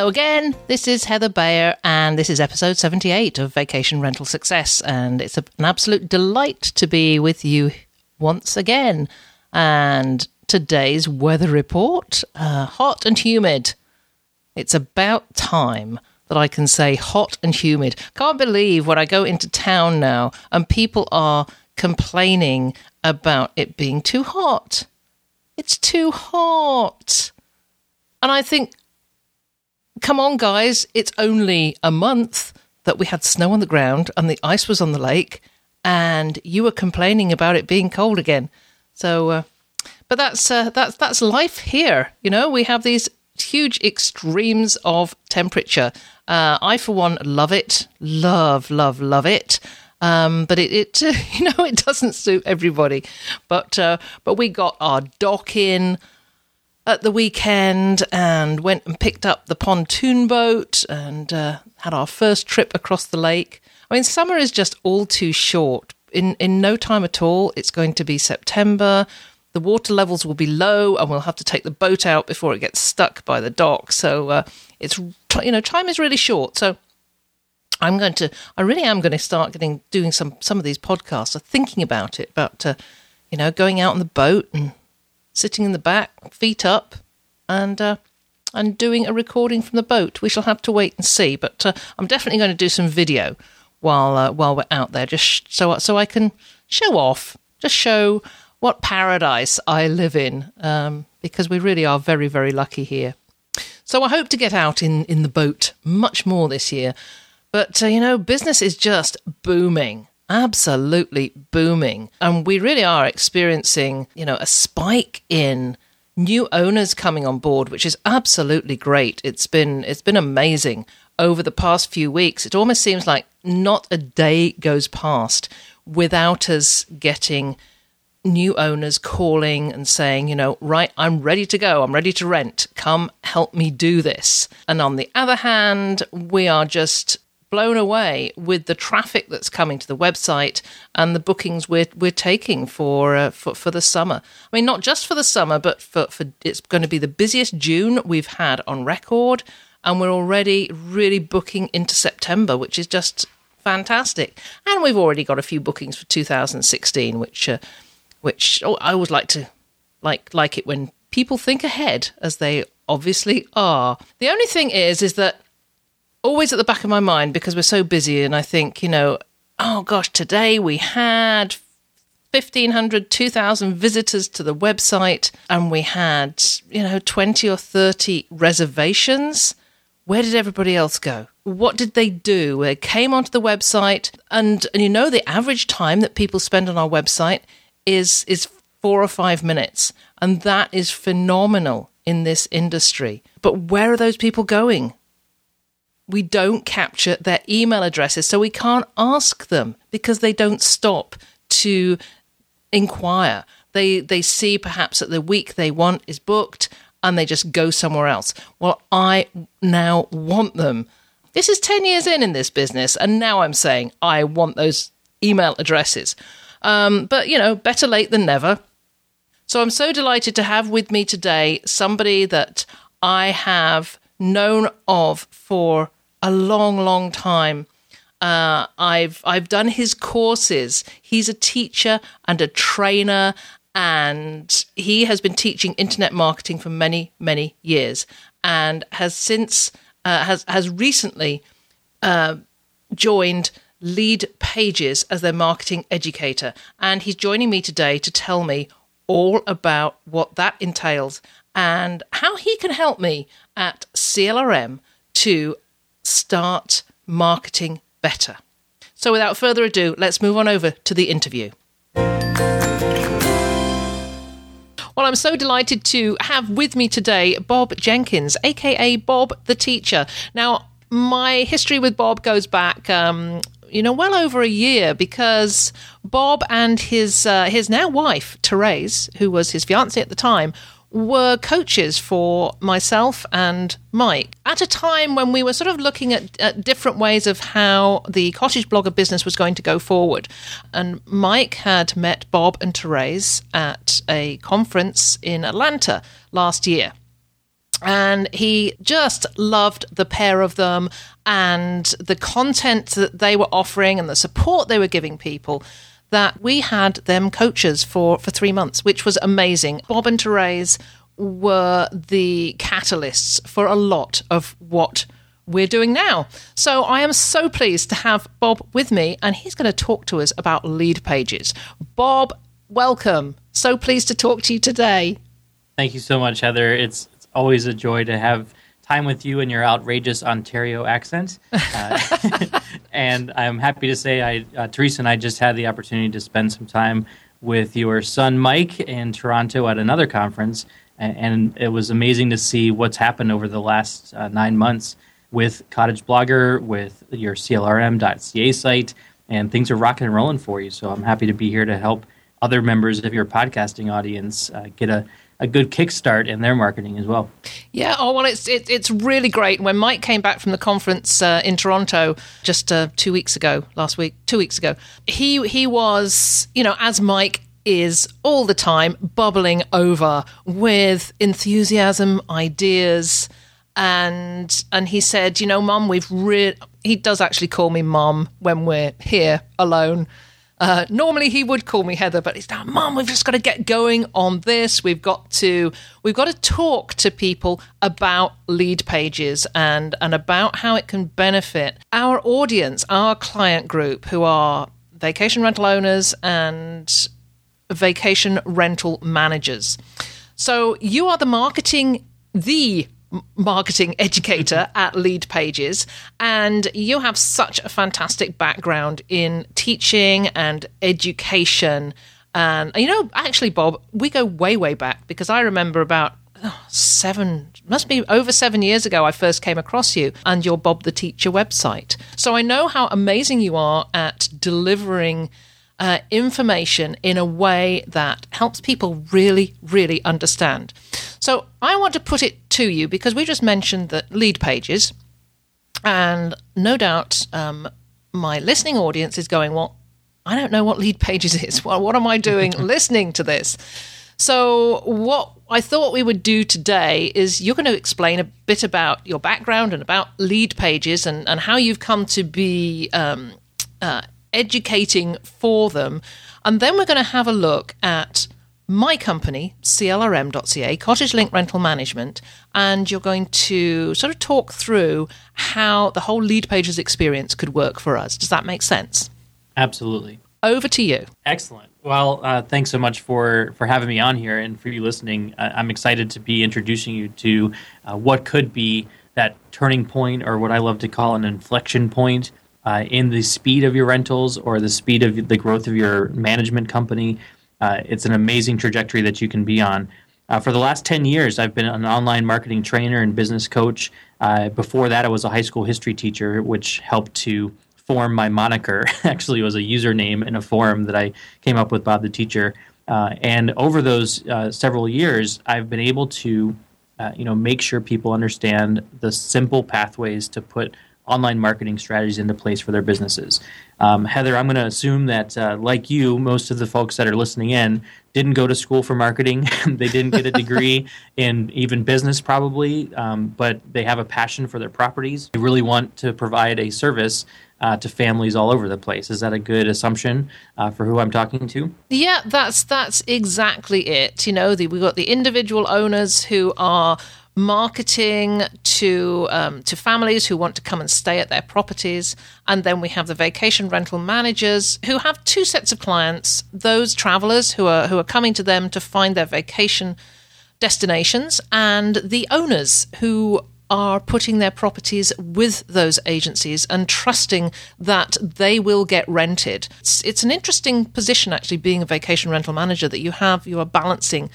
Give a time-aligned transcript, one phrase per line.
[0.00, 0.56] Hello again.
[0.66, 4.80] This is Heather Bayer, and this is episode 78 of Vacation Rental Success.
[4.80, 7.70] And it's an absolute delight to be with you
[8.18, 9.10] once again.
[9.52, 13.74] And today's weather report uh, hot and humid.
[14.56, 17.94] It's about time that I can say hot and humid.
[18.14, 22.72] Can't believe when I go into town now and people are complaining
[23.04, 24.86] about it being too hot.
[25.58, 27.32] It's too hot.
[28.22, 28.72] And I think
[30.00, 32.52] come on, guys, it's only a month
[32.84, 35.42] that we had snow on the ground and the ice was on the lake,
[35.84, 38.48] and you were complaining about it being cold again.
[38.94, 39.42] So, uh,
[40.08, 42.12] but that's uh, that's that's life here.
[42.22, 43.08] You know, we have these
[43.40, 45.92] huge extremes of temperature.
[46.28, 49.60] Uh, I, for one, love it, love, love, love it.
[50.02, 51.00] Um, but it, it
[51.38, 53.04] you know, it doesn't suit everybody.
[53.48, 55.98] But uh, but we got our dock in
[56.86, 62.06] at the weekend and went and picked up the pontoon boat and uh, had our
[62.06, 63.62] first trip across the lake.
[63.90, 65.94] I mean, summer is just all too short.
[66.12, 69.06] In in no time at all, it's going to be September.
[69.52, 72.54] The water levels will be low, and we'll have to take the boat out before
[72.54, 73.92] it gets stuck by the dock.
[73.92, 74.42] So uh,
[74.78, 76.56] it's you know time is really short.
[76.56, 76.76] So
[77.80, 80.78] I'm going to I really am going to start getting doing some some of these
[80.78, 81.36] podcasts.
[81.36, 82.74] Or thinking about it, about uh,
[83.30, 84.72] you know going out on the boat and
[85.40, 86.94] sitting in the back, feet up,
[87.48, 87.96] and uh,
[88.52, 90.22] and doing a recording from the boat.
[90.22, 92.88] We shall have to wait and see, but uh, I'm definitely going to do some
[92.88, 93.36] video
[93.80, 96.32] while uh, while we're out there, just so so I can
[96.66, 98.22] show off, just show
[98.60, 103.14] what paradise I live in, um, because we really are very very lucky here.
[103.84, 106.94] So I hope to get out in in the boat much more this year,
[107.50, 112.08] but uh, you know, business is just booming absolutely booming.
[112.20, 115.76] And we really are experiencing, you know, a spike in
[116.16, 119.20] new owners coming on board, which is absolutely great.
[119.24, 120.86] It's been it's been amazing
[121.18, 122.46] over the past few weeks.
[122.46, 125.48] It almost seems like not a day goes past
[125.84, 127.56] without us getting
[128.22, 131.82] new owners calling and saying, you know, right, I'm ready to go.
[131.82, 132.66] I'm ready to rent.
[132.74, 134.48] Come help me do this.
[134.68, 137.18] And on the other hand, we are just
[137.50, 140.62] blown away with the traffic that's coming to the website
[140.94, 144.22] and the bookings we're we're taking for uh, for for the summer.
[144.24, 147.08] I mean, not just for the summer, but for for it's going to be the
[147.08, 149.42] busiest June we've had on record,
[149.84, 153.26] and we're already really booking into September, which is just
[153.58, 154.40] fantastic.
[154.66, 157.58] And we've already got a few bookings for 2016, which uh,
[158.20, 159.48] which oh, I always like to
[160.02, 163.98] like like it when people think ahead, as they obviously are.
[164.18, 165.40] The only thing is, is that
[166.22, 168.88] always at the back of my mind because we're so busy and I think, you
[168.88, 169.18] know,
[169.58, 171.56] oh gosh, today we had
[172.32, 179.54] 1500 2000 visitors to the website and we had, you know, 20 or 30 reservations.
[180.04, 181.28] Where did everybody else go?
[181.44, 182.62] What did they do?
[182.62, 186.68] They came onto the website and, and you know the average time that people spend
[186.68, 187.40] on our website
[187.86, 188.48] is is
[188.82, 189.92] 4 or 5 minutes
[190.22, 193.22] and that is phenomenal in this industry.
[193.42, 194.94] But where are those people going?
[196.10, 201.16] We don't capture their email addresses, so we can't ask them because they don't stop
[201.48, 201.98] to
[202.72, 203.44] inquire.
[203.72, 206.68] They they see perhaps that the week they want is booked
[207.02, 208.34] and they just go somewhere else.
[208.58, 209.28] Well, I
[209.62, 210.86] now want them.
[211.32, 214.90] This is 10 years in in this business and now I'm saying I want those
[215.22, 216.16] email addresses.
[216.62, 218.58] Um, but you know, better late than never.
[219.46, 222.66] So I'm so delighted to have with me today somebody that
[223.02, 225.90] I have known of for
[226.22, 227.66] a long, long time.
[228.20, 230.84] Uh, I've I've done his courses.
[231.00, 233.34] He's a teacher and a trainer,
[233.74, 238.06] and he has been teaching internet marketing for many, many years,
[238.44, 239.72] and has since
[240.04, 241.42] uh, has has recently
[242.02, 242.36] uh,
[242.94, 243.50] joined
[243.80, 248.68] Lead Pages as their marketing educator, and he's joining me today to tell me
[249.06, 251.20] all about what that entails
[251.54, 253.26] and how he can help me
[253.56, 254.78] at CLRM
[255.14, 255.56] to
[256.10, 258.36] start marketing better.
[258.94, 261.50] So, without further ado, let's move on over to the interview.
[264.96, 270.04] Well, I'm so delighted to have with me today Bob Jenkins, aka Bob the Teacher.
[270.34, 272.90] Now, my history with Bob goes back.
[272.90, 273.40] Um,
[273.70, 275.72] you know, well over a year because
[276.04, 280.52] Bob and his uh, his now wife Therese, who was his fiance at the time,
[280.90, 286.12] were coaches for myself and Mike at a time when we were sort of looking
[286.12, 290.28] at, at, different ways of how the cottage blogger business was going to go forward.
[290.72, 296.02] And Mike had met Bob and Therese at a conference in Atlanta
[296.32, 296.92] last year.
[297.82, 300.90] And he just loved the pair of them
[301.24, 305.62] and the content that they were offering and the support they were giving people
[306.10, 309.80] that we had them coaches for, for three months, which was amazing.
[309.88, 310.78] Bob and Therese
[311.16, 315.06] were the catalysts for a lot of what
[315.46, 316.26] we're doing now.
[316.54, 320.06] So I am so pleased to have Bob with me, and he's going to talk
[320.06, 321.54] to us about lead pages.
[321.96, 322.32] Bob,
[322.68, 323.36] welcome.
[323.52, 325.18] So pleased to talk to you today.
[325.76, 326.74] Thank you so much, Heather.
[326.74, 331.38] It's, it's always a joy to have time with you and your outrageous Ontario accent.
[331.52, 331.98] Uh,
[332.92, 336.20] and I'm happy to say, I, uh, Teresa and I just had the opportunity to
[336.20, 337.06] spend some time
[337.40, 340.66] with your son Mike in Toronto at another conference,
[340.98, 344.96] and, and it was amazing to see what's happened over the last uh, nine months
[345.30, 348.94] with Cottage Blogger, with your CLRM.ca site,
[349.28, 350.70] and things are rocking and rolling for you.
[350.70, 352.04] So I'm happy to be here to help
[352.42, 355.06] other members of your podcasting audience uh, get a
[355.40, 357.30] a good kickstart in their marketing as well.
[357.72, 359.60] Yeah, oh well, it's it, it's really great.
[359.60, 363.64] When Mike came back from the conference uh, in Toronto just uh, two weeks ago,
[363.74, 364.76] last week, two weeks ago,
[365.06, 372.20] he he was you know as Mike is all the time bubbling over with enthusiasm,
[372.28, 373.28] ideas,
[373.76, 376.54] and and he said, you know, Mum, we've re-,
[376.84, 380.06] he does actually call me Mum when we're here alone
[380.60, 383.38] uh, normally he would call me Heather, but he's now, Mom, we've just got to
[383.38, 384.84] get going on this.
[384.84, 385.72] We've got to
[386.02, 391.06] we've got to talk to people about lead pages and and about how it can
[391.06, 397.08] benefit our audience, our client group, who are vacation rental owners and
[397.72, 399.78] vacation rental managers.
[400.36, 402.04] So you are the marketing
[402.34, 402.86] the
[403.36, 405.86] marketing educator at Lead Pages,
[406.18, 411.94] and you have such a fantastic background in teaching and education.
[412.34, 416.14] And you know, actually, Bob, we go way, way back because I remember about
[416.44, 420.58] oh, seven, must be over seven years ago, I first came across you and your
[420.58, 421.96] Bob the Teacher website.
[422.16, 425.30] So I know how amazing you are at delivering.
[425.80, 430.74] Uh, information in a way that helps people really, really understand.
[431.20, 434.92] So I want to put it to you because we just mentioned that lead pages,
[435.82, 437.66] and no doubt um,
[438.12, 439.76] my listening audience is going, Well,
[440.26, 441.64] I don't know what lead pages is.
[441.64, 443.56] Well, what am I doing listening to this?
[444.16, 448.62] So, what I thought we would do today is you're going to explain a bit
[448.62, 453.32] about your background and about lead pages and, and how you've come to be um,
[453.80, 456.02] uh, educating for them.
[456.44, 458.26] And then we're going to have a look at
[458.70, 462.20] my company, CLRM.ca, Cottage Link Rental Management,
[462.54, 467.52] and you're going to sort of talk through how the whole lead pages experience could
[467.52, 468.16] work for us.
[468.16, 469.10] Does that make sense?
[469.56, 470.20] Absolutely.
[470.44, 471.04] Over to you.
[471.26, 471.68] Excellent.
[471.82, 475.34] Well, uh, thanks so much for, for having me on here and for you listening.
[475.36, 477.52] Uh, I'm excited to be introducing you to
[477.84, 481.90] uh, what could be that turning point, or what I love to call an inflection
[481.90, 482.30] point
[482.64, 486.08] uh, in the speed of your rentals or the speed of the growth of your
[486.10, 487.18] management company
[487.60, 489.88] uh, it's an amazing trajectory that you can be on.
[490.28, 493.90] Uh, for the last 10 years, I've been an online marketing trainer and business coach.
[494.20, 498.28] Uh, before that, I was a high school history teacher, which helped to form my
[498.28, 498.84] moniker.
[499.04, 502.54] Actually, was a username in a forum that I came up with, Bob the Teacher.
[502.86, 506.56] Uh, and over those uh, several years, I've been able to,
[507.16, 510.76] you know, make sure people understand the simple pathways to put
[511.10, 513.40] online marketing strategies into place for their businesses.
[513.80, 517.06] Um, Heather, I'm going to assume that, uh, like you, most of the folks that
[517.06, 519.48] are listening in didn't go to school for marketing.
[519.66, 520.86] they didn't get a degree
[521.16, 525.30] in even business, probably, um, but they have a passion for their properties.
[525.32, 527.26] They really want to provide a service
[527.60, 529.10] uh, to families all over the place.
[529.10, 531.74] Is that a good assumption uh, for who I'm talking to?
[531.90, 534.26] Yeah, that's that's exactly it.
[534.26, 536.96] You know, the, we've got the individual owners who are
[537.40, 542.16] marketing to um, to families who want to come and stay at their properties,
[542.46, 546.94] and then we have the vacation rental managers who have two sets of clients: those
[546.94, 549.96] travelers who are who are coming to them to find their vacation
[550.60, 558.16] destinations, and the owners who are putting their properties with those agencies and trusting that
[558.20, 559.68] they will get rented.
[559.78, 563.60] It's, it's an interesting position actually being a vacation rental manager that you have you
[563.60, 564.28] are balancing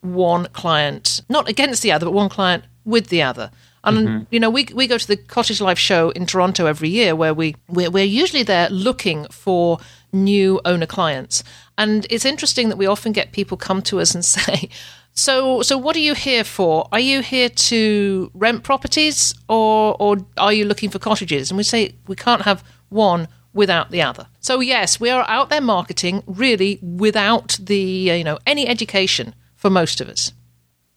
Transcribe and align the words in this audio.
one 0.00 0.46
client, 0.52 1.22
not 1.28 1.48
against 1.48 1.82
the 1.82 1.92
other, 1.92 2.06
but 2.06 2.12
one 2.12 2.28
client 2.28 2.64
with 2.84 3.08
the 3.08 3.22
other. 3.22 3.50
And 3.82 4.08
mm-hmm. 4.08 4.24
you 4.30 4.40
know, 4.40 4.50
we 4.50 4.68
we 4.74 4.86
go 4.86 4.98
to 4.98 5.06
the 5.06 5.16
Cottage 5.16 5.60
Life 5.60 5.78
show 5.78 6.10
in 6.10 6.26
Toronto 6.26 6.66
every 6.66 6.90
year, 6.90 7.16
where 7.16 7.32
we 7.32 7.56
we're, 7.68 7.90
we're 7.90 8.04
usually 8.04 8.42
there 8.42 8.68
looking 8.68 9.26
for 9.30 9.78
new 10.12 10.60
owner 10.64 10.86
clients, 10.86 11.42
and 11.78 12.06
it's 12.10 12.24
interesting 12.24 12.68
that 12.68 12.76
we 12.76 12.86
often 12.86 13.12
get 13.12 13.32
people 13.32 13.56
come 13.56 13.80
to 13.82 14.00
us 14.00 14.14
and 14.14 14.24
say. 14.36 14.68
So, 15.12 15.60
so 15.62 15.76
what 15.76 15.96
are 15.96 16.00
you 16.00 16.14
here 16.14 16.44
for? 16.44 16.88
Are 16.92 17.00
you 17.00 17.20
here 17.20 17.48
to 17.48 18.30
rent 18.34 18.64
properties, 18.64 19.34
or 19.48 19.96
or 19.98 20.18
are 20.36 20.52
you 20.52 20.66
looking 20.66 20.90
for 20.90 20.98
cottages? 20.98 21.50
And 21.50 21.56
we 21.56 21.64
say 21.64 21.94
we 22.06 22.16
can't 22.16 22.42
have 22.42 22.62
one 22.90 23.28
without 23.52 23.90
the 23.90 24.02
other. 24.02 24.26
So 24.40 24.60
yes, 24.60 25.00
we 25.00 25.10
are 25.10 25.24
out 25.26 25.48
there 25.48 25.60
marketing 25.60 26.22
really 26.26 26.78
without 26.82 27.58
the 27.60 27.78
you 27.78 28.24
know 28.24 28.38
any 28.46 28.68
education 28.68 29.34
for 29.60 29.70
most 29.70 30.00
of 30.00 30.08
us. 30.08 30.32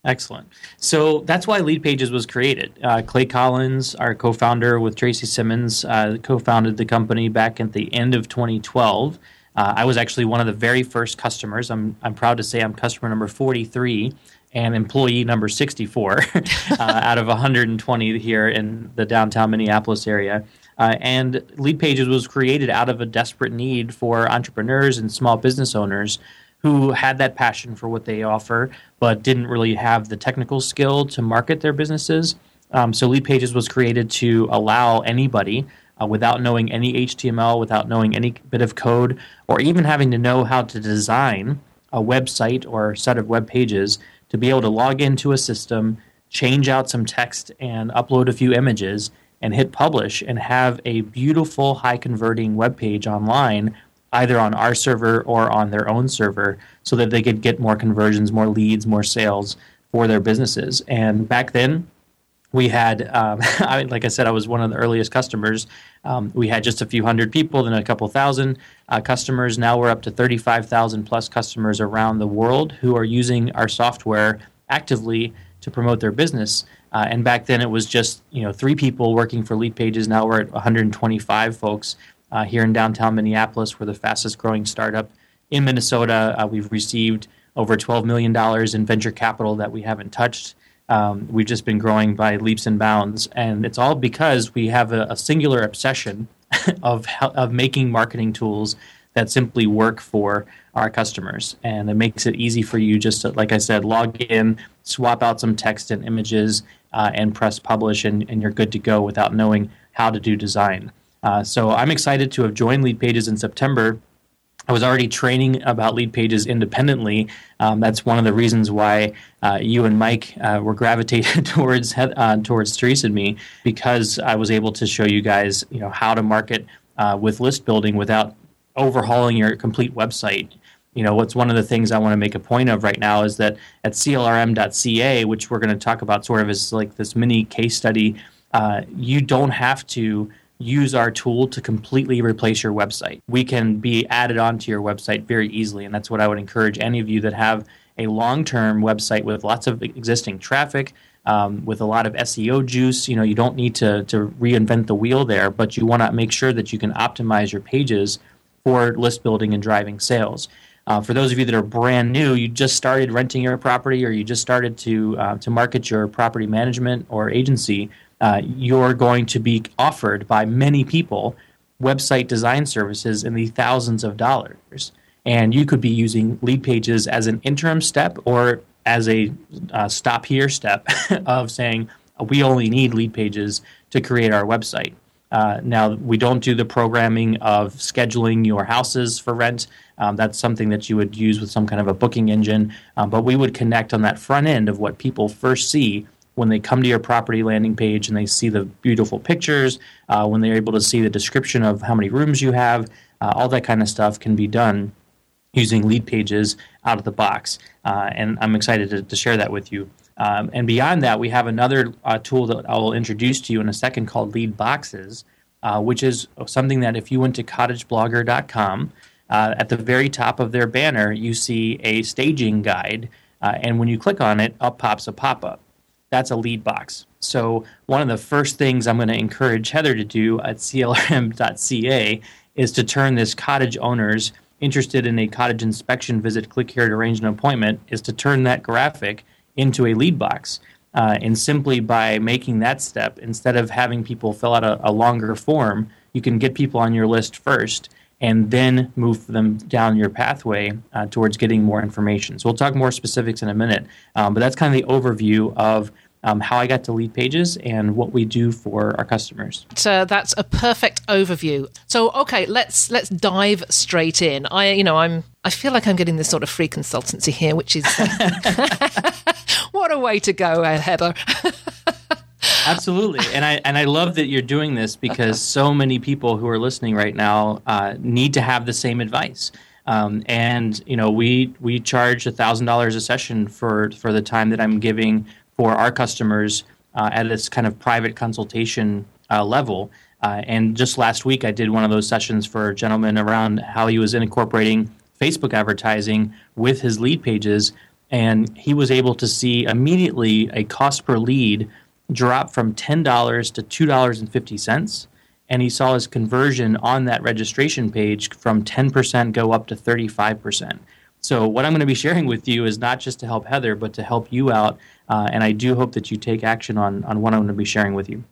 Excellent. 0.05 0.47
So 0.77 1.19
that's 1.19 1.47
why 1.47 1.59
Lead 1.59 1.83
Pages 1.83 2.11
was 2.11 2.25
created. 2.25 2.77
Uh, 2.83 3.01
Clay 3.01 3.25
Collins, 3.25 3.93
our 3.95 4.15
co-founder 4.15 4.79
with 4.79 4.95
Tracy 4.95 5.25
Simmons, 5.25 5.85
uh, 5.85 6.17
co-founded 6.23 6.77
the 6.77 6.85
company 6.85 7.29
back 7.29 7.59
at 7.59 7.73
the 7.73 7.93
end 7.93 8.15
of 8.15 8.27
2012. 8.27 9.19
Uh, 9.55 9.73
I 9.77 9.85
was 9.85 9.97
actually 9.97 10.25
one 10.25 10.39
of 10.39 10.47
the 10.47 10.53
very 10.53 10.81
first 10.81 11.17
customers. 11.17 11.69
I'm 11.69 11.95
I'm 12.01 12.15
proud 12.15 12.37
to 12.37 12.43
say 12.43 12.61
I'm 12.61 12.73
customer 12.73 13.07
number 13.09 13.27
43 13.27 14.13
and 14.53 14.75
employee 14.75 15.23
number 15.23 15.47
64 15.47 16.19
uh, 16.35 16.75
out 16.79 17.17
of 17.17 17.27
120 17.27 18.19
here 18.19 18.47
in 18.47 18.91
the 18.95 19.05
downtown 19.05 19.51
Minneapolis 19.51 20.07
area. 20.07 20.43
Uh, 20.77 20.95
and 21.01 21.43
Lead 21.57 21.79
Pages 21.79 22.07
was 22.07 22.27
created 22.27 22.69
out 22.69 22.89
of 22.89 22.99
a 22.99 23.05
desperate 23.05 23.51
need 23.51 23.93
for 23.93 24.29
entrepreneurs 24.29 24.97
and 24.97 25.11
small 25.11 25.37
business 25.37 25.75
owners 25.75 26.19
who 26.63 26.91
had 26.91 27.17
that 27.17 27.35
passion 27.35 27.75
for 27.75 27.89
what 27.89 28.05
they 28.05 28.23
offer, 28.23 28.71
but 28.99 29.21
didn't 29.21 29.47
really 29.47 29.75
have 29.75 30.07
the 30.07 30.15
technical 30.15 30.61
skill 30.61 31.05
to 31.05 31.21
market 31.21 31.59
their 31.59 31.73
businesses. 31.73 32.35
Um, 32.71 32.93
so 32.93 33.07
Lead 33.07 33.25
Pages 33.25 33.53
was 33.53 33.67
created 33.67 34.09
to 34.11 34.47
allow 34.49 34.99
anybody, 35.01 35.67
uh, 36.01 36.07
without 36.07 36.41
knowing 36.41 36.71
any 36.71 37.05
HTML, 37.05 37.59
without 37.59 37.89
knowing 37.89 38.15
any 38.15 38.31
bit 38.49 38.61
of 38.61 38.75
code, 38.75 39.19
or 39.47 39.59
even 39.59 39.83
having 39.83 40.09
to 40.11 40.17
know 40.17 40.45
how 40.45 40.63
to 40.63 40.79
design 40.79 41.59
a 41.91 42.01
website 42.01 42.65
or 42.67 42.95
set 42.95 43.17
of 43.17 43.27
web 43.27 43.45
pages, 43.45 43.99
to 44.29 44.37
be 44.37 44.49
able 44.49 44.61
to 44.61 44.69
log 44.69 45.01
into 45.01 45.33
a 45.33 45.37
system, 45.37 45.97
change 46.29 46.69
out 46.69 46.89
some 46.89 47.05
text, 47.05 47.51
and 47.59 47.91
upload 47.91 48.29
a 48.29 48.33
few 48.33 48.53
images 48.53 49.11
and 49.41 49.53
hit 49.53 49.73
publish 49.73 50.23
and 50.25 50.39
have 50.39 50.79
a 50.85 51.01
beautiful 51.01 51.75
high 51.75 51.97
converting 51.97 52.55
web 52.55 52.77
page 52.77 53.05
online 53.05 53.75
either 54.13 54.39
on 54.39 54.53
our 54.53 54.73
server 54.75 55.21
or 55.21 55.51
on 55.51 55.71
their 55.71 55.89
own 55.89 56.07
server 56.07 56.57
so 56.83 56.95
that 56.95 57.09
they 57.09 57.21
could 57.21 57.41
get 57.41 57.59
more 57.59 57.75
conversions 57.75 58.31
more 58.31 58.47
leads 58.47 58.87
more 58.87 59.03
sales 59.03 59.57
for 59.91 60.07
their 60.07 60.19
businesses. 60.19 60.81
And 60.87 61.27
back 61.29 61.51
then 61.51 61.87
we 62.51 62.69
had 62.69 63.09
um, 63.13 63.39
I, 63.59 63.83
like 63.83 64.05
i 64.05 64.07
said 64.07 64.27
i 64.27 64.31
was 64.31 64.47
one 64.47 64.61
of 64.61 64.69
the 64.69 64.77
earliest 64.77 65.11
customers. 65.11 65.67
Um, 66.03 66.31
we 66.33 66.47
had 66.47 66.63
just 66.63 66.81
a 66.81 66.85
few 66.85 67.03
hundred 67.03 67.31
people 67.31 67.63
then 67.63 67.73
a 67.73 67.83
couple 67.83 68.07
thousand 68.07 68.57
uh, 68.89 69.01
customers. 69.01 69.57
Now 69.57 69.77
we're 69.77 69.89
up 69.89 70.01
to 70.03 70.11
35000 70.11 71.03
plus 71.03 71.27
customers 71.27 71.81
around 71.81 72.19
the 72.19 72.27
world 72.27 72.71
who 72.73 72.95
are 72.95 73.03
using 73.03 73.51
our 73.51 73.67
software 73.67 74.39
actively 74.69 75.33
to 75.61 75.71
promote 75.71 75.99
their 75.99 76.11
business. 76.11 76.65
Uh, 76.91 77.07
and 77.09 77.23
back 77.23 77.45
then 77.45 77.61
it 77.61 77.69
was 77.69 77.85
just 77.85 78.21
you 78.31 78.43
know 78.43 78.53
three 78.53 78.75
people 78.75 79.13
working 79.15 79.43
for 79.43 79.55
Lead 79.55 79.75
Pages. 79.75 80.07
Now 80.07 80.25
we're 80.25 80.41
at 80.41 80.51
125 80.51 81.57
folks 81.57 81.95
uh, 82.33 82.43
here 82.43 82.63
in 82.63 82.73
downtown 82.73 83.15
Minneapolis. 83.15 83.79
We're 83.79 83.85
the 83.85 83.93
fastest 83.93 84.37
growing 84.37 84.65
startup 84.65 85.09
in 85.51 85.63
Minnesota. 85.63 86.35
Uh, 86.37 86.47
we've 86.47 86.69
received 86.71 87.27
over 87.55 87.77
12 87.77 88.05
million 88.05 88.33
dollars 88.33 88.73
in 88.73 88.85
venture 88.85 89.11
capital 89.11 89.55
that 89.55 89.71
we 89.71 89.83
haven't 89.83 90.11
touched. 90.11 90.55
Um, 90.89 91.27
we've 91.31 91.45
just 91.45 91.63
been 91.63 91.77
growing 91.77 92.15
by 92.15 92.35
leaps 92.37 92.65
and 92.65 92.77
bounds, 92.77 93.27
and 93.33 93.65
it's 93.65 93.77
all 93.77 93.95
because 93.95 94.53
we 94.53 94.67
have 94.67 94.91
a, 94.91 95.03
a 95.09 95.15
singular 95.15 95.61
obsession 95.61 96.27
of 96.83 97.05
of 97.21 97.53
making 97.53 97.91
marketing 97.91 98.33
tools 98.33 98.75
that 99.13 99.29
simply 99.29 99.67
work 99.67 100.01
for 100.01 100.45
our 100.73 100.89
customers. 100.89 101.55
And 101.63 101.89
it 101.89 101.93
makes 101.93 102.25
it 102.25 102.35
easy 102.35 102.63
for 102.63 102.79
you 102.79 102.97
just 102.97 103.21
to, 103.21 103.29
like 103.29 103.51
I 103.51 103.59
said, 103.59 103.85
log 103.85 104.19
in, 104.21 104.57
swap 104.81 105.21
out 105.21 105.39
some 105.39 105.55
text 105.55 105.91
and 105.91 106.03
images, 106.03 106.63
uh, 106.93 107.11
and 107.13 107.33
press 107.33 107.59
publish, 107.59 108.05
and, 108.05 108.27
and, 108.27 108.41
you're 108.41 108.49
good 108.51 108.71
to 108.71 108.79
go 108.79 109.01
without 109.01 109.33
knowing 109.33 109.69
how 109.91 110.09
to 110.09 110.19
do 110.19 110.35
design. 110.35 110.91
Uh, 111.23 111.43
so 111.43 111.71
I'm 111.71 111.89
excited 111.89 112.31
to 112.33 112.43
have 112.43 112.53
joined 112.53 112.83
Lead 112.83 112.99
Pages 112.99 113.27
in 113.27 113.37
September. 113.37 113.99
I 114.67 114.71
was 114.71 114.83
already 114.83 115.09
training 115.09 115.61
about 115.63 115.93
lead 115.93 116.13
pages 116.13 116.45
independently. 116.45 117.27
Um, 117.59 117.81
that's 117.81 118.05
one 118.05 118.17
of 118.17 118.23
the 118.23 118.31
reasons 118.31 118.71
why 118.71 119.11
uh, 119.41 119.59
you 119.61 119.83
and 119.83 119.99
Mike 119.99 120.35
uh, 120.39 120.61
were 120.63 120.73
gravitated 120.73 121.45
towards 121.45 121.93
uh, 121.97 122.37
towards 122.43 122.79
Therese 122.79 123.03
and 123.03 123.13
me 123.13 123.35
because 123.65 124.19
I 124.19 124.35
was 124.35 124.51
able 124.51 124.71
to 124.71 124.87
show 124.87 125.03
you 125.03 125.21
guys, 125.21 125.65
you 125.69 125.81
know, 125.81 125.89
how 125.89 126.13
to 126.13 126.23
market 126.23 126.65
uh, 126.97 127.17
with 127.19 127.41
list 127.41 127.65
building 127.65 127.97
without 127.97 128.35
overhauling 128.77 129.35
your 129.35 129.55
complete 129.57 129.93
website 129.93 130.49
you 130.93 131.03
know 131.03 131.15
what's 131.15 131.35
one 131.35 131.49
of 131.49 131.55
the 131.55 131.63
things 131.63 131.91
I 131.91 131.97
want 131.97 132.13
to 132.13 132.17
make 132.17 132.35
a 132.35 132.39
point 132.39 132.69
of 132.69 132.83
right 132.83 132.99
now 132.99 133.23
is 133.23 133.37
that 133.37 133.57
at 133.83 133.93
clrm.ca, 133.93 135.25
which 135.25 135.49
we're 135.49 135.59
going 135.59 135.77
to 135.77 135.83
talk 135.83 136.01
about 136.01 136.25
sort 136.25 136.41
of 136.41 136.49
as 136.49 136.71
like 136.71 136.95
this 136.95 137.15
mini 137.15 137.45
case 137.45 137.75
study, 137.75 138.15
uh, 138.53 138.81
you 138.95 139.21
don't 139.21 139.49
have 139.49 139.85
to 139.87 140.31
use 140.63 140.95
our 140.95 141.11
tool 141.11 141.47
to 141.49 141.61
completely 141.61 142.21
replace 142.21 142.63
your 142.63 142.73
website. 142.73 143.21
We 143.27 143.43
can 143.43 143.77
be 143.77 144.07
added 144.07 144.37
onto 144.37 144.71
your 144.71 144.81
website 144.81 145.25
very 145.25 145.49
easily, 145.49 145.85
and 145.85 145.93
that's 145.93 146.09
what 146.09 146.21
I 146.21 146.27
would 146.27 146.39
encourage 146.39 146.79
any 146.79 146.99
of 146.99 147.09
you 147.09 147.21
that 147.21 147.33
have 147.33 147.65
a 147.97 148.07
long-term 148.07 148.81
website 148.81 149.23
with 149.23 149.43
lots 149.43 149.67
of 149.67 149.83
existing 149.83 150.39
traffic. 150.39 150.93
Um, 151.25 151.63
with 151.63 151.79
a 151.79 151.85
lot 151.85 152.05
of 152.05 152.11
SEO 152.15 152.65
juice, 152.65 153.07
you 153.07 153.15
know, 153.15 153.23
you 153.23 153.33
don't 153.33 153.55
need 153.55 153.75
to, 153.75 154.03
to 154.05 154.27
reinvent 154.41 154.87
the 154.87 154.95
wheel 154.95 155.23
there, 155.23 155.49
but 155.49 155.77
you 155.77 155.85
want 155.85 156.01
to 156.01 156.11
make 156.11 156.33
sure 156.33 156.51
that 156.51 156.73
you 156.73 156.79
can 156.79 156.91
optimize 156.95 157.53
your 157.53 157.61
pages 157.61 158.19
for 158.65 158.91
list 158.97 159.23
building 159.23 159.53
and 159.53 159.63
driving 159.63 160.01
sales. 160.01 160.49
Uh, 160.85 160.99
for 160.99 161.13
those 161.13 161.31
of 161.31 161.39
you 161.39 161.45
that 161.45 161.55
are 161.55 161.63
brand 161.63 162.11
new, 162.11 162.33
you 162.33 162.49
just 162.49 162.75
started 162.75 163.11
renting 163.11 163.41
your 163.41 163.57
property 163.57 164.05
or 164.05 164.09
you 164.09 164.23
just 164.23 164.41
started 164.41 164.77
to, 164.77 165.17
uh, 165.17 165.37
to 165.37 165.49
market 165.49 165.89
your 165.89 166.09
property 166.09 166.45
management 166.45 167.05
or 167.07 167.29
agency, 167.29 167.89
uh, 168.21 168.41
you're 168.43 168.93
going 168.93 169.25
to 169.27 169.39
be 169.39 169.63
offered 169.77 170.27
by 170.27 170.45
many 170.45 170.83
people 170.83 171.35
website 171.81 172.27
design 172.27 172.65
services 172.65 173.23
in 173.23 173.33
the 173.33 173.47
thousands 173.47 174.03
of 174.03 174.17
dollars. 174.17 174.91
And 175.25 175.53
you 175.53 175.65
could 175.65 175.81
be 175.81 175.89
using 175.89 176.39
lead 176.41 176.63
pages 176.63 177.07
as 177.07 177.27
an 177.27 177.41
interim 177.43 177.81
step 177.81 178.17
or 178.25 178.61
as 178.85 179.07
a 179.07 179.33
uh, 179.71 179.87
stop 179.87 180.25
here 180.25 180.49
step 180.49 180.87
of 181.25 181.51
saying, 181.51 181.89
we 182.19 182.43
only 182.43 182.69
need 182.69 182.93
lead 182.93 183.13
pages 183.13 183.61
to 183.89 184.01
create 184.01 184.33
our 184.33 184.43
website. 184.43 184.93
Uh, 185.31 185.59
now, 185.63 185.95
we 185.95 186.15
don't 186.15 186.43
do 186.43 186.53
the 186.53 186.65
programming 186.65 187.37
of 187.37 187.73
scheduling 187.73 188.45
your 188.45 188.63
houses 188.65 189.17
for 189.17 189.33
rent. 189.33 189.65
Um, 189.97 190.15
that's 190.15 190.37
something 190.37 190.69
that 190.69 190.89
you 190.89 190.95
would 190.95 191.17
use 191.17 191.39
with 191.39 191.49
some 191.49 191.65
kind 191.65 191.81
of 191.81 191.87
a 191.87 191.93
booking 191.93 192.29
engine. 192.29 192.71
Um, 192.97 193.09
but 193.09 193.23
we 193.23 193.35
would 193.35 193.55
connect 193.55 193.95
on 193.95 194.03
that 194.03 194.19
front 194.19 194.45
end 194.45 194.69
of 194.69 194.77
what 194.77 194.99
people 194.99 195.29
first 195.29 195.71
see 195.71 196.07
when 196.35 196.49
they 196.49 196.59
come 196.59 196.81
to 196.81 196.89
your 196.89 196.99
property 196.99 197.43
landing 197.43 197.75
page 197.75 198.07
and 198.07 198.17
they 198.17 198.25
see 198.25 198.49
the 198.49 198.65
beautiful 198.65 199.19
pictures, 199.19 199.79
uh, 200.09 200.27
when 200.27 200.41
they're 200.41 200.55
able 200.55 200.73
to 200.73 200.81
see 200.81 201.01
the 201.01 201.09
description 201.09 201.63
of 201.63 201.81
how 201.81 201.93
many 201.93 202.09
rooms 202.09 202.41
you 202.41 202.51
have, 202.51 202.89
uh, 203.21 203.31
all 203.35 203.47
that 203.47 203.63
kind 203.63 203.81
of 203.81 203.89
stuff 203.89 204.19
can 204.19 204.35
be 204.35 204.47
done 204.47 204.91
using 205.53 205.87
lead 205.87 206.05
pages 206.05 206.57
out 206.83 206.97
of 206.97 207.03
the 207.03 207.11
box. 207.11 207.59
Uh, 207.85 208.09
and 208.13 208.37
I'm 208.41 208.55
excited 208.55 208.89
to, 208.89 209.03
to, 209.03 209.15
share 209.15 209.37
that 209.37 209.51
with 209.51 209.71
you. 209.71 209.89
Um, 210.17 210.49
and 210.51 210.65
beyond 210.65 211.03
that, 211.03 211.19
we 211.19 211.29
have 211.29 211.45
another 211.45 211.93
uh, 212.03 212.17
tool 212.17 212.47
that 212.47 212.67
I 212.67 212.77
will 212.77 212.93
introduce 212.93 213.39
to 213.41 213.53
you 213.53 213.61
in 213.61 213.69
a 213.69 213.73
second 213.73 214.07
called 214.07 214.33
Lead 214.33 214.57
Boxes, 214.57 215.25
uh, 215.61 215.79
which 215.79 216.01
is 216.01 216.27
something 216.47 216.79
that 216.79 216.97
if 216.97 217.11
you 217.11 217.19
went 217.19 217.35
to 217.35 217.43
cottageblogger.com, 217.43 218.91
uh, 219.29 219.55
at 219.57 219.69
the 219.69 219.77
very 219.77 220.09
top 220.09 220.39
of 220.39 220.51
their 220.51 220.67
banner, 220.67 221.11
you 221.11 221.33
see 221.33 221.79
a 221.83 222.01
staging 222.03 222.61
guide. 222.61 223.09
And 223.41 223.77
when 223.77 223.89
you 223.89 223.99
click 223.99 224.21
on 224.21 224.39
it, 224.39 224.55
up 224.61 224.77
pops 224.77 225.07
a 225.07 225.11
pop 225.11 225.43
up. 225.43 225.62
That's 226.13 226.29
a 226.29 226.35
lead 226.35 226.63
box. 226.63 227.07
So, 227.21 227.65
one 227.87 227.99
of 227.99 228.07
the 228.07 228.19
first 228.19 228.59
things 228.59 228.85
I'm 228.85 228.97
going 228.97 229.07
to 229.07 229.17
encourage 229.17 229.71
Heather 229.71 229.95
to 229.95 230.03
do 230.03 230.39
at 230.41 230.57
clrm.ca 230.57 232.21
is 232.53 232.71
to 232.73 232.83
turn 232.83 233.15
this 233.15 233.33
cottage 233.33 233.79
owners 233.81 234.31
interested 234.59 235.07
in 235.07 235.17
a 235.17 235.27
cottage 235.27 235.63
inspection 235.63 236.21
visit, 236.21 236.49
click 236.49 236.69
here 236.69 236.87
to 236.87 236.93
arrange 236.93 237.19
an 237.19 237.25
appointment, 237.25 237.79
is 237.87 237.99
to 238.03 238.13
turn 238.13 238.43
that 238.43 238.61
graphic 238.61 239.25
into 239.55 239.87
a 239.87 239.95
lead 239.95 240.19
box. 240.19 240.59
Uh, 240.93 241.17
and 241.19 241.35
simply 241.35 241.79
by 241.79 242.19
making 242.19 242.59
that 242.59 242.79
step, 242.79 243.17
instead 243.17 243.55
of 243.55 243.71
having 243.71 244.03
people 244.03 244.33
fill 244.33 244.53
out 244.53 244.63
a, 244.63 244.79
a, 244.87 244.91
longer 244.91 245.33
form, 245.35 245.89
you 246.13 246.21
can 246.21 246.37
get 246.37 246.53
people 246.53 246.79
on 246.79 246.93
your 246.93 247.07
list 247.07 247.35
first 247.37 247.89
and 248.23 248.51
then 248.51 248.91
move 248.95 249.27
them 249.27 249.57
down 249.57 249.97
your 249.97 250.09
pathway 250.09 250.71
uh, 250.93 251.05
towards 251.07 251.35
getting 251.35 251.61
more 251.61 251.81
information. 251.83 252.39
So 252.39 252.47
we'll 252.47 252.57
talk 252.57 252.73
more 252.73 252.91
specifics 252.91 253.41
in 253.41 253.49
a 253.49 253.53
minute, 253.53 253.85
um, 254.15 254.33
but 254.33 254.39
that's 254.39 254.55
kind 254.55 254.73
of 254.73 254.81
the 254.81 254.87
overview 254.91 255.53
of 255.57 255.91
um, 256.23 256.39
how 256.39 256.57
I 256.57 256.67
got 256.67 256.83
to 256.85 256.91
lead 256.91 257.13
pages 257.13 257.57
and 257.57 257.95
what 257.95 258.13
we 258.13 258.25
do 258.25 258.51
for 258.51 258.95
our 258.97 259.05
customers. 259.05 259.65
So 259.75 260.05
that's 260.05 260.33
a 260.37 260.43
perfect 260.43 261.05
overview. 261.07 261.67
So 261.87 262.11
okay, 262.11 262.45
let's 262.45 262.89
let's 262.89 263.09
dive 263.09 263.63
straight 263.69 264.21
in. 264.21 264.45
I 264.47 264.71
you 264.71 264.83
know 264.83 264.97
I'm 264.97 265.23
I 265.43 265.49
feel 265.49 265.73
like 265.73 265.87
I'm 265.87 265.95
getting 265.95 266.15
this 266.15 266.29
sort 266.29 266.43
of 266.43 266.49
free 266.49 266.69
consultancy 266.69 267.31
here, 267.31 267.55
which 267.55 267.75
is 267.75 267.85
what 269.71 269.91
a 269.91 269.99
way 269.99 270.19
to 270.19 270.33
go, 270.33 270.63
Heather. 270.63 271.13
Absolutely, 272.65 273.25
and 273.33 273.43
I 273.43 273.61
and 273.65 273.77
I 273.77 273.85
love 273.85 274.15
that 274.15 274.27
you're 274.27 274.41
doing 274.41 274.75
this 274.75 274.95
because 274.95 275.41
so 275.41 275.73
many 275.73 275.99
people 275.99 276.37
who 276.37 276.47
are 276.47 276.59
listening 276.59 276.95
right 276.95 277.15
now 277.15 277.61
uh, 277.67 277.95
need 277.99 278.33
to 278.33 278.41
have 278.41 278.65
the 278.65 278.73
same 278.73 279.01
advice. 279.01 279.51
Um, 279.85 280.23
and 280.27 280.81
you 280.85 280.95
know, 280.95 281.09
we 281.11 281.53
we 281.59 281.79
charge 281.79 282.25
thousand 282.25 282.65
dollars 282.65 282.95
a 282.95 283.01
session 283.01 283.47
for 283.47 283.91
for 283.91 284.13
the 284.13 284.21
time 284.21 284.49
that 284.49 284.61
I'm 284.61 284.79
giving 284.79 285.25
for 285.55 285.71
our 285.71 285.91
customers 285.91 286.63
uh, 286.95 287.09
at 287.11 287.27
this 287.27 287.49
kind 287.49 287.67
of 287.67 287.77
private 287.79 288.15
consultation 288.15 289.05
uh, 289.29 289.43
level. 289.43 289.91
Uh, 290.21 290.41
and 290.45 290.75
just 290.77 290.97
last 290.97 291.25
week, 291.25 291.43
I 291.43 291.51
did 291.51 291.69
one 291.69 291.83
of 291.83 291.91
those 291.91 292.07
sessions 292.07 292.45
for 292.45 292.69
a 292.69 292.75
gentleman 292.75 293.17
around 293.17 293.59
how 293.59 293.87
he 293.87 293.99
was 293.99 294.13
incorporating 294.13 294.89
Facebook 295.19 295.53
advertising 295.53 296.33
with 296.55 296.81
his 296.81 296.99
lead 296.99 297.21
pages, 297.21 297.71
and 298.11 298.55
he 298.57 298.73
was 298.73 298.91
able 298.91 299.15
to 299.15 299.27
see 299.27 299.63
immediately 299.63 300.49
a 300.53 300.63
cost 300.63 301.05
per 301.05 301.17
lead 301.17 301.69
drop 302.11 302.51
from 302.51 302.73
ten 302.73 303.03
dollars 303.03 303.49
to 303.51 303.61
two 303.61 303.85
dollars 303.85 304.19
and 304.19 304.31
fifty 304.31 304.57
cents 304.57 305.07
and 305.49 305.61
he 305.61 305.69
saw 305.69 305.93
his 305.93 306.07
conversion 306.07 306.77
on 306.77 307.05
that 307.05 307.21
registration 307.21 307.91
page 307.91 308.35
from 308.35 308.63
10% 308.63 309.33
go 309.33 309.51
up 309.51 309.67
to 309.67 309.75
35%. 309.75 310.79
So, 311.23 311.47
what 311.47 311.63
I'm 311.63 311.71
going 311.71 311.79
to 311.79 311.85
be 311.85 311.93
sharing 311.93 312.25
with 312.25 312.49
you 312.49 312.65
is 312.65 312.77
not 312.77 312.99
just 312.99 313.19
to 313.21 313.25
help 313.25 313.45
Heather, 313.45 313.75
but 313.75 313.93
to 313.93 314.03
help 314.03 314.31
you 314.31 314.51
out. 314.51 314.77
Uh, 315.07 315.29
and 315.31 315.41
I 315.43 315.53
do 315.53 315.73
hope 315.73 315.93
that 315.93 316.11
you 316.11 316.17
take 316.17 316.43
action 316.43 316.77
on, 316.77 317.03
on 317.05 317.21
what 317.21 317.33
I'm 317.33 317.39
going 317.39 317.47
to 317.47 317.53
be 317.53 317.65
sharing 317.65 317.93
with 317.93 318.09
you. 318.09 318.23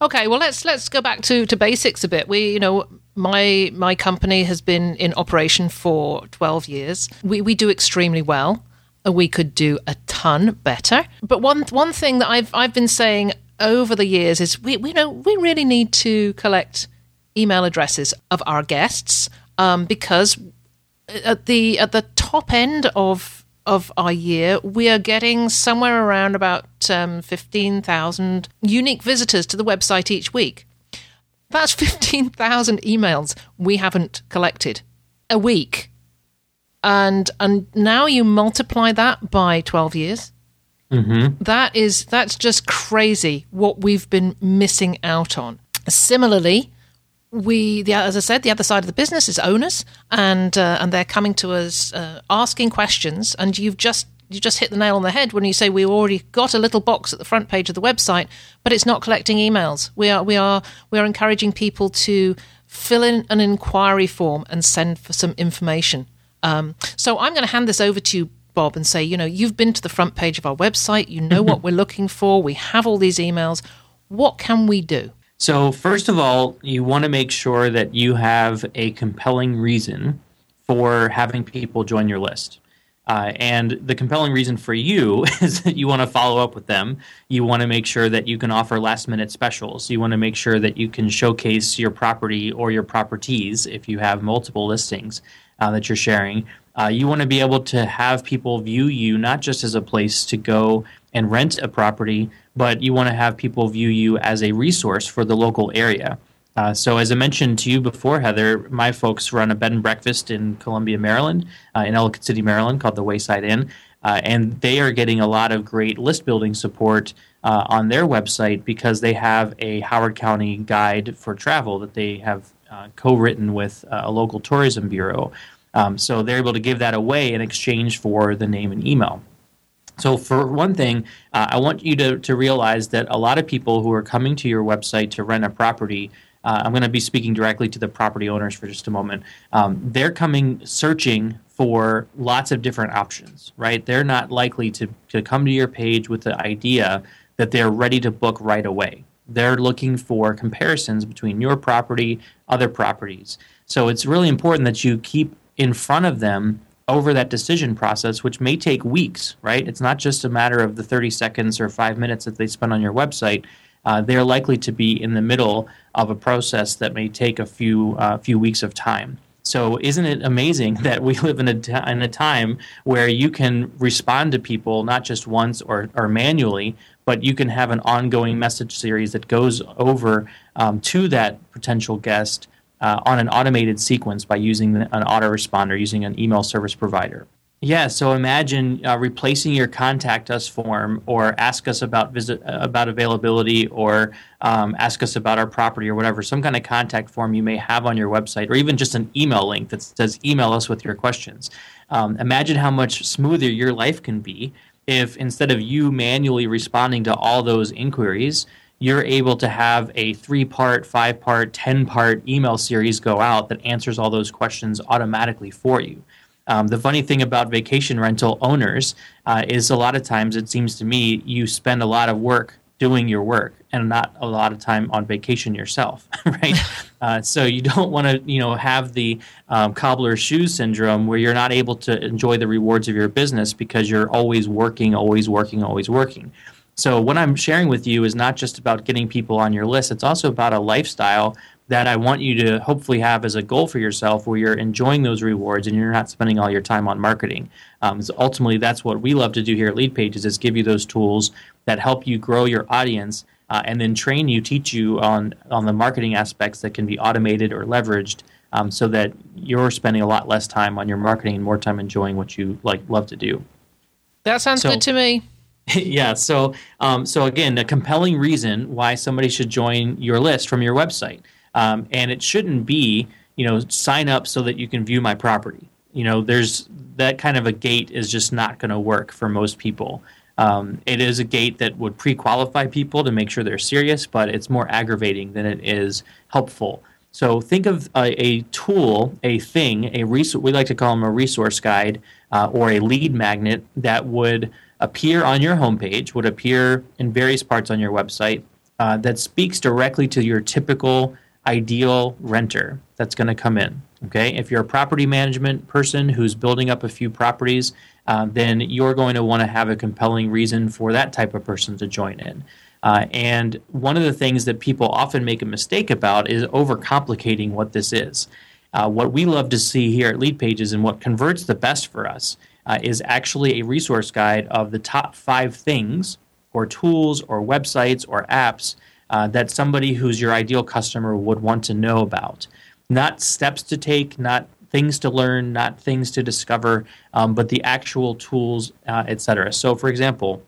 Okay, 0.00 0.28
well 0.28 0.38
let's 0.38 0.64
let's 0.64 0.88
go 0.88 1.02
back 1.02 1.20
to, 1.22 1.44
to 1.46 1.56
basics 1.56 2.04
a 2.04 2.08
bit. 2.08 2.26
We, 2.26 2.52
you 2.52 2.60
know, 2.60 2.86
my 3.14 3.70
my 3.74 3.94
company 3.94 4.44
has 4.44 4.60
been 4.60 4.94
in 4.96 5.12
operation 5.14 5.68
for 5.68 6.26
12 6.28 6.68
years. 6.68 7.08
We 7.22 7.40
we 7.42 7.54
do 7.54 7.68
extremely 7.68 8.22
well. 8.22 8.64
We 9.04 9.28
could 9.28 9.54
do 9.54 9.78
a 9.86 9.96
ton 10.06 10.58
better. 10.62 11.06
But 11.22 11.42
one 11.42 11.62
one 11.70 11.92
thing 11.92 12.18
that 12.18 12.28
I've 12.30 12.50
I've 12.54 12.72
been 12.72 12.88
saying 12.88 13.32
over 13.60 13.94
the 13.96 14.06
years 14.06 14.40
is 14.40 14.60
we, 14.62 14.76
we 14.76 14.92
know 14.92 15.10
we 15.10 15.36
really 15.36 15.64
need 15.64 15.92
to 15.92 16.32
collect 16.34 16.88
email 17.36 17.64
addresses 17.64 18.14
of 18.30 18.42
our 18.46 18.62
guests 18.62 19.28
um, 19.58 19.84
because 19.84 20.38
at 21.08 21.46
the 21.46 21.78
at 21.78 21.92
the 21.92 22.02
top 22.16 22.52
end 22.52 22.90
of 22.94 23.44
of 23.66 23.92
our 23.96 24.12
year, 24.12 24.58
we 24.60 24.88
are 24.88 24.98
getting 24.98 25.48
somewhere 25.48 26.04
around 26.04 26.34
about 26.34 26.66
um, 26.90 27.22
fifteen 27.22 27.82
thousand 27.82 28.48
unique 28.62 29.02
visitors 29.02 29.46
to 29.46 29.56
the 29.56 29.64
website 29.64 30.10
each 30.10 30.32
week. 30.32 30.66
That's 31.50 31.72
fifteen 31.72 32.30
thousand 32.30 32.82
emails 32.82 33.36
we 33.56 33.76
haven't 33.76 34.22
collected 34.28 34.82
a 35.30 35.38
week, 35.38 35.90
and 36.82 37.30
and 37.40 37.66
now 37.74 38.06
you 38.06 38.24
multiply 38.24 38.92
that 38.92 39.30
by 39.30 39.60
twelve 39.60 39.94
years 39.94 40.32
Mm-hmm. 40.90 41.42
That 41.42 41.76
is 41.76 42.04
that's 42.06 42.36
just 42.36 42.66
crazy 42.66 43.46
what 43.50 43.82
we've 43.82 44.08
been 44.08 44.36
missing 44.40 44.98
out 45.02 45.36
on. 45.36 45.60
Similarly, 45.88 46.72
we 47.30 47.82
the 47.82 47.94
as 47.94 48.16
I 48.16 48.20
said, 48.20 48.42
the 48.42 48.50
other 48.50 48.64
side 48.64 48.82
of 48.82 48.86
the 48.86 48.92
business 48.92 49.28
is 49.28 49.38
owners, 49.38 49.84
and 50.10 50.56
uh, 50.56 50.78
and 50.80 50.92
they're 50.92 51.04
coming 51.04 51.34
to 51.34 51.52
us 51.52 51.92
uh, 51.92 52.20
asking 52.30 52.70
questions, 52.70 53.34
and 53.34 53.58
you've 53.58 53.76
just 53.76 54.06
you 54.30 54.40
just 54.40 54.58
hit 54.58 54.70
the 54.70 54.76
nail 54.76 54.96
on 54.96 55.02
the 55.02 55.10
head 55.10 55.32
when 55.32 55.44
you 55.44 55.52
say 55.52 55.70
we've 55.70 55.88
already 55.88 56.22
got 56.32 56.54
a 56.54 56.58
little 56.58 56.80
box 56.80 57.12
at 57.12 57.18
the 57.18 57.24
front 57.24 57.48
page 57.48 57.68
of 57.68 57.74
the 57.74 57.80
website, 57.80 58.28
but 58.62 58.72
it's 58.72 58.86
not 58.86 59.02
collecting 59.02 59.38
emails. 59.38 59.90
We 59.96 60.10
are 60.10 60.22
we 60.22 60.36
are 60.36 60.62
we 60.90 60.98
are 60.98 61.04
encouraging 61.04 61.52
people 61.52 61.88
to 61.90 62.36
fill 62.66 63.02
in 63.02 63.26
an 63.30 63.40
inquiry 63.40 64.06
form 64.06 64.44
and 64.50 64.64
send 64.64 64.98
for 64.98 65.12
some 65.12 65.32
information. 65.38 66.06
Um, 66.42 66.74
so 66.96 67.18
I'm 67.18 67.32
going 67.32 67.44
to 67.44 67.50
hand 67.50 67.66
this 67.66 67.80
over 67.80 67.98
to 67.98 68.18
you, 68.18 68.30
Bob 68.54 68.76
and 68.76 68.86
say, 68.86 69.02
you 69.02 69.16
know, 69.16 69.24
you've 69.24 69.56
been 69.56 69.72
to 69.72 69.82
the 69.82 69.88
front 69.88 70.14
page 70.14 70.38
of 70.38 70.46
our 70.46 70.54
website, 70.54 71.08
you 71.08 71.20
know 71.20 71.42
what 71.50 71.62
we're 71.62 71.70
looking 71.74 72.08
for, 72.08 72.42
we 72.42 72.54
have 72.54 72.86
all 72.86 72.98
these 72.98 73.18
emails. 73.18 73.62
What 74.08 74.38
can 74.38 74.66
we 74.66 74.80
do? 74.80 75.12
So, 75.40 75.70
first 75.70 76.08
of 76.08 76.18
all, 76.18 76.58
you 76.62 76.82
want 76.82 77.04
to 77.04 77.08
make 77.08 77.30
sure 77.30 77.70
that 77.70 77.94
you 77.94 78.16
have 78.16 78.64
a 78.74 78.90
compelling 78.90 79.54
reason 79.54 80.20
for 80.66 81.08
having 81.10 81.44
people 81.44 81.84
join 81.84 82.08
your 82.08 82.18
list. 82.18 82.58
Uh, 83.06 83.32
and 83.36 83.78
the 83.84 83.94
compelling 83.94 84.32
reason 84.32 84.56
for 84.56 84.74
you 84.74 85.24
is 85.40 85.62
that 85.62 85.76
you 85.76 85.86
want 85.86 86.02
to 86.02 86.08
follow 86.08 86.42
up 86.42 86.56
with 86.56 86.66
them. 86.66 86.98
You 87.28 87.44
want 87.44 87.62
to 87.62 87.68
make 87.68 87.86
sure 87.86 88.08
that 88.08 88.26
you 88.26 88.36
can 88.36 88.50
offer 88.50 88.80
last 88.80 89.06
minute 89.06 89.30
specials. 89.30 89.88
You 89.88 90.00
want 90.00 90.10
to 90.10 90.16
make 90.16 90.34
sure 90.34 90.58
that 90.58 90.76
you 90.76 90.88
can 90.88 91.08
showcase 91.08 91.78
your 91.78 91.92
property 91.92 92.50
or 92.50 92.72
your 92.72 92.82
properties 92.82 93.64
if 93.64 93.88
you 93.88 94.00
have 94.00 94.22
multiple 94.22 94.66
listings 94.66 95.22
uh, 95.60 95.70
that 95.70 95.88
you're 95.88 95.96
sharing. 95.96 96.46
Uh, 96.76 96.88
you 96.88 97.06
want 97.06 97.20
to 97.20 97.26
be 97.26 97.40
able 97.40 97.60
to 97.60 97.86
have 97.86 98.24
people 98.24 98.60
view 98.60 98.86
you 98.86 99.16
not 99.16 99.40
just 99.40 99.62
as 99.62 99.76
a 99.76 99.82
place 99.82 100.26
to 100.26 100.36
go 100.36 100.84
and 101.12 101.30
rent 101.30 101.58
a 101.58 101.68
property, 101.68 102.30
but 102.58 102.82
you 102.82 102.92
want 102.92 103.08
to 103.08 103.14
have 103.14 103.36
people 103.36 103.68
view 103.68 103.88
you 103.88 104.18
as 104.18 104.42
a 104.42 104.52
resource 104.52 105.06
for 105.06 105.24
the 105.24 105.36
local 105.36 105.70
area. 105.74 106.18
Uh, 106.56 106.74
so, 106.74 106.96
as 106.98 107.12
I 107.12 107.14
mentioned 107.14 107.60
to 107.60 107.70
you 107.70 107.80
before, 107.80 108.18
Heather, 108.18 108.68
my 108.68 108.90
folks 108.90 109.32
run 109.32 109.52
a 109.52 109.54
bed 109.54 109.70
and 109.70 109.82
breakfast 109.82 110.28
in 110.28 110.56
Columbia, 110.56 110.98
Maryland, 110.98 111.46
uh, 111.76 111.84
in 111.86 111.94
Ellicott 111.94 112.24
City, 112.24 112.42
Maryland, 112.42 112.80
called 112.80 112.96
the 112.96 113.02
Wayside 113.04 113.44
Inn. 113.44 113.70
Uh, 114.02 114.20
and 114.24 114.60
they 114.60 114.80
are 114.80 114.90
getting 114.90 115.20
a 115.20 115.26
lot 115.26 115.52
of 115.52 115.64
great 115.64 115.98
list 115.98 116.24
building 116.24 116.54
support 116.54 117.14
uh, 117.44 117.64
on 117.68 117.88
their 117.88 118.04
website 118.04 118.64
because 118.64 119.00
they 119.00 119.12
have 119.12 119.54
a 119.60 119.80
Howard 119.80 120.16
County 120.16 120.56
guide 120.56 121.16
for 121.16 121.34
travel 121.34 121.78
that 121.78 121.94
they 121.94 122.18
have 122.18 122.52
uh, 122.70 122.88
co 122.96 123.14
written 123.14 123.54
with 123.54 123.84
uh, 123.90 124.02
a 124.04 124.10
local 124.10 124.40
tourism 124.40 124.88
bureau. 124.88 125.32
Um, 125.74 125.96
so 125.96 126.22
they're 126.22 126.38
able 126.38 126.52
to 126.54 126.60
give 126.60 126.80
that 126.80 126.94
away 126.94 127.32
in 127.32 127.40
exchange 127.40 128.00
for 128.00 128.34
the 128.34 128.46
name 128.46 128.72
and 128.72 128.86
email. 128.86 129.22
So, 129.98 130.16
for 130.16 130.46
one 130.46 130.74
thing, 130.74 131.04
uh, 131.32 131.48
I 131.50 131.58
want 131.58 131.84
you 131.84 131.96
to, 131.96 132.18
to 132.18 132.36
realize 132.36 132.88
that 132.88 133.06
a 133.10 133.18
lot 133.18 133.38
of 133.38 133.46
people 133.46 133.82
who 133.82 133.92
are 133.92 134.02
coming 134.02 134.36
to 134.36 134.48
your 134.48 134.62
website 134.62 135.10
to 135.12 135.24
rent 135.24 135.44
a 135.44 135.50
property, 135.50 136.10
uh, 136.44 136.62
I'm 136.64 136.72
going 136.72 136.82
to 136.82 136.88
be 136.88 137.00
speaking 137.00 137.34
directly 137.34 137.68
to 137.68 137.78
the 137.78 137.88
property 137.88 138.28
owners 138.28 138.54
for 138.54 138.68
just 138.68 138.86
a 138.86 138.90
moment. 138.90 139.24
Um, 139.52 139.80
they're 139.82 140.12
coming 140.12 140.60
searching 140.64 141.38
for 141.48 142.06
lots 142.16 142.52
of 142.52 142.62
different 142.62 142.92
options, 142.92 143.52
right? 143.56 143.84
They're 143.84 144.04
not 144.04 144.30
likely 144.30 144.70
to, 144.72 144.88
to 145.08 145.20
come 145.20 145.44
to 145.44 145.50
your 145.50 145.66
page 145.66 146.08
with 146.08 146.22
the 146.22 146.40
idea 146.40 147.02
that 147.36 147.50
they're 147.50 147.70
ready 147.70 147.98
to 148.00 148.12
book 148.12 148.38
right 148.40 148.64
away. 148.64 149.04
They're 149.26 149.56
looking 149.56 149.96
for 149.96 150.32
comparisons 150.32 151.04
between 151.04 151.40
your 151.40 151.56
property, 151.56 152.20
other 152.46 152.68
properties. 152.68 153.36
So, 153.66 153.88
it's 153.88 154.06
really 154.06 154.28
important 154.28 154.64
that 154.64 154.84
you 154.84 154.98
keep 154.98 155.34
in 155.56 155.72
front 155.72 156.06
of 156.06 156.20
them 156.20 156.60
over 156.88 157.12
that 157.12 157.28
decision 157.28 157.74
process, 157.74 158.24
which 158.24 158.40
may 158.40 158.56
take 158.56 158.84
weeks, 158.84 159.36
right? 159.42 159.68
It's 159.68 159.80
not 159.80 159.98
just 159.98 160.24
a 160.24 160.28
matter 160.28 160.58
of 160.58 160.76
the 160.76 160.82
30 160.82 161.10
seconds 161.10 161.60
or 161.60 161.68
five 161.68 161.98
minutes 161.98 162.24
that 162.24 162.36
they 162.36 162.46
spend 162.46 162.72
on 162.72 162.80
your 162.80 162.92
website. 162.92 163.44
Uh, 163.84 164.00
they're 164.00 164.24
likely 164.24 164.56
to 164.56 164.72
be 164.72 165.00
in 165.00 165.14
the 165.14 165.22
middle 165.22 165.68
of 165.94 166.10
a 166.10 166.14
process 166.14 166.74
that 166.76 166.94
may 166.94 167.08
take 167.08 167.38
a 167.38 167.46
few 167.46 167.94
uh, 167.98 168.18
few 168.18 168.38
weeks 168.38 168.62
of 168.62 168.74
time. 168.74 169.18
So, 169.44 169.78
isn't 169.80 170.04
it 170.04 170.22
amazing 170.22 170.74
that 170.82 171.02
we 171.02 171.14
live 171.20 171.38
in 171.40 171.48
a, 171.48 171.54
t- 171.54 171.72
in 171.72 172.02
a 172.02 172.08
time 172.08 172.58
where 172.84 173.08
you 173.08 173.30
can 173.30 173.72
respond 173.78 174.32
to 174.32 174.38
people 174.38 174.84
not 174.84 175.04
just 175.04 175.26
once 175.26 175.62
or, 175.62 175.88
or 175.94 176.08
manually, 176.08 176.76
but 177.04 177.22
you 177.22 177.34
can 177.34 177.48
have 177.48 177.70
an 177.70 177.80
ongoing 177.80 178.38
message 178.38 178.76
series 178.76 179.12
that 179.12 179.28
goes 179.28 179.62
over 179.78 180.30
um, 180.56 180.80
to 180.80 181.08
that 181.08 181.38
potential 181.52 181.96
guest 181.96 182.48
uh, 182.80 183.00
on 183.04 183.18
an 183.18 183.28
automated 183.28 183.80
sequence 183.80 184.24
by 184.24 184.36
using 184.36 184.76
an 184.76 185.02
autoresponder, 185.04 185.78
using 185.78 186.04
an 186.04 186.18
email 186.18 186.42
service 186.42 186.74
provider. 186.74 187.26
Yeah, 187.60 187.88
so 187.88 188.12
imagine 188.12 188.86
uh, 188.86 188.96
replacing 188.98 189.52
your 189.52 189.66
contact 189.66 190.30
us 190.30 190.46
form 190.46 191.02
or 191.06 191.34
ask 191.38 191.66
us 191.66 191.82
about 191.82 192.12
visit 192.12 192.40
uh, 192.46 192.58
about 192.60 192.88
availability 192.88 193.66
or 193.68 194.12
um, 194.42 194.76
ask 194.78 195.02
us 195.02 195.16
about 195.16 195.40
our 195.40 195.46
property 195.48 195.88
or 195.88 195.96
whatever, 195.96 196.22
some 196.22 196.40
kind 196.40 196.54
of 196.54 196.62
contact 196.62 197.10
form 197.10 197.34
you 197.34 197.42
may 197.42 197.56
have 197.56 197.84
on 197.84 197.96
your 197.96 198.08
website 198.08 198.48
or 198.48 198.54
even 198.54 198.76
just 198.76 198.94
an 198.94 199.10
email 199.16 199.48
link 199.48 199.70
that 199.70 199.82
says 199.82 200.20
email 200.24 200.52
us 200.52 200.68
with 200.68 200.84
your 200.84 200.94
questions. 200.94 201.50
Um, 201.90 202.16
imagine 202.18 202.56
how 202.56 202.70
much 202.70 203.04
smoother 203.04 203.50
your 203.50 203.72
life 203.72 204.04
can 204.04 204.20
be 204.20 204.52
if 204.86 205.16
instead 205.16 205.50
of 205.50 205.60
you 205.60 205.90
manually 205.90 206.46
responding 206.46 207.02
to 207.04 207.14
all 207.14 207.42
those 207.42 207.72
inquiries, 207.72 208.46
you're 208.78 209.02
able 209.02 209.36
to 209.36 209.48
have 209.48 209.90
a 209.94 210.14
three 210.14 210.44
part, 210.44 210.86
five 210.86 211.20
part, 211.20 211.52
10 211.52 211.86
part 211.86 212.26
email 212.28 212.56
series 212.56 213.00
go 213.00 213.20
out 213.20 213.48
that 213.48 213.64
answers 213.64 213.98
all 213.98 214.10
those 214.10 214.30
questions 214.30 214.80
automatically 214.88 215.50
for 215.50 215.80
you. 215.80 216.02
Um, 216.46 216.68
the 216.68 216.78
funny 216.78 217.02
thing 217.02 217.20
about 217.20 217.50
vacation 217.50 218.00
rental 218.00 218.38
owners 218.40 218.94
uh, 219.26 219.44
is 219.48 219.70
a 219.70 219.76
lot 219.76 219.94
of 219.94 220.02
times 220.02 220.34
it 220.34 220.48
seems 220.48 220.76
to 220.76 220.84
me 220.84 221.22
you 221.26 221.46
spend 221.46 221.82
a 221.82 221.86
lot 221.86 222.08
of 222.08 222.18
work 222.18 222.54
doing 222.78 223.08
your 223.08 223.22
work 223.22 223.54
and 223.72 223.88
not 223.88 224.16
a 224.20 224.26
lot 224.26 224.52
of 224.52 224.58
time 224.58 224.90
on 224.92 225.04
vacation 225.04 225.54
yourself, 225.54 226.08
right? 226.26 226.56
uh, 227.00 227.20
so 227.20 227.44
you 227.44 227.60
don't 227.60 227.90
want 227.90 228.06
to, 228.06 228.22
you 228.30 228.38
know, 228.38 228.54
have 228.54 228.92
the 228.92 229.18
um, 229.48 229.74
cobbler's 229.74 230.20
shoes 230.20 230.54
syndrome 230.54 231.06
where 231.06 231.18
you're 231.18 231.34
not 231.34 231.52
able 231.52 231.74
to 231.74 232.02
enjoy 232.02 232.36
the 232.36 232.46
rewards 232.46 232.88
of 232.88 232.94
your 232.94 233.08
business 233.08 233.52
because 233.52 233.90
you're 233.90 234.08
always 234.10 234.48
working, 234.48 234.94
always 234.94 235.28
working, 235.28 235.62
always 235.62 235.90
working. 235.90 236.32
So, 236.78 237.00
what 237.00 237.18
I'm 237.18 237.34
sharing 237.34 237.66
with 237.66 237.88
you 237.88 238.04
is 238.04 238.14
not 238.14 238.36
just 238.36 238.56
about 238.56 238.84
getting 238.84 239.08
people 239.08 239.36
on 239.36 239.52
your 239.52 239.66
list, 239.66 239.90
it's 239.90 240.04
also 240.04 240.28
about 240.28 240.52
a 240.52 240.60
lifestyle 240.60 241.36
that 241.66 241.88
I 241.88 241.96
want 241.96 242.20
you 242.20 242.36
to 242.36 242.60
hopefully 242.60 243.00
have 243.00 243.24
as 243.24 243.34
a 243.34 243.42
goal 243.42 243.66
for 243.66 243.80
yourself 243.80 244.28
where 244.28 244.38
you're 244.38 244.54
enjoying 244.54 245.02
those 245.02 245.20
rewards 245.20 245.66
and 245.66 245.74
you're 245.74 245.90
not 245.90 246.08
spending 246.08 246.38
all 246.38 246.48
your 246.48 246.60
time 246.60 246.86
on 246.86 247.00
marketing. 247.00 247.50
Um, 247.82 248.00
so 248.00 248.14
ultimately, 248.16 248.58
that's 248.58 248.84
what 248.84 249.00
we 249.00 249.12
love 249.12 249.32
to 249.32 249.42
do 249.42 249.56
here 249.56 249.66
at 249.66 249.74
Lead 249.74 249.92
Pages 249.92 250.24
is 250.24 250.38
give 250.38 250.56
you 250.56 250.62
those 250.62 250.86
tools 250.86 251.32
that 251.64 251.80
help 251.80 252.06
you 252.06 252.16
grow 252.16 252.44
your 252.44 252.64
audience 252.68 253.24
uh, 253.50 253.60
and 253.64 253.80
then 253.80 253.92
train 253.92 254.28
you, 254.28 254.40
teach 254.40 254.72
you 254.72 255.00
on 255.00 255.34
on 255.50 255.66
the 255.66 255.72
marketing 255.72 256.14
aspects 256.14 256.60
that 256.60 256.74
can 256.74 256.86
be 256.86 256.96
automated 257.00 257.52
or 257.52 257.64
leveraged, 257.64 258.22
um, 258.52 258.70
so 258.70 258.86
that 258.86 259.12
you're 259.34 259.72
spending 259.72 260.02
a 260.02 260.06
lot 260.06 260.28
less 260.28 260.46
time 260.46 260.78
on 260.78 260.86
your 260.86 260.96
marketing 260.96 261.34
and 261.34 261.42
more 261.42 261.58
time 261.58 261.80
enjoying 261.80 262.16
what 262.16 262.38
you 262.38 262.56
like 262.62 262.80
love 262.88 263.08
to 263.08 263.16
do. 263.16 263.44
That 264.22 264.40
sounds 264.42 264.62
so, 264.62 264.70
good 264.70 264.82
to 264.82 264.92
me. 264.92 265.24
yeah. 265.74 266.14
So 266.14 266.54
um, 266.80 267.04
so 267.04 267.24
again, 267.24 267.58
a 267.58 267.64
compelling 267.64 268.18
reason 268.18 268.74
why 268.74 268.94
somebody 268.94 269.28
should 269.28 269.50
join 269.50 270.00
your 270.00 270.20
list 270.20 270.48
from 270.48 270.62
your 270.62 270.74
website, 270.74 271.20
um, 271.54 271.86
and 271.90 272.10
it 272.10 272.22
shouldn't 272.22 272.66
be 272.66 273.06
you 273.36 273.46
know 273.46 273.60
sign 273.68 274.08
up 274.08 274.26
so 274.26 274.42
that 274.42 274.58
you 274.58 274.68
can 274.68 274.84
view 274.84 275.00
my 275.00 275.14
property. 275.14 275.68
You 275.92 276.04
know, 276.04 276.22
there's 276.22 276.68
that 276.96 277.18
kind 277.18 277.36
of 277.36 277.46
a 277.46 277.52
gate 277.52 277.90
is 277.90 278.10
just 278.10 278.32
not 278.32 278.58
going 278.58 278.70
to 278.70 278.78
work 278.78 279.12
for 279.12 279.28
most 279.28 279.58
people. 279.58 280.02
Um, 280.36 280.80
it 280.86 281.00
is 281.00 281.18
a 281.18 281.24
gate 281.24 281.58
that 281.58 281.76
would 281.78 281.98
pre-qualify 281.98 282.68
people 282.68 283.02
to 283.02 283.10
make 283.10 283.28
sure 283.28 283.42
they're 283.42 283.58
serious, 283.58 284.06
but 284.06 284.28
it's 284.28 284.48
more 284.48 284.70
aggravating 284.70 285.32
than 285.32 285.46
it 285.46 285.60
is 285.66 286.04
helpful. 286.28 286.82
So 287.10 287.40
think 287.40 287.66
of 287.66 287.88
a, 287.96 288.24
a 288.24 288.42
tool, 288.52 289.18
a 289.24 289.40
thing, 289.40 289.96
a 289.96 290.04
resource. 290.04 290.40
We 290.42 290.52
like 290.52 290.68
to 290.68 290.76
call 290.76 290.94
them 290.94 291.02
a 291.02 291.10
resource 291.10 291.58
guide 291.58 292.00
uh, 292.30 292.50
or 292.52 292.70
a 292.70 292.78
lead 292.78 293.12
magnet 293.12 293.64
that 293.76 294.06
would 294.06 294.52
appear 294.80 295.24
on 295.24 295.42
your 295.42 295.56
homepage, 295.56 296.14
would 296.14 296.26
appear 296.26 296.84
in 296.98 297.12
various 297.12 297.42
parts 297.42 297.70
on 297.70 297.80
your 297.80 297.92
website 297.92 298.42
uh, 298.78 298.96
that 298.98 299.18
speaks 299.18 299.58
directly 299.60 300.06
to 300.08 300.24
your 300.24 300.40
typical 300.40 301.16
ideal 301.46 302.16
renter 302.20 302.80
that's 302.96 303.14
going 303.14 303.26
to 303.26 303.34
come 303.34 303.58
in. 303.58 303.82
Okay, 304.06 304.36
if 304.36 304.48
you're 304.48 304.60
a 304.60 304.64
property 304.64 305.06
management 305.06 305.66
person 305.66 306.08
who's 306.08 306.36
building 306.36 306.70
up 306.70 306.84
a 306.84 306.88
few 306.88 307.10
properties, 307.10 307.72
uh, 308.06 308.26
then 308.30 308.60
you're 308.60 308.94
going 308.94 309.16
to 309.16 309.24
want 309.24 309.40
to 309.40 309.46
have 309.46 309.68
a 309.68 309.74
compelling 309.74 310.30
reason 310.30 310.68
for 310.68 310.92
that 310.92 311.12
type 311.12 311.34
of 311.34 311.44
person 311.44 311.76
to 311.78 311.86
join 311.88 312.20
in. 312.20 312.44
Uh, 312.84 313.06
and 313.10 313.60
one 313.72 313.96
of 313.96 314.04
the 314.04 314.12
things 314.12 314.44
that 314.44 314.60
people 314.60 314.88
often 314.90 315.24
make 315.24 315.42
a 315.42 315.44
mistake 315.44 315.90
about 315.90 316.30
is 316.30 316.44
overcomplicating 316.44 317.50
what 317.50 317.72
this 317.72 317.92
is. 317.92 318.28
Uh, 318.72 318.88
what 318.88 319.12
we 319.12 319.24
love 319.24 319.48
to 319.48 319.58
see 319.58 319.90
here 319.90 320.08
at 320.10 320.18
Lead 320.18 320.38
Pages 320.38 320.72
and 320.72 320.84
what 320.84 321.00
converts 321.00 321.44
the 321.44 321.54
best 321.54 321.88
for 321.88 322.06
us 322.06 322.36
uh, 322.68 322.78
is 322.82 323.02
actually 323.06 323.58
a 323.58 323.64
resource 323.64 324.10
guide 324.10 324.46
of 324.48 324.70
the 324.70 324.78
top 324.78 325.14
five 325.14 325.56
things 325.56 326.18
or 326.52 326.66
tools 326.66 327.22
or 327.22 327.42
websites 327.42 328.04
or 328.06 328.24
apps 328.30 328.76
uh, 329.10 329.26
that 329.28 329.50
somebody 329.50 329.94
who's 329.94 330.20
your 330.20 330.32
ideal 330.32 330.62
customer 330.62 331.16
would 331.16 331.40
want 331.40 331.64
to 331.64 331.74
know 331.74 332.00
about. 332.00 332.46
Not 332.90 333.20
steps 333.20 333.62
to 333.64 333.76
take, 333.76 334.18
not 334.18 334.48
things 334.70 334.98
to 335.00 335.10
learn, 335.10 335.52
not 335.52 335.80
things 335.80 336.10
to 336.12 336.22
discover, 336.22 336.84
um, 337.14 337.34
but 337.34 337.48
the 337.48 337.62
actual 337.64 338.14
tools, 338.14 338.72
uh, 338.86 339.04
etc. 339.06 339.52
So, 339.52 339.74
for 339.74 339.88
example, 339.88 340.42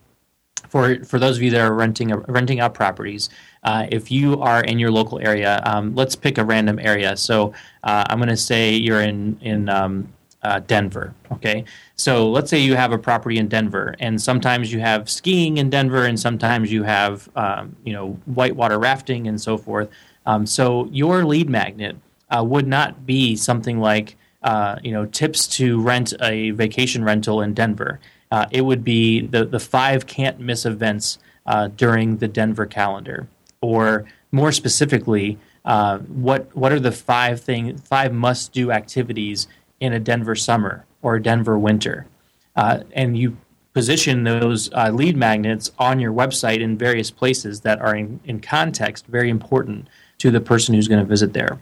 for 0.69 1.03
for 1.05 1.19
those 1.19 1.37
of 1.37 1.43
you 1.43 1.51
that 1.51 1.61
are 1.61 1.75
renting 1.75 2.15
renting 2.15 2.61
out 2.61 2.75
properties, 2.75 3.31
uh, 3.65 3.87
if 3.91 4.11
you 4.11 4.41
are 4.41 4.63
in 4.63 4.79
your 4.79 4.91
local 4.91 5.19
area, 5.19 5.63
um, 5.65 5.95
let's 5.95 6.15
pick 6.15 6.39
a 6.39 6.45
random 6.45 6.79
area. 6.79 7.17
So, 7.17 7.55
uh, 7.83 8.05
I'm 8.09 8.19
going 8.19 8.29
to 8.29 8.37
say 8.37 8.75
you're 8.75 9.01
in 9.01 9.39
in 9.41 9.69
um, 9.69 10.13
uh, 10.43 10.61
Denver. 10.61 11.15
Okay, 11.33 11.65
so 11.97 12.31
let's 12.31 12.51
say 12.51 12.59
you 12.59 12.77
have 12.77 12.93
a 12.93 12.99
property 12.99 13.39
in 13.39 13.49
Denver, 13.49 13.95
and 13.99 14.21
sometimes 14.21 14.73
you 14.73 14.81
have 14.81 15.11
skiing 15.11 15.59
in 15.59 15.71
Denver, 15.71 16.05
and 16.05 16.19
sometimes 16.19 16.73
you 16.73 16.83
have 16.83 17.29
um, 17.37 17.77
you 17.85 17.93
know 17.93 18.13
whitewater 18.27 18.79
rafting 18.79 19.27
and 19.27 19.41
so 19.41 19.59
forth. 19.59 19.89
Um, 20.27 20.47
so 20.47 20.87
your 20.93 21.25
lead 21.25 21.49
magnet 21.49 21.97
uh, 22.31 22.45
would 22.45 22.67
not 22.67 23.07
be 23.07 23.37
something 23.37 23.81
like 23.81 24.17
uh, 24.43 24.77
you 24.83 24.93
know 24.93 25.07
tips 25.07 25.47
to 25.49 25.81
rent 25.81 26.13
a 26.21 26.51
vacation 26.53 27.05
rental 27.05 27.43
in 27.43 27.55
Denver. 27.55 28.01
Uh, 28.31 28.47
it 28.51 28.63
would 28.63 28.85
be 28.85 29.27
the 29.27 29.45
the 29.45 29.61
five 29.61 30.07
can't 30.07 30.41
miss 30.41 30.65
events 30.65 31.19
uh, 31.47 31.69
during 31.69 32.19
the 32.19 32.29
Denver 32.29 32.67
calendar, 32.67 33.29
or 33.61 34.07
more 34.33 34.53
specifically, 34.53 35.39
uh, 35.65 35.99
what 35.99 36.55
what 36.57 36.73
are 36.73 36.81
the 36.81 36.93
five 36.93 37.41
thing 37.41 37.77
five 37.79 38.13
must 38.13 38.53
do 38.53 38.71
activities 38.71 39.47
in 39.81 39.93
a 39.93 40.01
Denver 40.01 40.35
summer 40.35 40.85
or 41.03 41.17
a 41.17 41.23
Denver 41.23 41.59
winter, 41.59 42.07
uh, 42.57 42.81
and 42.93 43.17
you 43.17 43.37
position 43.73 44.25
those 44.25 44.69
lead 44.91 45.17
magnets 45.17 45.71
on 45.79 46.01
your 46.01 46.13
website 46.13 46.61
in 46.61 46.77
various 46.77 47.11
places 47.11 47.61
that 47.61 47.81
are 47.81 47.95
in, 47.95 48.19
in 48.25 48.41
context 48.41 49.07
very 49.07 49.31
important 49.31 49.87
to 50.19 50.31
the 50.31 50.41
person 50.41 50.75
who's 50.75 50.89
going 50.89 50.99
to 50.99 51.07
visit 51.07 51.33
there. 51.33 51.59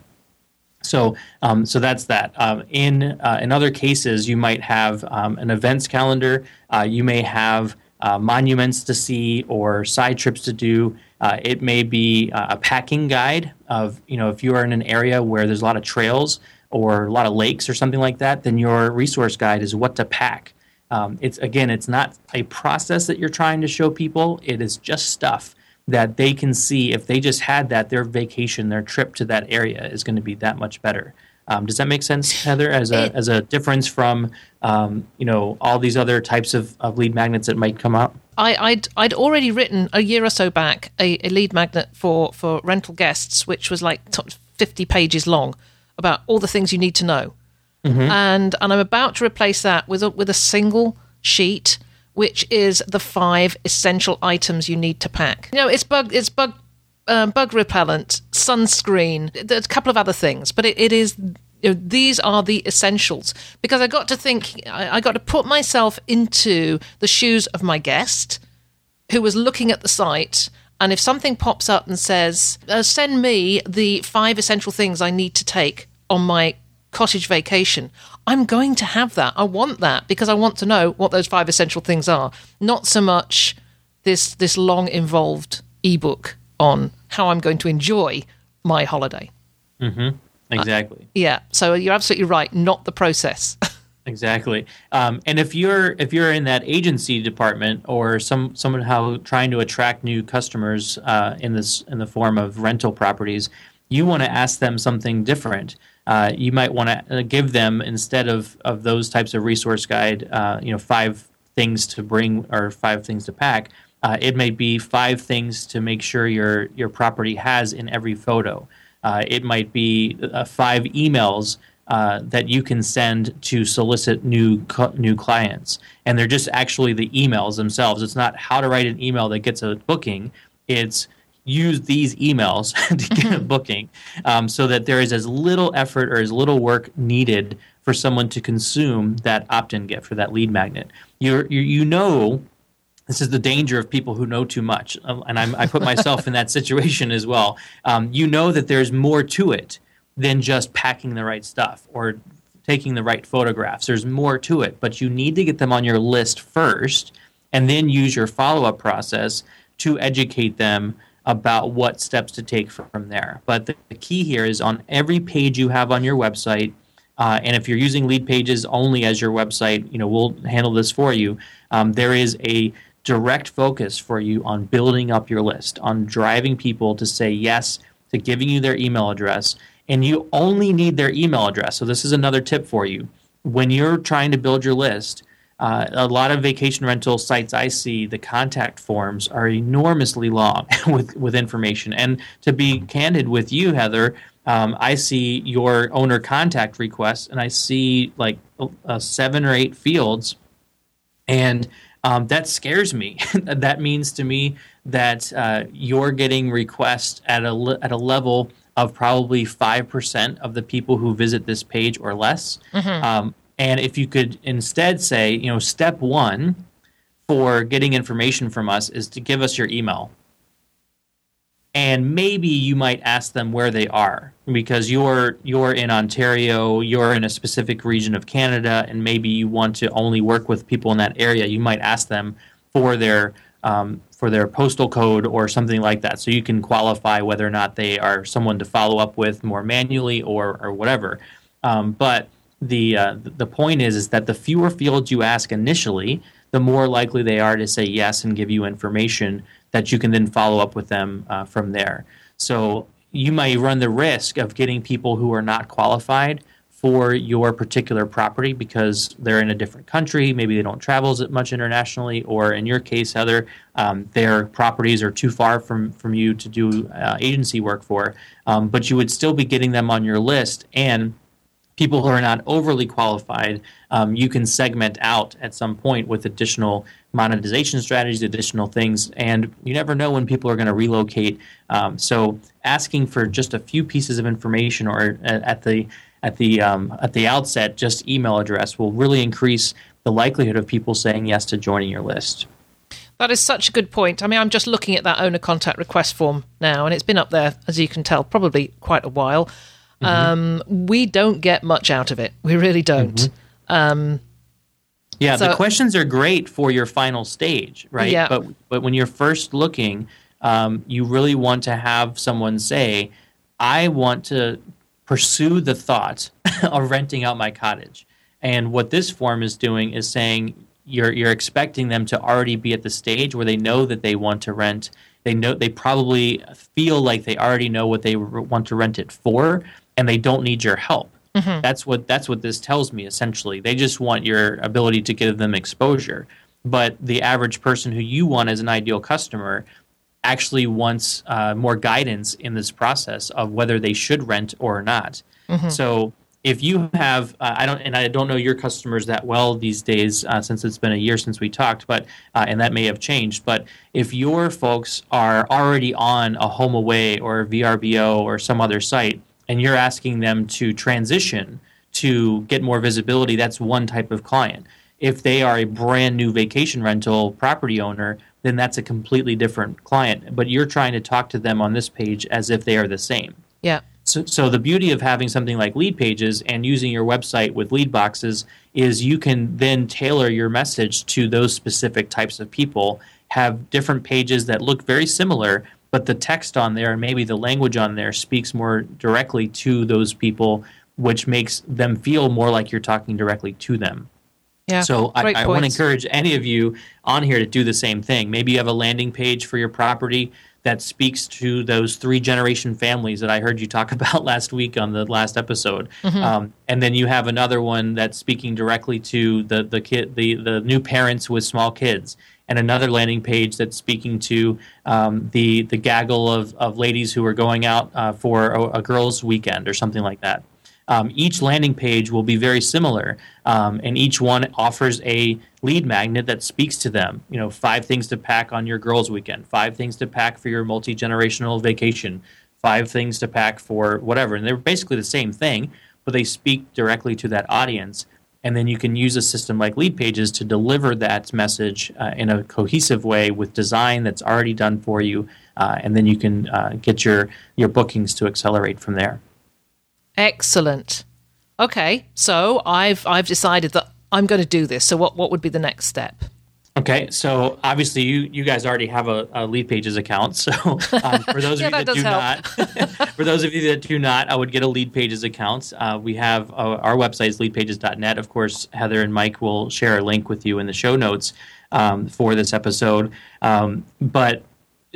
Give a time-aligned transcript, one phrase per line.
[0.83, 2.33] So, um, so that's that.
[2.37, 6.45] Um, in uh, in other cases, you might have um, an events calendar.
[6.71, 10.97] Uh, you may have uh, monuments to see or side trips to do.
[11.21, 14.73] Uh, it may be uh, a packing guide of you know if you are in
[14.73, 16.39] an area where there's a lot of trails
[16.71, 19.97] or a lot of lakes or something like that, then your resource guide is what
[19.97, 20.55] to pack.
[20.91, 24.41] Um, it's again, it's not a process that you're trying to show people.
[24.43, 25.55] It is just stuff
[25.87, 29.47] that they can see if they just had that, their vacation, their trip to that
[29.49, 31.15] area is going to be that much better.
[31.49, 32.71] Um, does that make sense, Heather?
[32.71, 36.99] As a as a difference from um, you know all these other types of, of
[36.99, 38.15] lead magnets that might come up.
[38.37, 42.33] I, would I'd already written a year or so back a, a, lead magnet for
[42.35, 44.03] for rental guests, which was like
[44.59, 45.55] fifty pages long,
[45.99, 47.35] about all the things you need to know,
[47.85, 48.01] mm-hmm.
[48.01, 51.79] and and I'm about to replace that with a with a single sheet
[52.19, 55.49] which is the five essential items you need to pack.
[55.53, 56.53] You know, it's bug, it's bug,
[57.07, 61.17] um, bug repellent, sunscreen, there's a couple of other things, but it, it is.
[61.63, 65.21] You know, these are the essentials because I got to think, I, I got to
[65.21, 68.39] put myself into the shoes of my guest
[69.11, 73.21] who was looking at the site and if something pops up and says, uh, send
[73.21, 76.57] me the five essential things I need to take on my
[76.91, 77.91] cottage vacation,
[78.27, 79.35] I'm going to have that.
[79.37, 82.31] I want that because I want to know what those five essential things are.
[82.61, 83.57] Not so much
[84.05, 88.23] this this long involved ebook on how I'm going to enjoy
[88.65, 89.31] my holiday.
[89.81, 90.17] Mm-hmm.
[90.51, 91.03] Exactly.
[91.03, 91.41] Uh, yeah.
[91.53, 92.53] So you're absolutely right.
[92.53, 93.57] Not the process.
[94.07, 94.67] exactly.
[94.93, 99.61] Um, and if you're if you're in that agency department or some somehow trying to
[99.61, 103.51] attract new customers uh, in this in the form of rental properties,
[103.89, 105.77] you want to ask them something different
[106.09, 109.85] uh, you might want to uh, give them instead of, of those types of resource
[109.85, 113.69] guide, uh, you know, five things to bring or five things to pack.
[114.03, 118.15] Uh, it may be five things to make sure your your property has in every
[118.15, 118.67] photo.
[119.05, 125.15] Uh, it might be uh, five emails that you can send to solicit new new
[125.15, 128.03] clients, and they're just actually the emails themselves.
[128.03, 130.31] It's not how to write an email that gets a booking.
[130.69, 131.09] It's
[131.49, 133.47] use these emails to get a mm-hmm.
[133.47, 133.89] booking
[134.25, 138.29] um, so that there is as little effort or as little work needed for someone
[138.29, 140.91] to consume that opt-in gift or that lead magnet.
[141.21, 142.43] You you know
[143.07, 145.81] this is the danger of people who know too much um, and I'm, i put
[145.83, 147.57] myself in that situation as well.
[147.85, 149.79] Um, you know that there's more to it
[150.17, 152.19] than just packing the right stuff or
[152.67, 153.87] taking the right photographs.
[153.87, 157.19] There's more to it but you need to get them on your list first
[157.53, 159.43] and then use your follow-up process
[159.79, 160.95] to educate them
[161.29, 163.43] about what steps to take from there.
[163.45, 166.73] But the, the key here is on every page you have on your website,
[167.19, 170.73] uh, and if you're using lead pages only as your website, you know we'll handle
[170.73, 171.37] this for you.
[171.71, 172.73] Um, there is a
[173.05, 177.79] direct focus for you on building up your list, on driving people to say yes
[178.11, 181.77] to giving you their email address, and you only need their email address.
[181.77, 183.07] So this is another tip for you
[183.43, 185.25] when you're trying to build your list.
[185.61, 190.67] Uh, a lot of vacation rental sites I see, the contact forms are enormously long
[190.87, 191.93] with, with information.
[191.93, 194.15] And to be candid with you, Heather,
[194.47, 198.39] um, I see your owner contact requests and I see like
[198.87, 200.37] uh, seven or eight fields.
[201.27, 201.69] And
[202.05, 203.19] um, that scares me.
[203.43, 208.95] that means to me that uh, you're getting requests at a, at a level of
[208.95, 212.61] probably 5% of the people who visit this page or less.
[212.73, 213.05] Mm-hmm.
[213.05, 216.55] Um, and if you could instead say, you know, step one
[217.27, 220.11] for getting information from us is to give us your email.
[221.75, 227.13] And maybe you might ask them where they are because you're you're in Ontario, you're
[227.13, 230.91] in a specific region of Canada, and maybe you want to only work with people
[230.93, 231.47] in that area.
[231.47, 232.37] You might ask them
[232.73, 237.21] for their um, for their postal code or something like that, so you can qualify
[237.21, 241.19] whether or not they are someone to follow up with more manually or or whatever.
[241.63, 242.29] Um, but
[242.61, 246.89] the uh, the point is is that the fewer fields you ask initially, the more
[246.89, 250.59] likely they are to say yes and give you information that you can then follow
[250.59, 252.05] up with them uh, from there.
[252.37, 257.53] So you may run the risk of getting people who are not qualified for your
[257.53, 260.33] particular property because they're in a different country.
[260.33, 265.03] Maybe they don't travel as much internationally, or in your case, Heather, um, their properties
[265.03, 268.15] are too far from, from you to do uh, agency work for.
[268.47, 271.15] Um, but you would still be getting them on your list and
[271.79, 273.63] people who are not overly qualified,
[273.93, 279.55] um, you can segment out at some point with additional monetization strategies, additional things, and
[279.63, 281.39] you never know when people are going to relocate.
[281.71, 285.87] Um, so, asking for just a few pieces of information, or at the
[286.23, 290.67] at the um, at the outset, just email address will really increase the likelihood of
[290.67, 292.47] people saying yes to joining your list.
[293.19, 294.23] That is such a good point.
[294.23, 297.19] I mean, I'm just looking at that owner contact request form now, and it's been
[297.19, 299.49] up there, as you can tell, probably quite a while.
[300.03, 300.07] Mm-hmm.
[300.07, 302.33] Um, we don't get much out of it.
[302.43, 303.15] We really don't.
[303.15, 303.73] Mm-hmm.
[303.73, 304.21] Um,
[305.19, 308.11] yeah, so, the questions are great for your final stage, right?
[308.11, 308.29] Yeah.
[308.29, 310.09] But but when you're first looking,
[310.41, 313.11] um, you really want to have someone say,
[313.59, 314.61] "I want to
[315.07, 316.31] pursue the thought
[316.63, 318.07] of renting out my cottage."
[318.41, 322.73] And what this form is doing is saying you're you're expecting them to already be
[322.73, 324.91] at the stage where they know that they want to rent.
[325.25, 326.43] They know they probably
[326.77, 329.65] feel like they already know what they want to rent it for,
[329.99, 331.11] and they don't need your help.
[331.35, 331.61] Mm-hmm.
[331.61, 333.61] That's what that's what this tells me essentially.
[333.61, 336.27] They just want your ability to give them exposure.
[336.65, 339.65] But the average person who you want as an ideal customer
[340.25, 345.23] actually wants uh, more guidance in this process of whether they should rent or not.
[345.49, 345.69] Mm-hmm.
[345.69, 346.13] So
[346.45, 349.83] if you have, uh, I don't, and I don't know your customers that well these
[349.83, 352.85] days uh, since it's been a year since we talked, but uh, and that may
[352.85, 353.45] have changed.
[353.45, 359.21] But if your folks are already on a HomeAway or VRBO or some other site,
[359.49, 361.61] and you're asking them to transition
[361.93, 364.67] to get more visibility, that's one type of client.
[365.01, 369.83] If they are a brand new vacation rental property owner, then that's a completely different
[369.85, 370.37] client.
[370.37, 372.99] But you're trying to talk to them on this page as if they are the
[372.99, 373.35] same.
[373.63, 373.81] Yeah.
[374.05, 377.73] So, so the beauty of having something like lead pages and using your website with
[377.73, 383.01] lead boxes is you can then tailor your message to those specific types of people
[383.29, 387.37] have different pages that look very similar but the text on there and maybe the
[387.37, 390.65] language on there speaks more directly to those people,
[390.97, 394.09] which makes them feel more like you're talking directly to them.
[394.67, 397.73] Yeah, so I, I want to encourage any of you on here to do the
[397.73, 398.31] same thing.
[398.31, 400.31] Maybe you have a landing page for your property
[400.63, 404.77] that speaks to those three generation families that I heard you talk about last week
[404.77, 406.19] on the last episode, mm-hmm.
[406.19, 410.35] um, and then you have another one that's speaking directly to the the kid the
[410.35, 415.63] the new parents with small kids, and another landing page that's speaking to um, the
[415.63, 419.69] the gaggle of, of ladies who are going out uh, for a, a, girls' weekend
[419.69, 420.43] or something like that.
[420.89, 425.85] Um, each landing page will be very similar, um, and each one offers a lead
[425.85, 427.23] magnet that speaks to them.
[427.29, 430.49] You know, five things to pack on your girls' weekend, five things to pack for
[430.49, 432.23] your multi generational vacation,
[432.63, 435.71] five things to pack for whatever, and they're basically the same thing,
[436.07, 438.07] but they speak directly to that audience
[438.45, 442.13] and then you can use a system like lead pages to deliver that message uh,
[442.17, 446.17] in a cohesive way with design that's already done for you uh, and then you
[446.17, 449.21] can uh, get your your bookings to accelerate from there.
[450.17, 451.05] Excellent.
[451.61, 454.85] Okay so i've i've decided that i'm going to do this.
[454.85, 456.15] So what what would be the next step
[456.79, 460.37] Okay, so obviously you, you guys already have a, a Lead Pages account.
[460.37, 460.53] So
[461.03, 462.99] um, for those of Yeah, you that that, do help.
[462.99, 465.73] not, for those of you that do not, I would get a Lead Pages account.
[465.77, 468.17] Uh, we have uh, our website is leadpages.net.
[468.17, 471.33] Of course, Heather and Mike will share a link with you in the show notes
[471.73, 473.13] um, for this episode.
[473.43, 474.45] Um, but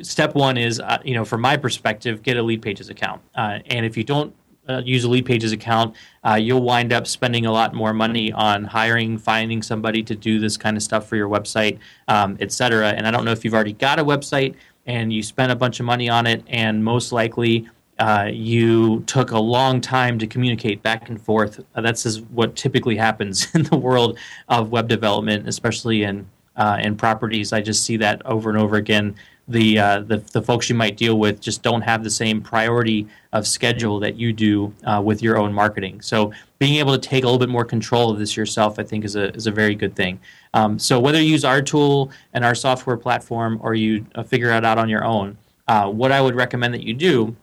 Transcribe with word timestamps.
step 0.02 0.34
one 0.34 0.56
is, 0.56 0.78
uh, 0.78 0.98
you 1.04 1.14
know, 1.14 1.24
from 1.24 1.40
my 1.40 1.56
perspective, 1.56 2.22
get 2.22 2.36
a 2.36 2.42
Lead 2.42 2.62
Pages 2.62 2.90
account. 2.90 3.20
Uh, 3.34 3.58
and 3.66 3.84
if 3.84 3.96
you 3.96 4.04
don't 4.04 4.32
uh, 4.68 4.82
use 4.84 5.04
a 5.04 5.08
Lead 5.08 5.26
Pages 5.26 5.52
account, 5.52 5.96
uh, 6.24 6.34
you'll 6.34 6.62
wind 6.62 6.92
up 6.92 7.06
spending 7.06 7.46
a 7.46 7.52
lot 7.52 7.74
more 7.74 7.92
money 7.92 8.32
on 8.32 8.64
hiring, 8.64 9.18
finding 9.18 9.62
somebody 9.62 10.02
to 10.02 10.14
do 10.14 10.38
this 10.38 10.56
kind 10.56 10.76
of 10.76 10.82
stuff 10.82 11.06
for 11.06 11.16
your 11.16 11.28
website, 11.28 11.78
um, 12.08 12.36
et 12.40 12.52
cetera. 12.52 12.90
And 12.90 13.06
I 13.06 13.10
don't 13.10 13.24
know 13.24 13.32
if 13.32 13.44
you've 13.44 13.54
already 13.54 13.72
got 13.72 13.98
a 13.98 14.04
website 14.04 14.54
and 14.86 15.12
you 15.12 15.22
spent 15.22 15.52
a 15.52 15.56
bunch 15.56 15.80
of 15.80 15.86
money 15.86 16.08
on 16.08 16.26
it, 16.26 16.42
and 16.48 16.82
most 16.84 17.12
likely 17.12 17.68
uh, 17.98 18.28
you 18.32 19.00
took 19.06 19.30
a 19.30 19.38
long 19.38 19.80
time 19.80 20.18
to 20.18 20.26
communicate 20.26 20.82
back 20.82 21.08
and 21.08 21.20
forth. 21.20 21.60
Uh, 21.74 21.80
that's 21.80 22.02
just 22.02 22.24
what 22.30 22.56
typically 22.56 22.96
happens 22.96 23.46
in 23.54 23.62
the 23.64 23.76
world 23.76 24.18
of 24.48 24.70
web 24.70 24.88
development, 24.88 25.48
especially 25.48 26.02
in 26.02 26.28
uh, 26.56 26.78
in 26.82 26.96
properties. 26.96 27.52
I 27.52 27.60
just 27.60 27.84
see 27.84 27.96
that 27.98 28.24
over 28.26 28.50
and 28.50 28.58
over 28.58 28.76
again. 28.76 29.14
The, 29.52 29.78
uh, 29.78 30.00
the 30.00 30.18
the 30.32 30.42
folks 30.42 30.68
you 30.70 30.76
might 30.84 30.96
deal 30.96 31.16
with 31.18 31.40
just 31.48 31.62
don't 31.62 31.82
have 31.82 32.02
the 32.02 32.10
same 32.10 32.40
priority 32.40 33.06
of 33.32 33.46
schedule 33.46 34.00
that 34.00 34.14
you 34.16 34.32
do 34.32 34.72
uh, 34.84 35.00
with 35.04 35.22
your 35.22 35.36
own 35.42 35.52
marketing. 35.52 36.00
So 36.00 36.32
being 36.58 36.76
able 36.82 36.92
to 36.98 37.08
take 37.08 37.24
a 37.24 37.26
little 37.26 37.38
bit 37.46 37.48
more 37.48 37.64
control 37.64 38.10
of 38.12 38.18
this 38.18 38.36
yourself, 38.36 38.78
I 38.78 38.84
think, 38.84 39.04
is 39.04 39.14
a 39.14 39.26
is 39.34 39.46
a 39.46 39.50
very 39.62 39.74
good 39.74 39.94
thing. 39.94 40.20
Um, 40.54 40.78
so 40.78 40.98
whether 41.00 41.20
you 41.20 41.30
use 41.36 41.44
our 41.44 41.62
tool 41.62 42.10
and 42.34 42.44
our 42.44 42.54
software 42.54 42.96
platform 42.96 43.58
or 43.62 43.74
you 43.74 44.06
uh, 44.14 44.22
figure 44.22 44.50
it 44.50 44.64
out 44.64 44.78
on 44.78 44.88
your 44.88 45.04
own, 45.04 45.36
uh, 45.68 45.88
what 45.90 46.12
I 46.12 46.20
would 46.20 46.34
recommend 46.34 46.72
that 46.74 46.82
you 46.82 46.94
do 46.94 47.36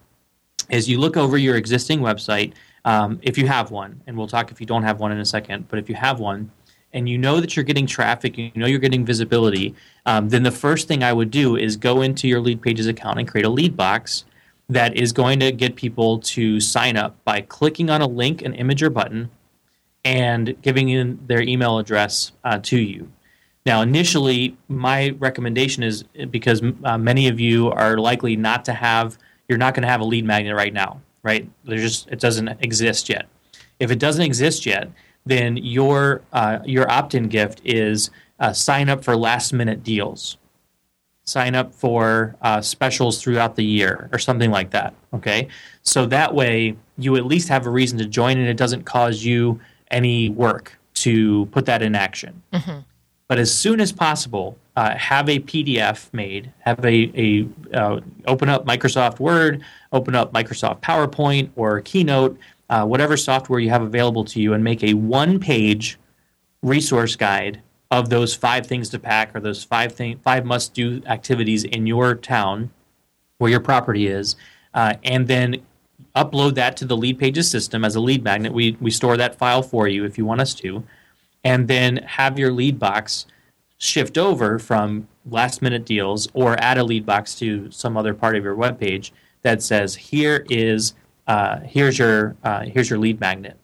is 0.69 0.87
you 0.87 0.99
look 0.99 1.17
over 1.17 1.37
your 1.37 1.55
existing 1.57 1.99
website 1.99 2.53
um, 2.85 3.19
if 3.21 3.37
you 3.37 3.47
have 3.47 3.71
one, 3.71 4.01
and 4.07 4.17
we'll 4.17 4.27
talk 4.27 4.51
if 4.51 4.59
you 4.61 4.65
don't 4.65 4.83
have 4.83 4.99
one 4.99 5.11
in 5.11 5.19
a 5.19 5.25
second. 5.25 5.67
But 5.69 5.79
if 5.79 5.89
you 5.89 5.95
have 5.95 6.19
one, 6.19 6.51
and 6.93 7.07
you 7.07 7.17
know 7.17 7.39
that 7.39 7.55
you're 7.55 7.63
getting 7.63 7.85
traffic, 7.85 8.37
you 8.37 8.51
know 8.55 8.65
you're 8.65 8.79
getting 8.79 9.05
visibility, 9.05 9.75
um, 10.05 10.29
then 10.29 10.43
the 10.43 10.51
first 10.51 10.87
thing 10.87 11.03
I 11.03 11.13
would 11.13 11.31
do 11.31 11.55
is 11.55 11.77
go 11.77 12.01
into 12.01 12.27
your 12.27 12.39
Lead 12.41 12.61
Pages 12.61 12.87
account 12.87 13.19
and 13.19 13.27
create 13.27 13.45
a 13.45 13.49
lead 13.49 13.77
box 13.77 14.25
that 14.69 14.95
is 14.95 15.11
going 15.11 15.39
to 15.39 15.51
get 15.51 15.75
people 15.75 16.19
to 16.19 16.59
sign 16.59 16.95
up 16.95 17.23
by 17.23 17.41
clicking 17.41 17.89
on 17.89 18.01
a 18.01 18.07
link, 18.07 18.41
an 18.43 18.53
image, 18.53 18.83
or 18.83 18.89
button, 18.89 19.29
and 20.05 20.59
giving 20.61 20.89
in 20.89 21.19
their 21.25 21.41
email 21.41 21.79
address 21.79 22.31
uh, 22.43 22.59
to 22.59 22.77
you. 22.77 23.11
Now, 23.65 23.81
initially, 23.81 24.57
my 24.67 25.09
recommendation 25.19 25.83
is 25.83 26.03
because 26.31 26.61
uh, 26.83 26.97
many 26.97 27.27
of 27.27 27.39
you 27.39 27.69
are 27.71 27.97
likely 27.97 28.35
not 28.35 28.65
to 28.65 28.73
have, 28.73 29.17
you're 29.47 29.57
not 29.57 29.73
going 29.73 29.83
to 29.83 29.89
have 29.89 30.01
a 30.01 30.05
lead 30.05 30.25
magnet 30.25 30.55
right 30.55 30.73
now, 30.73 31.01
right? 31.23 31.49
There's 31.65 31.81
just 31.81 32.07
it 32.07 32.19
doesn't 32.19 32.47
exist 32.61 33.09
yet. 33.09 33.27
If 33.79 33.91
it 33.91 33.99
doesn't 33.99 34.21
exist 34.21 34.65
yet, 34.65 34.89
then 35.25 35.57
your 35.57 36.21
uh, 36.33 36.59
your 36.65 36.89
opt-in 36.89 37.27
gift 37.27 37.61
is 37.65 38.09
uh, 38.39 38.53
sign 38.53 38.89
up 38.89 39.03
for 39.03 39.15
last-minute 39.15 39.83
deals, 39.83 40.37
sign 41.25 41.55
up 41.55 41.73
for 41.73 42.35
uh, 42.41 42.61
specials 42.61 43.21
throughout 43.21 43.55
the 43.55 43.63
year, 43.65 44.09
or 44.11 44.19
something 44.19 44.51
like 44.51 44.71
that. 44.71 44.93
Okay, 45.13 45.47
so 45.81 46.05
that 46.07 46.33
way 46.33 46.75
you 46.97 47.15
at 47.15 47.25
least 47.25 47.49
have 47.49 47.65
a 47.65 47.69
reason 47.69 47.97
to 47.97 48.05
join, 48.05 48.37
and 48.37 48.47
it 48.47 48.57
doesn't 48.57 48.83
cause 48.83 49.23
you 49.23 49.59
any 49.91 50.29
work 50.29 50.77
to 50.93 51.45
put 51.47 51.65
that 51.65 51.81
in 51.81 51.95
action. 51.95 52.41
But 53.29 53.37
as 53.37 53.53
soon 53.53 53.79
as 53.79 53.91
possible, 53.91 54.57
uh, 54.75 54.95
have 54.97 55.29
a 55.29 55.39
PDF 55.39 56.11
made, 56.13 56.51
have 56.59 56.83
a, 56.83 57.11
a 57.15 57.47
uh, 57.77 57.99
open 58.25 58.49
up 58.49 58.65
Microsoft 58.65 59.19
Word, 59.19 59.63
open 59.93 60.15
up 60.15 60.33
Microsoft 60.33 60.81
PowerPoint 60.81 61.51
or 61.55 61.79
Keynote, 61.81 62.37
uh, 62.69 62.85
whatever 62.85 63.17
software 63.17 63.59
you 63.59 63.69
have 63.69 63.81
available 63.81 64.25
to 64.25 64.39
you, 64.39 64.53
and 64.53 64.63
make 64.63 64.83
a 64.83 64.93
one 64.93 65.39
page 65.39 65.97
resource 66.61 67.15
guide 67.15 67.61
of 67.91 68.09
those 68.09 68.35
five 68.35 68.67
things 68.67 68.89
to 68.89 68.99
pack 68.99 69.35
or 69.35 69.39
those 69.39 69.63
five 69.63 69.91
thing, 69.93 70.19
five 70.23 70.45
must 70.45 70.73
do 70.73 71.01
activities 71.07 71.63
in 71.63 71.87
your 71.87 72.13
town 72.15 72.69
where 73.39 73.49
your 73.49 73.59
property 73.59 74.07
is, 74.07 74.35
uh, 74.73 74.93
and 75.03 75.27
then 75.27 75.55
upload 76.15 76.55
that 76.55 76.77
to 76.77 76.85
the 76.85 76.97
lead 76.97 77.17
pages 77.17 77.49
system 77.49 77.83
as 77.83 77.95
a 77.95 77.99
lead 77.99 78.23
magnet. 78.23 78.53
We, 78.53 78.77
we 78.79 78.91
store 78.91 79.17
that 79.17 79.35
file 79.35 79.63
for 79.63 79.87
you 79.87 80.05
if 80.05 80.17
you 80.17 80.25
want 80.25 80.41
us 80.41 80.53
to 80.55 80.83
and 81.43 81.67
then 81.67 81.97
have 81.97 82.37
your 82.37 82.51
lead 82.51 82.79
box 82.79 83.25
shift 83.77 84.17
over 84.17 84.59
from 84.59 85.07
last 85.25 85.61
minute 85.61 85.85
deals 85.85 86.27
or 86.33 86.59
add 86.59 86.77
a 86.77 86.83
lead 86.83 87.05
box 87.05 87.35
to 87.35 87.71
some 87.71 87.95
other 87.95 88.13
part 88.13 88.35
of 88.35 88.43
your 88.43 88.55
web 88.55 88.79
page 88.79 89.13
that 89.41 89.63
says 89.63 89.95
here 89.95 90.45
is 90.49 90.93
uh, 91.29 91.59
here's 91.59 91.99
your 91.99 92.35
uh, 92.43 92.61
here's 92.61 92.89
your 92.89 92.97
lead 92.97 93.19
magnet. 93.19 93.55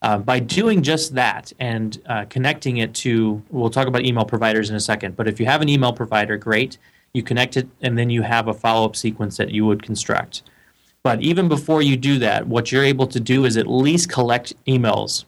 Uh, 0.00 0.18
by 0.18 0.40
doing 0.40 0.82
just 0.82 1.14
that 1.14 1.52
and 1.60 2.00
uh, 2.06 2.24
connecting 2.24 2.78
it 2.78 2.94
to 2.94 3.40
we'll 3.50 3.70
talk 3.70 3.86
about 3.86 4.04
email 4.04 4.24
providers 4.24 4.70
in 4.70 4.74
a 4.74 4.80
second 4.80 5.14
but 5.14 5.28
if 5.28 5.38
you 5.38 5.46
have 5.46 5.60
an 5.62 5.68
email 5.68 5.92
provider 5.92 6.36
great. 6.36 6.78
You 7.12 7.22
connect 7.22 7.58
it 7.58 7.68
and 7.82 7.98
then 7.98 8.08
you 8.08 8.22
have 8.22 8.48
a 8.48 8.54
follow-up 8.54 8.96
sequence 8.96 9.36
that 9.36 9.50
you 9.50 9.66
would 9.66 9.82
construct. 9.82 10.44
But 11.02 11.20
even 11.20 11.46
before 11.46 11.82
you 11.82 11.98
do 11.98 12.18
that 12.20 12.48
what 12.48 12.72
you're 12.72 12.82
able 12.84 13.06
to 13.08 13.20
do 13.20 13.44
is 13.44 13.58
at 13.58 13.66
least 13.66 14.08
collect 14.08 14.54
emails. 14.66 15.26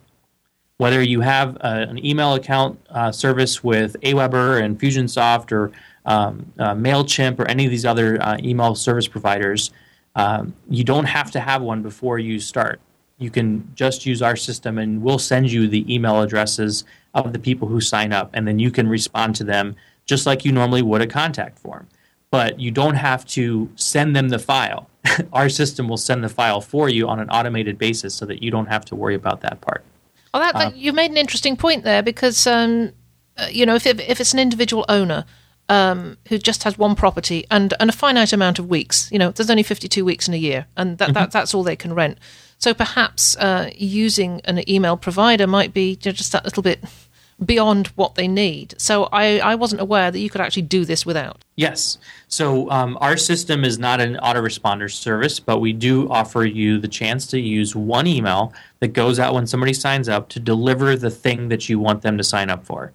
Whether 0.79 1.03
you 1.03 1.21
have 1.21 1.57
uh, 1.57 1.85
an 1.91 2.05
email 2.05 2.35
account 2.35 2.81
uh, 2.89 3.13
service 3.13 3.63
with 3.63 4.01
Aweber 4.01 4.63
Infusionsoft 4.63 5.53
or 5.53 5.73
um, 6.07 6.51
MailChimp 6.57 7.39
or 7.39 7.47
any 7.49 7.67
of 7.67 7.71
these 7.71 7.85
other 7.85 8.19
email 8.43 8.75
service 8.75 9.07
providers, 9.07 9.71
um, 10.15 10.55
you 10.69 10.85
don't 10.85 11.07
have 11.07 11.31
to 11.33 11.41
have 11.41 11.63
one 11.63 11.83
before 11.83 12.19
you 12.19 12.39
start. 12.39 12.81
You 13.19 13.31
can 13.31 13.71
just 13.75 14.07
use 14.07 14.23
our 14.23 14.37
system 14.37 14.79
and 14.79 15.03
we'll 15.03 15.19
send 15.19 15.51
you 15.51 15.69
the 15.69 15.93
email 15.93 16.21
addresses 16.21 16.85
of 17.15 17.33
the 17.33 17.39
people 17.39 17.69
who 17.69 17.81
sign 17.81 18.13
up, 18.13 18.31
and 18.35 18.47
then 18.47 18.59
you 18.59 18.71
can 18.71 18.89
respond 18.89 19.37
to 19.37 19.45
them 19.45 19.77
just 20.05 20.27
like 20.27 20.45
you 20.45 20.53
normally 20.53 20.83
would 20.83 21.01
a 21.01 21.07
contact 21.07 21.59
form. 21.59 21.87
But 22.31 22.59
you 22.59 22.71
don't 22.71 22.97
have 22.97 23.25
to 23.29 23.71
send 23.77 24.17
them 24.17 24.29
the 24.29 24.41
file. 24.41 24.91
our 25.33 25.49
system 25.49 25.89
will 25.89 25.97
send 25.97 26.25
the 26.25 26.29
file 26.29 26.61
for 26.61 26.89
you 26.89 27.09
on 27.09 27.21
an 27.21 27.31
automated 27.31 27.79
basis 27.79 28.15
so 28.15 28.27
that 28.27 28.43
you 28.43 28.51
don't 28.51 28.67
have 28.67 28.85
to 28.87 28.97
worry 28.97 29.15
about 29.15 29.41
that 29.43 29.61
part. 29.61 29.85
Well, 30.33 30.43
that, 30.43 30.55
that 30.55 30.77
you 30.77 30.93
made 30.93 31.13
an 31.13 31.17
interesting 31.17 31.57
point 31.57 31.85
there 31.85 32.03
because 32.03 32.47
um, 32.47 32.93
uh, 33.37 33.47
you 33.51 33.65
know 33.65 33.77
if 33.77 33.87
if 33.87 34.21
it's 34.21 34.33
an 34.33 34.41
individual 34.41 34.85
owner 34.89 35.25
um, 35.69 36.17
who 36.29 36.39
just 36.39 36.63
has 36.65 36.77
one 36.77 36.95
property 36.95 37.47
and, 37.51 37.75
and 37.81 37.91
a 37.91 37.93
finite 37.93 38.33
amount 38.33 38.59
of 38.59 38.69
weeks, 38.69 39.11
you 39.11 39.19
know, 39.19 39.31
there's 39.31 39.51
only 39.51 39.63
52 39.63 40.05
weeks 40.05 40.29
in 40.29 40.35
a 40.35 40.39
year, 40.39 40.67
and 40.77 40.99
that, 40.99 41.15
that 41.15 41.31
that's 41.31 41.55
all 41.55 41.63
they 41.63 41.77
can 41.77 41.95
rent. 41.95 42.19
So 42.59 42.75
perhaps 42.75 43.37
uh, 43.37 43.71
using 43.77 44.41
an 44.45 44.69
email 44.71 44.97
provider 44.97 45.47
might 45.47 45.75
be 45.75 45.97
just 45.97 46.33
that 46.33 46.45
little 46.45 46.63
bit 46.63 46.85
beyond 47.45 47.89
what 47.89 48.15
they 48.15 48.29
need. 48.29 48.75
So 48.79 49.05
I, 49.13 49.41
I 49.41 49.55
wasn't 49.57 49.81
aware 49.81 50.11
that 50.11 50.19
you 50.19 50.31
could 50.31 50.41
actually 50.41 50.63
do 50.63 50.85
this 50.85 51.05
without. 51.05 51.45
Yes. 51.57 51.99
So 52.29 52.71
um, 52.71 52.97
our 53.01 53.17
system 53.17 53.65
is 53.65 53.79
not 53.79 54.01
an 54.01 54.15
autoresponder 54.17 54.91
service, 54.91 55.41
but 55.41 55.59
we 55.59 55.73
do 55.73 56.09
offer 56.11 56.45
you 56.45 56.79
the 56.79 56.89
chance 56.89 57.27
to 57.29 57.41
use 57.41 57.75
one 57.75 58.07
email 58.07 58.53
that 58.81 58.89
goes 58.89 59.19
out 59.19 59.35
when 59.35 59.47
somebody 59.47 59.73
signs 59.73 60.09
up 60.09 60.29
to 60.31 60.41
deliver 60.41 60.97
the 60.97 61.11
thing 61.11 61.49
that 61.49 61.69
you 61.69 61.79
want 61.79 62.03
them 62.03 62.17
to 62.19 62.25
sign 62.25 62.51
up 62.51 62.65
for. 62.65 62.93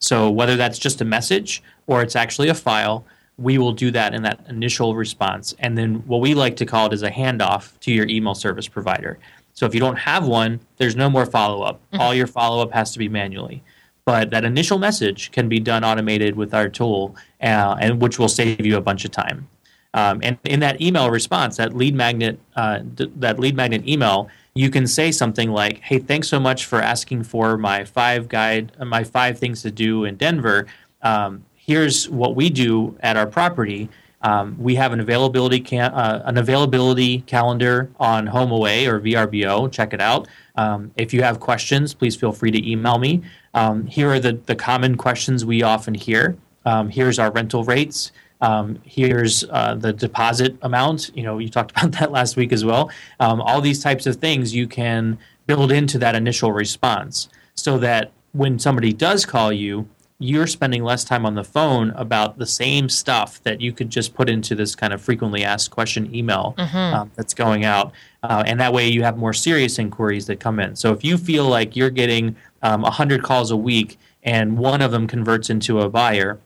So 0.00 0.30
whether 0.30 0.56
that's 0.56 0.78
just 0.78 1.00
a 1.00 1.04
message 1.04 1.62
or 1.88 2.00
it's 2.00 2.14
actually 2.14 2.48
a 2.48 2.54
file, 2.54 3.04
we 3.36 3.58
will 3.58 3.72
do 3.72 3.90
that 3.90 4.14
in 4.14 4.22
that 4.22 4.44
initial 4.48 4.94
response. 4.94 5.54
And 5.58 5.76
then 5.76 5.96
what 6.06 6.20
we 6.20 6.34
like 6.34 6.54
to 6.56 6.66
call 6.66 6.86
it 6.86 6.92
is 6.92 7.02
a 7.02 7.10
handoff 7.10 7.76
to 7.80 7.90
your 7.90 8.06
email 8.06 8.36
service 8.36 8.68
provider. 8.68 9.18
So 9.54 9.66
if 9.66 9.74
you 9.74 9.80
don't 9.80 9.98
have 9.98 10.28
one, 10.28 10.60
there's 10.76 10.94
no 10.94 11.10
more 11.10 11.26
follow 11.26 11.62
up. 11.62 11.80
All 11.98 12.14
your 12.14 12.28
follow 12.28 12.62
up 12.62 12.72
has 12.72 12.92
to 12.92 13.00
be 13.00 13.08
manually 13.08 13.64
but 14.08 14.30
that 14.30 14.42
initial 14.42 14.78
message 14.78 15.30
can 15.32 15.50
be 15.50 15.60
done 15.60 15.84
automated 15.84 16.34
with 16.34 16.54
our 16.54 16.66
tool, 16.66 17.14
uh, 17.42 17.76
and 17.78 18.00
which 18.00 18.18
will 18.18 18.26
save 18.26 18.64
you 18.64 18.78
a 18.78 18.80
bunch 18.80 19.04
of 19.04 19.10
time. 19.10 19.46
Um, 19.92 20.20
and 20.22 20.38
in 20.44 20.60
that 20.60 20.80
email 20.80 21.10
response, 21.10 21.58
that 21.58 21.76
lead 21.76 21.94
magnet, 21.94 22.40
uh, 22.56 22.78
d- 22.78 23.12
that 23.16 23.38
lead 23.38 23.54
magnet 23.54 23.86
email, 23.86 24.30
you 24.54 24.70
can 24.70 24.86
say 24.86 25.12
something 25.12 25.50
like, 25.50 25.80
"Hey, 25.80 25.98
thanks 25.98 26.26
so 26.26 26.40
much 26.40 26.64
for 26.64 26.80
asking 26.80 27.24
for 27.24 27.58
my 27.58 27.84
five 27.84 28.30
guide, 28.30 28.72
my 28.82 29.04
five 29.04 29.38
things 29.38 29.60
to 29.60 29.70
do 29.70 30.04
in 30.04 30.16
Denver. 30.16 30.66
Um, 31.02 31.44
here's 31.68 32.08
what 32.08 32.34
we 32.34 32.50
do 32.50 32.96
at 33.00 33.16
our 33.16 33.26
property." 33.26 33.88
Um, 34.22 34.56
we 34.58 34.74
have 34.74 34.92
an 34.92 34.98
availability 34.98 35.60
ca- 35.60 35.92
uh, 35.94 36.22
an 36.24 36.38
availability 36.38 37.20
calendar 37.20 37.88
on 38.00 38.26
HomeAway 38.26 38.86
or 38.88 38.98
VRBO. 38.98 39.70
Check 39.70 39.92
it 39.92 40.00
out. 40.00 40.26
Um, 40.56 40.90
if 40.96 41.14
you 41.14 41.22
have 41.22 41.38
questions, 41.38 41.94
please 41.94 42.16
feel 42.16 42.32
free 42.32 42.50
to 42.50 42.70
email 42.70 42.98
me. 42.98 43.22
Um, 43.54 43.86
here 43.86 44.10
are 44.10 44.18
the, 44.18 44.32
the 44.32 44.56
common 44.56 44.96
questions 44.96 45.44
we 45.44 45.62
often 45.62 45.94
hear. 45.94 46.36
Um, 46.66 46.88
here's 46.88 47.18
our 47.18 47.30
rental 47.30 47.62
rates. 47.62 48.10
Um, 48.40 48.80
here's 48.84 49.44
uh, 49.50 49.74
the 49.76 49.92
deposit 49.92 50.56
amount. 50.62 51.10
You 51.14 51.22
know, 51.22 51.38
you 51.38 51.48
talked 51.48 51.70
about 51.76 51.92
that 51.92 52.10
last 52.10 52.36
week 52.36 52.52
as 52.52 52.64
well. 52.64 52.90
Um, 53.20 53.40
all 53.40 53.60
these 53.60 53.82
types 53.82 54.06
of 54.06 54.16
things 54.16 54.54
you 54.54 54.66
can 54.66 55.18
build 55.46 55.70
into 55.72 55.98
that 55.98 56.14
initial 56.14 56.52
response 56.52 57.28
so 57.54 57.78
that 57.78 58.12
when 58.32 58.58
somebody 58.58 58.92
does 58.92 59.24
call 59.24 59.52
you, 59.52 59.88
you're 60.20 60.48
spending 60.48 60.82
less 60.82 61.04
time 61.04 61.24
on 61.24 61.34
the 61.34 61.44
phone 61.44 61.90
about 61.90 62.38
the 62.38 62.46
same 62.46 62.88
stuff 62.88 63.40
that 63.44 63.60
you 63.60 63.72
could 63.72 63.88
just 63.88 64.14
put 64.14 64.28
into 64.28 64.54
this 64.56 64.74
kind 64.74 64.92
of 64.92 65.00
frequently 65.00 65.44
asked 65.44 65.70
question 65.70 66.12
email 66.12 66.54
mm-hmm. 66.58 66.76
um, 66.76 67.10
that's 67.14 67.34
going 67.34 67.64
out. 67.64 67.92
Uh, 68.24 68.42
and 68.44 68.58
that 68.58 68.72
way 68.72 68.88
you 68.88 69.04
have 69.04 69.16
more 69.16 69.32
serious 69.32 69.78
inquiries 69.78 70.26
that 70.26 70.40
come 70.40 70.58
in. 70.58 70.74
So 70.74 70.92
if 70.92 71.04
you 71.04 71.18
feel 71.18 71.46
like 71.46 71.76
you're 71.76 71.90
getting 71.90 72.34
um, 72.62 72.82
100 72.82 73.22
calls 73.22 73.52
a 73.52 73.56
week 73.56 73.96
and 74.24 74.58
one 74.58 74.82
of 74.82 74.90
them 74.90 75.06
converts 75.06 75.50
into 75.50 75.80
a 75.80 75.88
buyer, 75.88 76.40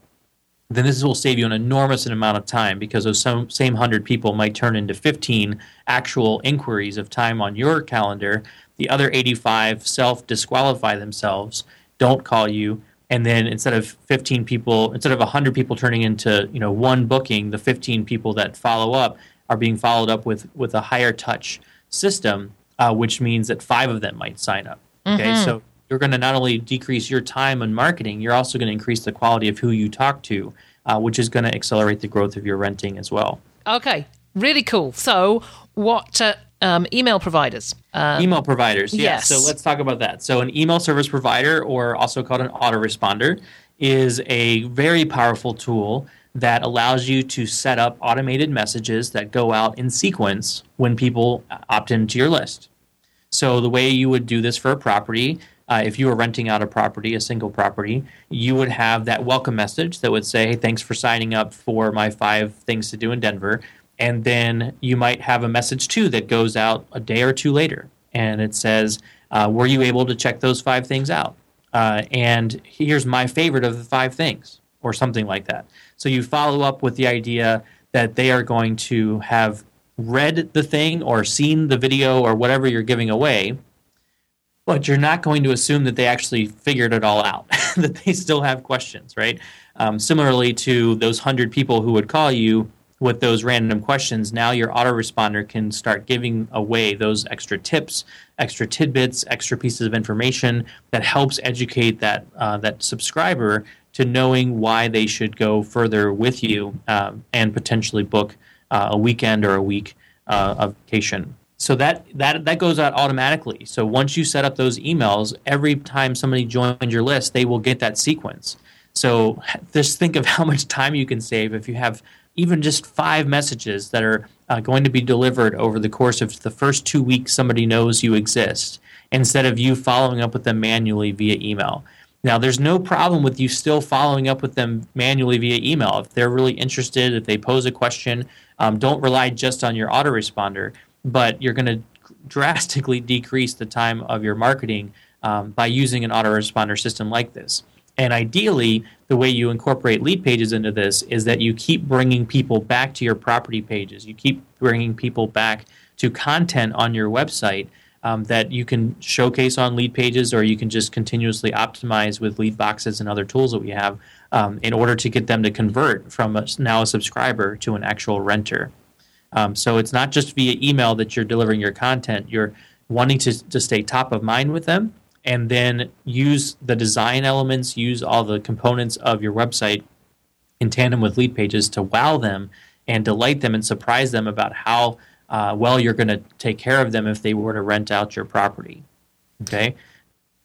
then 0.69 0.85
this 0.85 1.03
will 1.03 1.15
save 1.15 1.39
you 1.39 1.47
an 1.47 1.53
enormous 1.53 2.05
amount 2.07 2.37
of 2.37 2.45
time 2.45 2.79
because 2.79 3.05
those 3.05 3.21
same 3.21 3.75
100 3.75 4.05
people 4.05 4.35
might 4.35 4.55
turn 4.55 4.77
into 4.77 4.93
15 4.93 5.59
actual 5.87 6.41
inquiries 6.45 6.99
of 6.99 7.09
time 7.09 7.41
on 7.41 7.57
your 7.57 7.81
calendar. 7.81 8.43
The 8.77 8.91
other 8.91 9.11
85 9.15 9.87
self 9.87 10.27
disqualify 10.27 10.97
themselves, 10.97 11.65
don't 11.99 12.25
call 12.25 12.49
you, 12.49 12.83
and 13.13 13.27
then 13.27 13.47
instead 13.47 13.75
of 13.75 13.87
15 14.07 14.45
people 14.45 14.93
instead 14.95 15.13
of 15.13 15.19
100 15.19 15.55
people 15.55 15.77
turning 15.77 16.03
into 16.03 16.49
you 16.51 16.59
know 16.59 16.73
one 16.73 17.05
booking 17.07 17.51
the 17.51 17.59
15 17.59 18.05
people 18.07 18.33
that 18.33 18.57
follow 18.57 18.95
up 18.95 19.19
are 19.51 19.57
being 19.57 19.77
followed 19.77 20.09
up 20.09 20.25
with 20.25 20.49
with 20.57 20.75
a 20.75 20.81
higher 20.81 21.13
touch 21.13 21.61
system 21.91 22.55
uh, 22.79 22.93
which 22.93 23.21
means 23.21 23.49
that 23.49 23.63
five 23.63 23.91
of 23.91 24.01
them 24.01 24.17
might 24.17 24.41
sign 24.41 24.67
up. 24.67 24.81
Okay? 25.07 25.25
Mm-hmm. 25.25 25.45
so 25.45 25.63
you're 25.91 25.99
going 25.99 26.11
to 26.11 26.19
not 26.19 26.35
only 26.35 26.57
decrease 26.57 27.11
your 27.11 27.21
time 27.21 27.61
on 27.61 27.75
marketing 27.75 28.21
you're 28.21 28.33
also 28.33 28.59
going 28.59 28.69
to 28.69 28.73
increase 28.73 29.05
the 29.05 29.13
quality 29.13 29.49
of 29.49 29.59
who 29.59 29.71
you 29.71 29.91
talk 29.91 30.23
to 30.23 30.53
uh, 30.87 30.99
which 30.99 31.19
is 31.19 31.29
going 31.29 31.45
to 31.45 31.55
accelerate 31.55 32.01
the 32.01 32.09
growth 32.09 32.37
of 32.37 32.47
your 32.47 32.57
renting 32.57 32.99
as 32.99 33.13
well. 33.13 33.41
Okay. 33.67 34.07
Really 34.35 34.63
cool. 34.63 34.93
So 34.93 35.43
what 35.75 36.21
uh, 36.21 36.35
um, 36.63 36.87
email 36.93 37.21
providers. 37.21 37.75
Uh, 37.93 38.19
email 38.21 38.43
providers, 38.43 38.95
yeah. 38.95 39.03
yes. 39.03 39.29
So 39.29 39.39
let's 39.41 39.63
talk 39.63 39.81
about 39.81 39.99
that. 39.99 40.23
So, 40.23 40.41
an 40.41 40.57
email 40.57 40.81
service 40.81 41.09
provider, 41.09 41.63
or 41.63 41.97
also 41.97 42.23
called 42.23 42.41
an 42.41 42.49
autoresponder, 42.49 43.41
is 43.79 44.23
a 44.27 44.63
very 44.65 45.05
powerful 45.05 45.55
tool 45.55 46.07
that 46.35 46.63
allows 46.63 47.09
you 47.09 47.23
to 47.23 47.47
set 47.47 47.79
up 47.79 47.99
automated 48.01 48.49
messages 48.49 49.11
that 49.11 49.31
go 49.31 49.53
out 49.53 49.79
in 49.79 49.91
sequence 49.91 50.63
when 50.77 50.97
people 50.97 51.45
opt 51.69 51.91
into 51.91 52.17
your 52.17 52.31
list. 52.31 52.71
So, 53.31 53.61
the 53.61 53.71
way 53.71 53.89
you 53.89 54.09
would 54.09 54.27
do 54.27 54.41
this 54.41 54.57
for 54.57 54.71
a 54.71 54.77
property, 54.77 55.41
uh, 55.69 55.83
if 55.85 55.99
you 55.99 56.07
were 56.07 56.15
renting 56.15 56.49
out 56.49 56.63
a 56.63 56.67
property, 56.67 57.15
a 57.15 57.21
single 57.21 57.51
property, 57.51 58.05
you 58.31 58.55
would 58.55 58.69
have 58.69 59.05
that 59.07 59.25
welcome 59.25 59.57
message 59.57 60.01
that 60.01 60.13
would 60.13 60.25
say, 60.25 60.49
Hey, 60.49 60.57
thanks 60.57 60.81
for 60.81 60.95
signing 60.95 61.35
up 61.35 61.53
for 61.53 61.93
my 61.93 62.11
five 62.11 62.55
things 62.55 62.91
to 62.91 62.97
do 62.97 63.11
in 63.11 63.21
Denver 63.21 63.61
and 64.03 64.25
then 64.25 64.77
you 64.81 64.97
might 64.97 65.21
have 65.21 65.45
a 65.45 65.49
message 65.49 65.87
too 65.87 66.09
that 66.09 66.27
goes 66.27 66.57
out 66.57 66.85
a 66.91 66.99
day 66.99 67.23
or 67.23 67.33
two 67.33 67.53
later. 67.53 67.89
And 68.13 68.41
it 68.41 68.53
says 68.53 68.99
uh, 69.31 69.49
were 69.49 69.67
you 69.67 69.81
able 69.81 70.05
to 70.07 70.17
check 70.17 70.41
those 70.41 70.61
five 70.61 70.89
things 70.89 71.09
out? 71.09 71.37
Uh, 71.73 72.03
and 72.11 72.61
here's 72.65 73.07
my 73.07 73.29
favorite 73.29 73.65
of 73.65 73.79
the 73.79 73.85
five 73.85 74.13
things 74.13 74.61
or 74.83 74.93
something 74.93 75.25
like 75.25 75.47
that. 75.47 75.67
So 75.97 76.09
you 76.09 76.25
follow 76.25 76.63
up 76.63 76.83
with 76.83 76.97
the 76.97 77.07
idea 77.07 77.63
that 77.93 78.17
they 78.17 78.33
are 78.33 78.43
going 78.43 78.75
to 78.75 79.21
have 79.21 79.63
read 79.97 80.53
the 80.53 80.65
thing 80.65 81.01
or 81.05 81.23
seen 81.23 81.69
the 81.69 81.79
video 81.79 82.21
or 82.21 82.35
whatever 82.35 82.67
you're 82.67 82.83
giving 82.83 83.09
away 83.09 83.57
but 84.65 84.87
you're 84.87 84.97
not 84.97 85.23
going 85.23 85.43
to 85.43 85.51
assume 85.51 85.83
that 85.85 85.97
they 85.97 86.07
actually 86.07 86.47
figured 86.47 86.95
it 86.95 87.03
all 87.05 87.25
out 87.25 87.49
that 87.77 88.01
they 88.05 88.13
still 88.13 88.41
have 88.41 88.63
questions 88.63 89.17
right? 89.17 89.39
Um, 89.77 89.99
similarly 89.99 90.55
to 90.55 90.95
those 90.97 91.21
100 91.21 91.53
people 91.53 91.83
who 91.83 91.93
would 91.93 92.09
call 92.09 92.33
you 92.33 92.71
with 93.03 93.21
those 93.21 93.43
random 93.43 93.81
questions, 93.81 94.33
now 94.33 94.53
your 94.53 94.69
autoresponder 94.69 95.47
can 95.47 95.73
start 95.73 96.07
giving 96.07 96.47
away 96.53 96.95
those 96.95 97.27
extra 97.27 97.59
tips, 97.59 98.05
extra 98.39 98.65
tidbits, 98.65 99.25
extra 99.27 99.59
pieces 99.59 99.87
of 99.87 99.93
information 99.93 100.65
that 100.93 101.03
helps 101.03 101.41
educate 101.43 101.99
that 101.99 102.25
uh, 102.37 102.57
that 102.59 102.83
subscriber 102.83 103.65
to 103.95 104.05
knowing 104.05 104.61
why 104.61 104.87
they 104.87 105.07
should 105.07 105.37
go 105.37 105.63
further 105.65 106.13
with 106.13 106.45
you 106.45 106.79
uh, 106.87 107.13
and 107.33 107.53
potentially 107.53 108.05
book 108.05 108.37
uh, 108.71 108.91
a 108.93 108.97
weekend 108.97 109.45
or 109.45 109.57
a 109.57 109.63
week 109.63 109.97
uh, 110.29 110.55
of 110.57 110.77
vacation. 110.85 111.35
So 111.57 111.75
that 111.75 112.07
that 112.15 112.45
that 112.45 112.59
goes 112.59 112.79
out 112.79 112.95
automatically. 112.95 113.65
So 113.65 113.85
once 113.85 114.17
you 114.17 114.25
set 114.25 114.45
up 114.45 114.55
those 114.55 114.79
emails, 114.79 115.35
every 115.45 115.75
time 115.75 116.15
somebody 116.15 116.45
joins 116.45 116.93
your 116.93 117.03
list, 117.03 117.35
they 117.35 117.45
will 117.45 117.59
get 117.59 117.81
that 117.81 117.99
sequence. 117.99 118.57
So 118.95 119.43
just 119.73 119.99
think 119.99 120.15
of 120.15 120.25
how 120.35 120.45
much 120.45 120.69
time 120.69 120.95
you 120.95 121.05
can 121.05 121.21
save 121.21 121.53
if 121.53 121.69
you 121.69 121.75
have 121.75 122.01
even 122.37 122.63
just 122.63 122.87
five 122.87 123.27
messages 123.27 123.91
that 123.91 124.03
are 124.03 124.29
uh, 124.49 124.61
going 124.61 124.85
to 124.85 124.91
be 124.91 125.01
delivered 125.01 125.55
over 125.57 125.79
the 125.79 125.89
course 125.89 126.21
of 126.21 126.41
the 126.41 126.51
first 126.51 126.87
two 126.87 127.03
weeks 127.03 127.33
somebody 127.33 127.67
knows 127.67 128.03
you 128.03 128.15
exist 128.15 128.81
instead 129.11 129.47
of 129.47 129.59
you 129.59 129.75
following 129.75 130.21
up 130.21 130.33
with 130.33 130.45
them 130.45 130.61
manually 130.61 131.13
via 131.13 131.37
email. 131.41 131.85
Now, 132.25 132.39
there's 132.39 132.61
no 132.61 132.79
problem 132.79 133.23
with 133.23 133.41
you 133.41 133.49
still 133.49 133.81
following 133.81 134.29
up 134.29 134.43
with 134.43 134.55
them 134.55 134.87
manually 134.95 135.39
via 135.39 135.59
email. 135.61 135.99
If 135.99 136.11
they're 136.11 136.31
really 136.31 136.53
interested, 136.53 137.15
if 137.15 137.25
they 137.25 137.37
pose 137.37 137.67
a 137.67 137.73
question, 137.73 138.29
um, 138.59 138.79
don't 138.79 139.03
rely 139.03 139.31
just 139.31 139.65
on 139.65 139.75
your 139.75 139.89
autoresponder, 139.89 140.73
but 141.05 141.43
you're 141.43 141.53
going 141.53 141.67
to 141.67 141.83
drastically 142.29 143.01
decrease 143.01 143.55
the 143.55 143.67
time 143.67 144.03
of 144.03 144.23
your 144.23 144.37
marketing 144.37 144.95
um, 145.23 145.51
by 145.51 145.67
using 145.67 146.05
an 146.05 146.11
autoresponder 146.11 146.79
system 146.79 147.11
like 147.11 147.33
this. 147.33 147.65
And 147.99 148.13
ideally, 148.13 148.85
the 149.09 149.17
way 149.17 149.29
you 149.29 149.51
incorporate 149.51 150.03
lead 150.03 150.25
pages 150.25 150.53
into 150.53 150.73
this 150.73 151.03
is 151.03 151.25
that 151.25 151.41
you 151.41 151.53
keep 151.53 151.83
bringing 151.83 152.25
people 152.25 152.61
back 152.61 152.95
to 152.95 153.05
your 153.05 153.15
property 153.15 153.61
pages. 153.61 154.07
You 154.07 154.15
keep 154.15 154.43
bringing 154.59 154.95
people 154.95 155.27
back 155.27 155.67
to 155.99 156.11
content 156.11 156.73
on 156.75 156.95
your 156.95 157.11
website 157.11 157.69
um, 158.03 158.25
that 158.25 158.51
you 158.51 158.65
can 158.65 158.97
showcase 159.01 159.59
on 159.59 159.77
lead 159.77 159.95
pages, 159.95 160.35
or 160.35 160.43
you 160.43 160.57
can 160.57 160.69
just 160.69 160.91
continuously 160.91 161.53
optimize 161.53 162.21
with 162.21 162.39
lead 162.39 162.57
boxes 162.57 162.99
and 163.01 163.09
other 163.09 163.25
tools 163.25 163.53
that 163.53 163.61
we 163.61 163.71
have 163.71 163.99
um, 164.33 164.59
in 164.63 164.73
order 164.73 164.97
to 164.97 165.09
get 165.09 165.27
them 165.27 165.43
to 165.43 165.51
convert 165.51 166.11
from 166.11 166.35
a, 166.35 166.47
now 166.59 166.83
a 166.83 166.87
subscriber 166.87 167.55
to 167.57 167.75
an 167.75 167.85
actual 167.85 168.21
renter. 168.21 168.73
Um, 169.35 169.55
so 169.55 169.79
it's 169.79 169.93
not 169.93 170.11
just 170.11 170.35
via 170.35 170.57
email 170.61 170.95
that 170.97 171.15
you're 171.15 171.25
delivering 171.25 171.61
your 171.61 171.73
content. 171.73 172.29
You're 172.29 172.55
wanting 172.89 173.19
to, 173.19 173.49
to 173.51 173.61
stay 173.61 173.83
top 173.83 174.11
of 174.11 174.23
mind 174.23 174.53
with 174.53 174.65
them 174.65 174.95
and 175.25 175.49
then 175.49 175.91
use 176.05 176.57
the 176.61 176.77
design 176.77 177.25
elements, 177.25 177.77
use 177.77 178.03
all 178.03 178.25
the 178.25 178.41
components 178.41 178.97
of 178.97 179.23
your 179.23 179.33
website 179.33 179.85
in 180.61 180.71
tandem 180.71 181.01
with 181.01 181.17
lead 181.17 181.35
pages 181.35 181.69
to 181.71 181.83
wow 181.83 182.17
them 182.17 182.51
and 182.87 183.05
delight 183.05 183.41
them 183.41 183.55
and 183.55 183.65
surprise 183.65 184.11
them 184.11 184.27
about 184.27 184.53
how 184.53 184.99
uh, 185.29 185.55
well 185.57 185.81
you're 185.81 185.95
going 185.95 186.09
to 186.09 186.23
take 186.39 186.59
care 186.59 186.81
of 186.81 186.93
them 186.93 187.07
if 187.07 187.23
they 187.23 187.35
were 187.35 187.53
to 187.53 187.63
rent 187.63 187.91
out 187.91 188.17
your 188.17 188.25
property. 188.25 188.83
Okay. 189.43 189.75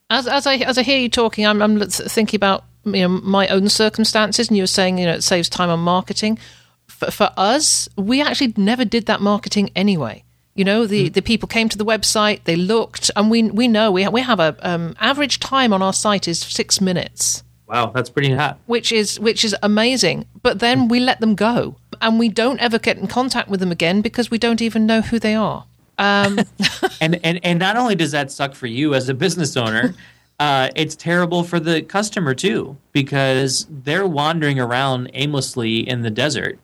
As, 0.10 0.28
as 0.28 0.48
I 0.48 0.56
as 0.56 0.78
I 0.78 0.84
hear 0.84 0.98
you 0.98 1.10
talking, 1.10 1.46
I'm, 1.46 1.62
I'm 1.62 1.80
thinking 1.90 2.38
about 2.38 2.64
you 2.86 3.02
know 3.02 3.10
my 3.10 3.48
own 3.50 3.68
circumstances, 3.68 4.48
and 4.48 4.56
you 4.56 4.64
were 4.64 4.68
saying 4.68 4.98
you 4.98 5.06
know 5.06 5.14
it 5.14 5.24
saves 5.24 5.50
time 5.50 5.70
on 5.70 5.80
marketing. 5.80 6.40
For, 6.88 7.12
for 7.12 7.30
us, 7.36 7.90
we 7.98 8.22
actually 8.22 8.54
never 8.56 8.86
did 8.86 9.08
that 9.08 9.20
marketing 9.20 9.70
anyway. 9.76 10.24
You 10.58 10.66
know, 10.66 10.88
the, 10.88 11.10
mm. 11.10 11.14
the 11.14 11.22
people 11.22 11.48
came 11.48 11.70
to 11.70 11.78
the 11.78 11.86
website, 11.86 12.44
they 12.46 12.56
looked, 12.56 13.12
and 13.16 13.30
we 13.30 13.44
we 13.44 13.68
know 13.68 13.92
we 13.92 14.08
we 14.08 14.22
have 14.22 14.40
a 14.40 14.58
um, 14.68 14.96
average 15.00 15.40
time 15.40 15.72
on 15.72 15.84
our 15.84 15.94
site 15.94 16.28
is 16.28 16.40
six 16.40 16.82
minutes. 16.82 17.44
Wow, 17.68 17.92
that's 17.94 18.10
pretty 18.10 18.34
hot. 18.34 18.58
Which 18.66 18.92
is 18.92 19.20
which 19.20 19.46
is 19.46 19.56
amazing. 19.62 20.26
But 20.42 20.58
then 20.58 20.88
we 20.88 21.00
let 21.00 21.20
them 21.20 21.36
go, 21.36 21.76
and 22.02 22.18
we 22.18 22.28
don't 22.28 22.60
ever 22.60 22.80
get 22.80 22.98
in 22.98 23.06
contact 23.06 23.50
with 23.50 23.60
them 23.60 23.72
again 23.72 24.02
because 24.02 24.32
we 24.32 24.40
don't 24.40 24.60
even 24.60 24.88
know 24.88 25.02
who 25.02 25.20
they 25.20 25.36
are. 25.36 25.66
Um, 26.00 26.40
and 27.02 27.20
and 27.24 27.40
and 27.44 27.60
not 27.60 27.78
only 27.78 27.94
does 27.94 28.12
that 28.14 28.32
suck 28.32 28.56
for 28.56 28.66
you 28.66 28.96
as 28.96 29.10
a 29.10 29.14
business 29.14 29.56
owner. 29.56 29.94
Uh, 30.40 30.70
it's 30.76 30.96
terrible 30.96 31.44
for 31.44 31.60
the 31.60 31.82
customer 31.82 32.36
too 32.36 32.78
because 32.92 33.66
they're 33.72 34.06
wandering 34.06 34.60
around 34.60 35.10
aimlessly 35.16 35.80
in 35.80 36.04
the 36.04 36.12
desert 36.12 36.60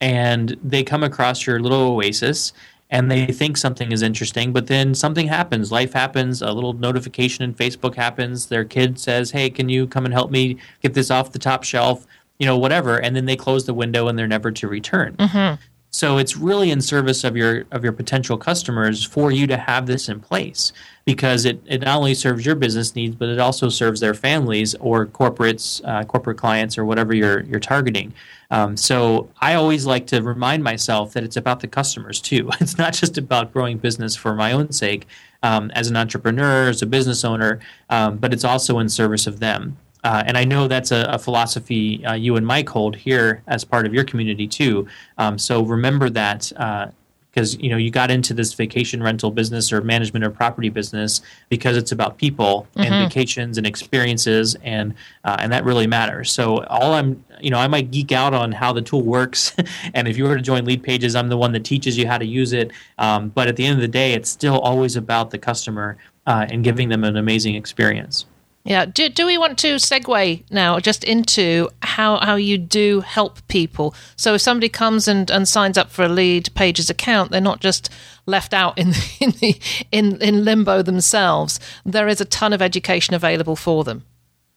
and 0.00 0.56
they 0.64 0.82
come 0.82 1.02
across 1.02 1.46
your 1.46 1.60
little 1.60 1.92
oasis 1.92 2.54
and 2.90 3.10
they 3.10 3.26
think 3.26 3.56
something 3.56 3.92
is 3.92 4.02
interesting, 4.02 4.52
but 4.52 4.66
then 4.66 4.94
something 4.94 5.28
happens. 5.28 5.70
Life 5.70 5.92
happens. 5.92 6.40
A 6.40 6.52
little 6.52 6.72
notification 6.72 7.44
in 7.44 7.54
Facebook 7.54 7.94
happens. 7.94 8.46
Their 8.46 8.64
kid 8.64 8.98
says, 8.98 9.30
"Hey, 9.30 9.50
can 9.50 9.68
you 9.68 9.86
come 9.86 10.04
and 10.04 10.14
help 10.14 10.30
me 10.30 10.56
get 10.82 10.94
this 10.94 11.10
off 11.10 11.32
the 11.32 11.38
top 11.38 11.64
shelf?" 11.64 12.06
You 12.38 12.46
know, 12.46 12.56
whatever, 12.56 12.96
and 12.96 13.16
then 13.16 13.26
they 13.26 13.36
close 13.36 13.66
the 13.66 13.74
window 13.74 14.08
and 14.08 14.18
they're 14.18 14.28
never 14.28 14.50
to 14.52 14.68
return. 14.68 15.16
Mm-hmm. 15.16 15.60
So 15.90 16.18
it's 16.18 16.36
really 16.36 16.70
in 16.70 16.82
service 16.82 17.24
of 17.24 17.36
your 17.36 17.64
of 17.70 17.82
your 17.82 17.92
potential 17.92 18.36
customers 18.36 19.04
for 19.04 19.32
you 19.32 19.46
to 19.46 19.56
have 19.56 19.86
this 19.86 20.08
in 20.08 20.20
place 20.20 20.72
because 21.06 21.46
it, 21.46 21.62
it 21.64 21.80
not 21.80 21.96
only 21.96 22.14
serves 22.14 22.44
your 22.44 22.54
business 22.54 22.94
needs 22.94 23.16
but 23.16 23.30
it 23.30 23.38
also 23.38 23.70
serves 23.70 24.00
their 24.00 24.12
families 24.12 24.74
or 24.76 25.06
corporates, 25.06 25.80
uh, 25.84 26.04
corporate 26.04 26.36
clients 26.36 26.76
or 26.76 26.84
whatever 26.84 27.14
you're 27.14 27.40
you're 27.44 27.58
targeting. 27.58 28.12
Um, 28.50 28.76
so 28.76 29.30
I 29.40 29.54
always 29.54 29.86
like 29.86 30.06
to 30.08 30.20
remind 30.22 30.62
myself 30.62 31.14
that 31.14 31.24
it's 31.24 31.36
about 31.36 31.60
the 31.60 31.68
customers 31.68 32.20
too. 32.20 32.50
It's 32.60 32.76
not 32.76 32.92
just 32.92 33.16
about 33.16 33.52
growing 33.52 33.78
business 33.78 34.14
for 34.14 34.34
my 34.34 34.52
own 34.52 34.72
sake 34.72 35.06
um, 35.42 35.70
as 35.70 35.88
an 35.88 35.96
entrepreneur, 35.96 36.68
as 36.68 36.82
a 36.82 36.86
business 36.86 37.24
owner, 37.24 37.60
um, 37.88 38.18
but 38.18 38.32
it's 38.32 38.44
also 38.44 38.78
in 38.78 38.88
service 38.88 39.26
of 39.26 39.40
them. 39.40 39.78
Uh, 40.08 40.22
and 40.24 40.38
I 40.38 40.44
know 40.44 40.68
that's 40.68 40.90
a, 40.90 41.02
a 41.10 41.18
philosophy 41.18 42.02
uh, 42.06 42.14
you 42.14 42.36
and 42.36 42.46
Mike 42.46 42.66
hold 42.66 42.96
here 42.96 43.42
as 43.46 43.62
part 43.62 43.84
of 43.84 43.92
your 43.92 44.04
community 44.04 44.48
too. 44.48 44.88
Um, 45.18 45.36
so 45.38 45.62
remember 45.62 46.08
that 46.08 46.50
uh, 46.56 46.86
because 47.30 47.58
you 47.58 47.68
know 47.68 47.76
you 47.76 47.90
got 47.90 48.10
into 48.10 48.32
this 48.32 48.54
vacation 48.54 49.02
rental 49.02 49.30
business 49.30 49.70
or 49.70 49.82
management 49.82 50.24
or 50.24 50.30
property 50.30 50.70
business 50.70 51.20
because 51.50 51.76
it's 51.76 51.92
about 51.92 52.16
people 52.16 52.66
mm-hmm. 52.74 52.90
and 52.90 53.06
vacations 53.06 53.58
and 53.58 53.66
experiences 53.66 54.56
and 54.62 54.94
uh, 55.24 55.36
and 55.40 55.52
that 55.52 55.62
really 55.62 55.86
matters 55.86 56.32
so 56.32 56.64
all 56.64 56.94
i'm 56.94 57.22
you 57.38 57.50
know 57.50 57.58
i 57.58 57.68
might 57.68 57.90
geek 57.90 58.10
out 58.12 58.32
on 58.32 58.50
how 58.50 58.72
the 58.72 58.80
tool 58.80 59.02
works 59.02 59.54
and 59.94 60.08
if 60.08 60.16
you 60.16 60.24
were 60.24 60.36
to 60.36 60.42
join 60.42 60.64
lead 60.64 60.82
pages 60.82 61.14
i'm 61.14 61.28
the 61.28 61.36
one 61.36 61.52
that 61.52 61.64
teaches 61.64 61.98
you 61.98 62.06
how 62.06 62.16
to 62.16 62.26
use 62.26 62.54
it 62.54 62.72
um, 62.96 63.28
but 63.28 63.46
at 63.46 63.56
the 63.56 63.64
end 63.64 63.74
of 63.74 63.82
the 63.82 63.88
day 63.88 64.14
it's 64.14 64.30
still 64.30 64.58
always 64.58 64.96
about 64.96 65.30
the 65.30 65.38
customer 65.38 65.98
uh, 66.26 66.46
and 66.48 66.64
giving 66.64 66.88
them 66.88 67.04
an 67.04 67.16
amazing 67.16 67.54
experience 67.54 68.24
yeah. 68.68 68.84
Do, 68.84 69.08
do 69.08 69.24
we 69.24 69.38
want 69.38 69.58
to 69.60 69.76
segue 69.76 70.44
now 70.50 70.78
just 70.78 71.02
into 71.02 71.70
how, 71.82 72.18
how 72.18 72.36
you 72.36 72.58
do 72.58 73.00
help 73.00 73.38
people? 73.48 73.94
So 74.14 74.34
if 74.34 74.42
somebody 74.42 74.68
comes 74.68 75.08
and, 75.08 75.30
and 75.30 75.48
signs 75.48 75.78
up 75.78 75.90
for 75.90 76.04
a 76.04 76.08
lead 76.08 76.54
pages 76.54 76.90
account, 76.90 77.30
they're 77.30 77.40
not 77.40 77.60
just 77.60 77.90
left 78.26 78.52
out 78.52 78.76
in 78.76 78.90
the, 78.90 79.10
in, 79.20 79.30
the, 79.30 79.60
in 79.90 80.22
in 80.22 80.44
limbo 80.44 80.82
themselves. 80.82 81.58
There 81.86 82.08
is 82.08 82.20
a 82.20 82.26
ton 82.26 82.52
of 82.52 82.60
education 82.60 83.14
available 83.14 83.56
for 83.56 83.84
them. 83.84 84.04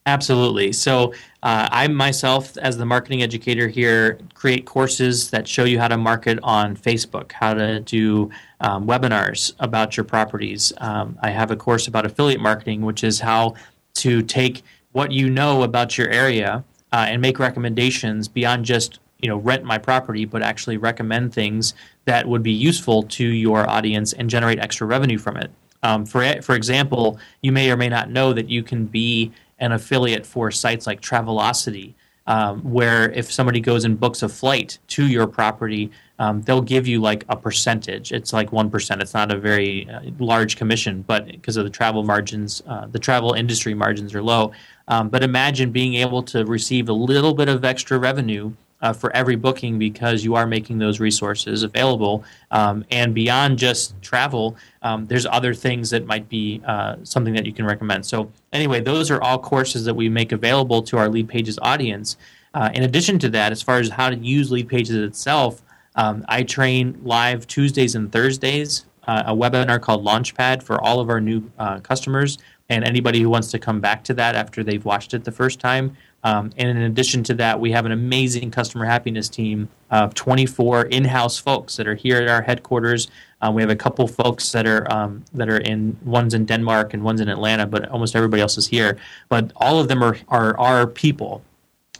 Absolutely. 0.07 0.73
So 0.73 1.13
uh, 1.43 1.69
I 1.71 1.87
myself, 1.87 2.57
as 2.57 2.77
the 2.77 2.85
marketing 2.87 3.21
educator 3.21 3.67
here, 3.67 4.19
create 4.33 4.65
courses 4.65 5.29
that 5.29 5.47
show 5.47 5.63
you 5.63 5.77
how 5.77 5.87
to 5.89 5.97
market 5.97 6.39
on 6.41 6.75
Facebook, 6.75 7.31
how 7.31 7.53
to 7.53 7.81
do 7.81 8.31
um, 8.61 8.87
webinars 8.87 9.53
about 9.59 9.95
your 9.95 10.03
properties. 10.03 10.73
Um, 10.79 11.19
I 11.21 11.29
have 11.29 11.51
a 11.51 11.55
course 11.55 11.87
about 11.87 12.07
affiliate 12.07 12.41
marketing, 12.41 12.81
which 12.81 13.03
is 13.03 13.19
how 13.19 13.53
to 13.95 14.21
take 14.21 14.63
what 14.91 15.11
you 15.11 15.29
know 15.29 15.63
about 15.63 15.97
your 15.97 16.09
area 16.09 16.63
uh, 16.91 17.05
and 17.07 17.21
make 17.21 17.39
recommendations 17.39 18.27
beyond 18.27 18.65
just 18.65 18.99
you 19.19 19.29
know 19.29 19.37
rent 19.37 19.63
my 19.63 19.77
property, 19.77 20.25
but 20.25 20.41
actually 20.41 20.77
recommend 20.77 21.33
things 21.33 21.73
that 22.05 22.27
would 22.27 22.43
be 22.43 22.51
useful 22.51 23.03
to 23.03 23.25
your 23.25 23.69
audience 23.69 24.13
and 24.13 24.29
generate 24.29 24.59
extra 24.59 24.87
revenue 24.87 25.17
from 25.17 25.37
it. 25.37 25.51
Um, 25.83 26.05
for 26.05 26.41
for 26.41 26.55
example, 26.55 27.19
you 27.41 27.51
may 27.51 27.71
or 27.71 27.77
may 27.77 27.89
not 27.89 28.09
know 28.09 28.33
that 28.33 28.49
you 28.49 28.63
can 28.63 28.85
be 28.85 29.31
an 29.59 29.71
affiliate 29.71 30.25
for 30.25 30.51
sites 30.51 30.87
like 30.87 31.01
Travelocity, 31.01 31.93
um, 32.27 32.61
where 32.61 33.11
if 33.11 33.31
somebody 33.31 33.59
goes 33.59 33.83
and 33.83 33.99
books 33.99 34.21
a 34.21 34.29
flight 34.29 34.77
to 34.89 35.07
your 35.07 35.27
property, 35.27 35.91
um, 36.19 36.41
they'll 36.43 36.61
give 36.61 36.87
you 36.87 37.01
like 37.01 37.25
a 37.29 37.35
percentage. 37.35 38.11
It's 38.11 38.31
like 38.31 38.51
1%. 38.51 39.01
It's 39.01 39.13
not 39.13 39.31
a 39.31 39.37
very 39.37 39.89
uh, 39.89 40.01
large 40.19 40.55
commission, 40.55 41.03
but 41.07 41.25
because 41.25 41.57
of 41.57 41.63
the 41.63 41.69
travel 41.69 42.03
margins, 42.03 42.61
uh, 42.67 42.85
the 42.87 42.99
travel 42.99 43.33
industry 43.33 43.73
margins 43.73 44.13
are 44.13 44.21
low. 44.21 44.51
Um, 44.87 45.09
but 45.09 45.23
imagine 45.23 45.71
being 45.71 45.95
able 45.95 46.21
to 46.23 46.45
receive 46.45 46.89
a 46.89 46.93
little 46.93 47.33
bit 47.33 47.49
of 47.49 47.65
extra 47.65 47.97
revenue 47.97 48.53
uh, 48.81 48.93
for 48.93 49.15
every 49.15 49.35
booking 49.35 49.77
because 49.77 50.23
you 50.23 50.35
are 50.35 50.47
making 50.47 50.77
those 50.79 50.99
resources 50.99 51.63
available. 51.63 52.23
Um, 52.51 52.85
and 52.91 53.13
beyond 53.13 53.57
just 53.57 53.99
travel, 54.01 54.55
um, 54.81 55.05
there's 55.07 55.25
other 55.25 55.53
things 55.53 55.89
that 55.91 56.05
might 56.05 56.27
be 56.29 56.61
uh, 56.65 56.95
something 57.03 57.33
that 57.33 57.45
you 57.45 57.53
can 57.53 57.65
recommend. 57.65 58.05
So, 58.05 58.31
anyway, 58.53 58.81
those 58.81 59.11
are 59.11 59.21
all 59.21 59.39
courses 59.39 59.85
that 59.85 59.93
we 59.93 60.09
make 60.09 60.31
available 60.31 60.81
to 60.83 60.97
our 60.97 61.09
Lead 61.09 61.27
Pages 61.27 61.59
audience. 61.61 62.17
Uh, 62.53 62.69
in 62.73 62.83
addition 62.83 63.17
to 63.19 63.29
that, 63.29 63.51
as 63.51 63.61
far 63.61 63.79
as 63.79 63.89
how 63.89 64.09
to 64.09 64.17
use 64.17 64.51
Lead 64.51 64.67
Pages 64.67 64.95
itself, 64.95 65.61
um, 65.95 66.25
I 66.27 66.43
train 66.43 66.99
live 67.03 67.47
Tuesdays 67.47 67.95
and 67.95 68.11
Thursdays, 68.11 68.85
uh, 69.07 69.23
a 69.27 69.35
webinar 69.35 69.81
called 69.81 70.05
Launchpad 70.05 70.63
for 70.63 70.81
all 70.81 70.99
of 70.99 71.09
our 71.09 71.19
new 71.19 71.49
uh, 71.57 71.79
customers 71.79 72.37
and 72.71 72.85
anybody 72.85 73.19
who 73.19 73.29
wants 73.29 73.51
to 73.51 73.59
come 73.59 73.81
back 73.81 74.01
to 74.05 74.13
that 74.13 74.33
after 74.33 74.63
they've 74.63 74.85
watched 74.85 75.13
it 75.13 75.25
the 75.25 75.31
first 75.31 75.59
time. 75.59 75.95
Um, 76.23 76.51
and 76.55 76.69
in 76.69 76.77
addition 76.77 77.21
to 77.23 77.33
that, 77.33 77.59
we 77.59 77.69
have 77.71 77.85
an 77.85 77.91
amazing 77.91 78.49
customer 78.49 78.85
happiness 78.85 79.27
team 79.27 79.67
of 79.89 80.13
24 80.13 80.83
in-house 80.83 81.37
folks 81.37 81.75
that 81.75 81.85
are 81.85 81.95
here 81.95 82.21
at 82.21 82.29
our 82.29 82.41
headquarters. 82.41 83.09
Uh, 83.41 83.51
we 83.53 83.61
have 83.61 83.69
a 83.69 83.75
couple 83.75 84.07
folks 84.07 84.53
that 84.53 84.65
are 84.65 84.89
um, 84.89 85.25
that 85.33 85.49
are 85.49 85.57
in 85.57 85.97
one's 86.05 86.33
in 86.33 86.45
Denmark 86.45 86.93
and 86.93 87.03
one's 87.03 87.19
in 87.19 87.27
Atlanta, 87.27 87.65
but 87.65 87.89
almost 87.89 88.15
everybody 88.15 88.41
else 88.41 88.57
is 88.57 88.67
here. 88.67 88.97
But 89.27 89.51
all 89.57 89.81
of 89.81 89.89
them 89.89 90.01
are 90.01 90.17
are 90.29 90.57
our 90.57 90.87
people. 90.87 91.43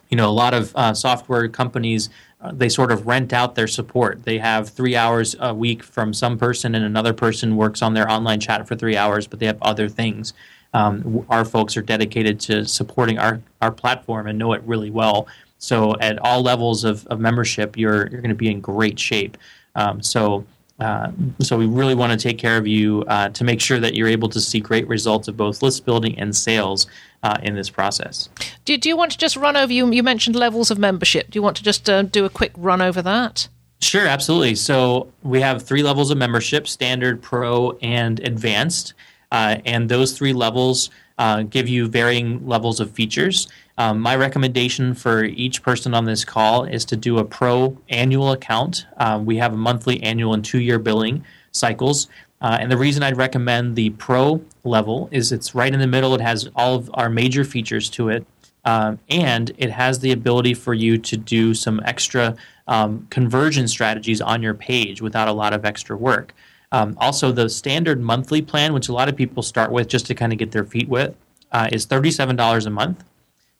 You 0.10 0.18
know, 0.18 0.30
a 0.30 0.32
lot 0.32 0.54
of 0.54 0.74
uh, 0.76 0.94
software 0.94 1.50
companies 1.50 2.10
uh, 2.42 2.52
they 2.54 2.70
sort 2.70 2.92
of 2.92 3.06
rent 3.06 3.34
out 3.34 3.56
their 3.56 3.68
support. 3.68 4.24
They 4.24 4.40
have 4.40 4.70
three 4.70 4.96
hours 4.96 5.36
a 5.40 5.54
week 5.54 5.84
from 5.84 6.14
some 6.14 6.38
person, 6.38 6.74
and 6.74 6.84
another 6.84 7.14
person 7.14 7.56
works 7.56 7.82
on 7.82 7.94
their 7.94 8.10
online 8.10 8.40
chat 8.40 8.68
for 8.68 8.76
three 8.76 8.98
hours, 8.98 9.28
but 9.28 9.40
they 9.40 9.46
have 9.46 9.62
other 9.62 9.88
things. 9.88 10.34
Um, 10.74 11.26
our 11.30 11.44
folks 11.44 11.76
are 11.76 11.82
dedicated 11.82 12.40
to 12.42 12.66
supporting 12.66 13.20
our, 13.20 13.42
our 13.62 13.72
platform 13.72 14.28
and 14.28 14.40
know 14.40 14.54
it 14.54 14.62
really 14.66 14.90
well. 14.90 15.28
So 15.58 15.96
at 16.00 16.18
all 16.20 16.42
levels 16.42 16.84
of, 16.84 17.06
of 17.08 17.20
membership, 17.20 17.78
you're 17.78 18.08
you're 18.08 18.22
going 18.22 18.30
to 18.30 18.36
be 18.36 18.50
in 18.50 18.62
great 18.62 18.98
shape. 19.00 19.38
Um, 19.76 20.02
so 20.02 20.46
uh, 20.82 21.12
so 21.40 21.58
we 21.58 21.68
really 21.68 21.94
want 21.94 22.12
to 22.12 22.18
take 22.18 22.40
care 22.40 22.58
of 22.58 22.66
you 22.66 23.04
uh, 23.08 23.30
to 23.30 23.44
make 23.44 23.62
sure 23.62 23.80
that 23.80 23.94
you're 23.94 24.08
able 24.08 24.28
to 24.28 24.42
see 24.42 24.60
great 24.60 24.88
results 24.88 25.28
of 25.28 25.38
both 25.38 25.62
list 25.62 25.86
building 25.86 26.18
and 26.18 26.36
sales 26.36 26.88
uh, 27.22 27.38
in 27.44 27.54
this 27.54 27.70
process. 27.70 28.30
Do, 28.66 28.76
do 28.78 28.90
you 28.90 28.98
want 28.98 29.12
to 29.12 29.18
just 29.18 29.36
run 29.36 29.56
over? 29.56 29.72
You, 29.72 29.92
you 29.92 30.02
mentioned 30.02 30.36
levels 30.36 30.72
of 30.72 30.80
membership. 30.80 31.30
Do 31.30 31.38
you 31.38 31.44
want 31.44 31.56
to 31.58 31.64
just 31.64 31.88
uh, 31.88 32.02
do 32.02 32.26
a 32.26 32.30
quick 32.30 32.52
run 32.58 32.82
over 32.82 33.04
that? 33.04 33.48
Sure, 33.80 34.08
absolutely. 34.08 34.56
So 34.56 35.12
we 35.22 35.42
have 35.42 35.62
three 35.62 35.84
levels 35.84 36.10
of 36.10 36.18
membership: 36.18 36.68
standard, 36.68 37.22
pro, 37.22 37.78
and 37.84 38.20
advanced. 38.20 38.96
Uh, 39.32 39.58
and 39.66 39.90
those 39.90 40.18
three 40.18 40.34
levels 40.34 40.90
uh, 41.18 41.44
give 41.44 41.70
you 41.70 41.88
varying 41.88 42.46
levels 42.48 42.80
of 42.80 42.92
features. 42.92 43.48
Um, 43.78 44.00
my 44.00 44.16
recommendation 44.16 44.94
for 44.94 45.24
each 45.24 45.64
person 45.64 45.94
on 45.94 46.06
this 46.06 46.26
call 46.26 46.66
is 46.66 46.86
to 46.86 46.98
do 46.98 47.18
a 47.20 47.26
pro 47.26 47.78
annual 47.90 48.32
account. 48.32 48.86
Uh, 48.98 49.22
we 49.24 49.38
have 49.38 49.56
monthly, 49.56 50.02
annual, 50.04 50.34
and 50.34 50.44
two 50.44 50.60
year 50.60 50.80
billing 50.80 51.24
cycles. 51.52 52.08
Uh, 52.42 52.58
and 52.60 52.72
the 52.72 52.78
reason 52.78 53.04
I'd 53.04 53.18
recommend 53.18 53.76
the 53.76 53.92
pro 53.92 54.42
level 54.64 55.10
is 55.12 55.32
it's 55.32 55.54
right 55.54 55.72
in 55.72 55.80
the 55.80 55.88
middle. 55.88 56.16
It 56.16 56.22
has 56.22 56.50
all 56.56 56.76
of 56.76 56.90
our 56.96 57.10
major 57.10 57.44
features 57.44 57.90
to 57.92 58.10
it. 58.10 58.26
Um, 58.66 59.00
and 59.10 59.52
it 59.58 59.72
has 59.72 60.00
the 60.00 60.12
ability 60.12 60.54
for 60.54 60.74
you 60.74 60.98
to 61.00 61.18
do 61.18 61.54
some 61.54 61.82
extra 61.84 62.36
um, 62.68 63.08
conversion 63.10 63.68
strategies 63.68 64.22
on 64.22 64.44
your 64.44 64.54
page 64.54 65.02
without 65.02 65.28
a 65.28 65.34
lot 65.34 65.54
of 65.54 65.66
extra 65.66 65.96
work. 65.98 66.34
Um, 66.72 66.96
also, 67.00 67.32
the 67.32 67.50
standard 67.50 68.00
monthly 68.00 68.42
plan, 68.42 68.74
which 68.74 68.90
a 68.90 68.94
lot 68.94 69.10
of 69.10 69.16
people 69.16 69.44
start 69.44 69.72
with 69.72 69.88
just 69.88 70.06
to 70.08 70.16
kind 70.16 70.32
of 70.32 70.40
get 70.40 70.52
their 70.52 70.64
feet 70.64 70.88
wet, 70.88 71.16
uh, 71.52 71.70
is 71.72 71.86
$37 71.86 72.66
a 72.66 72.70
month. 72.70 73.04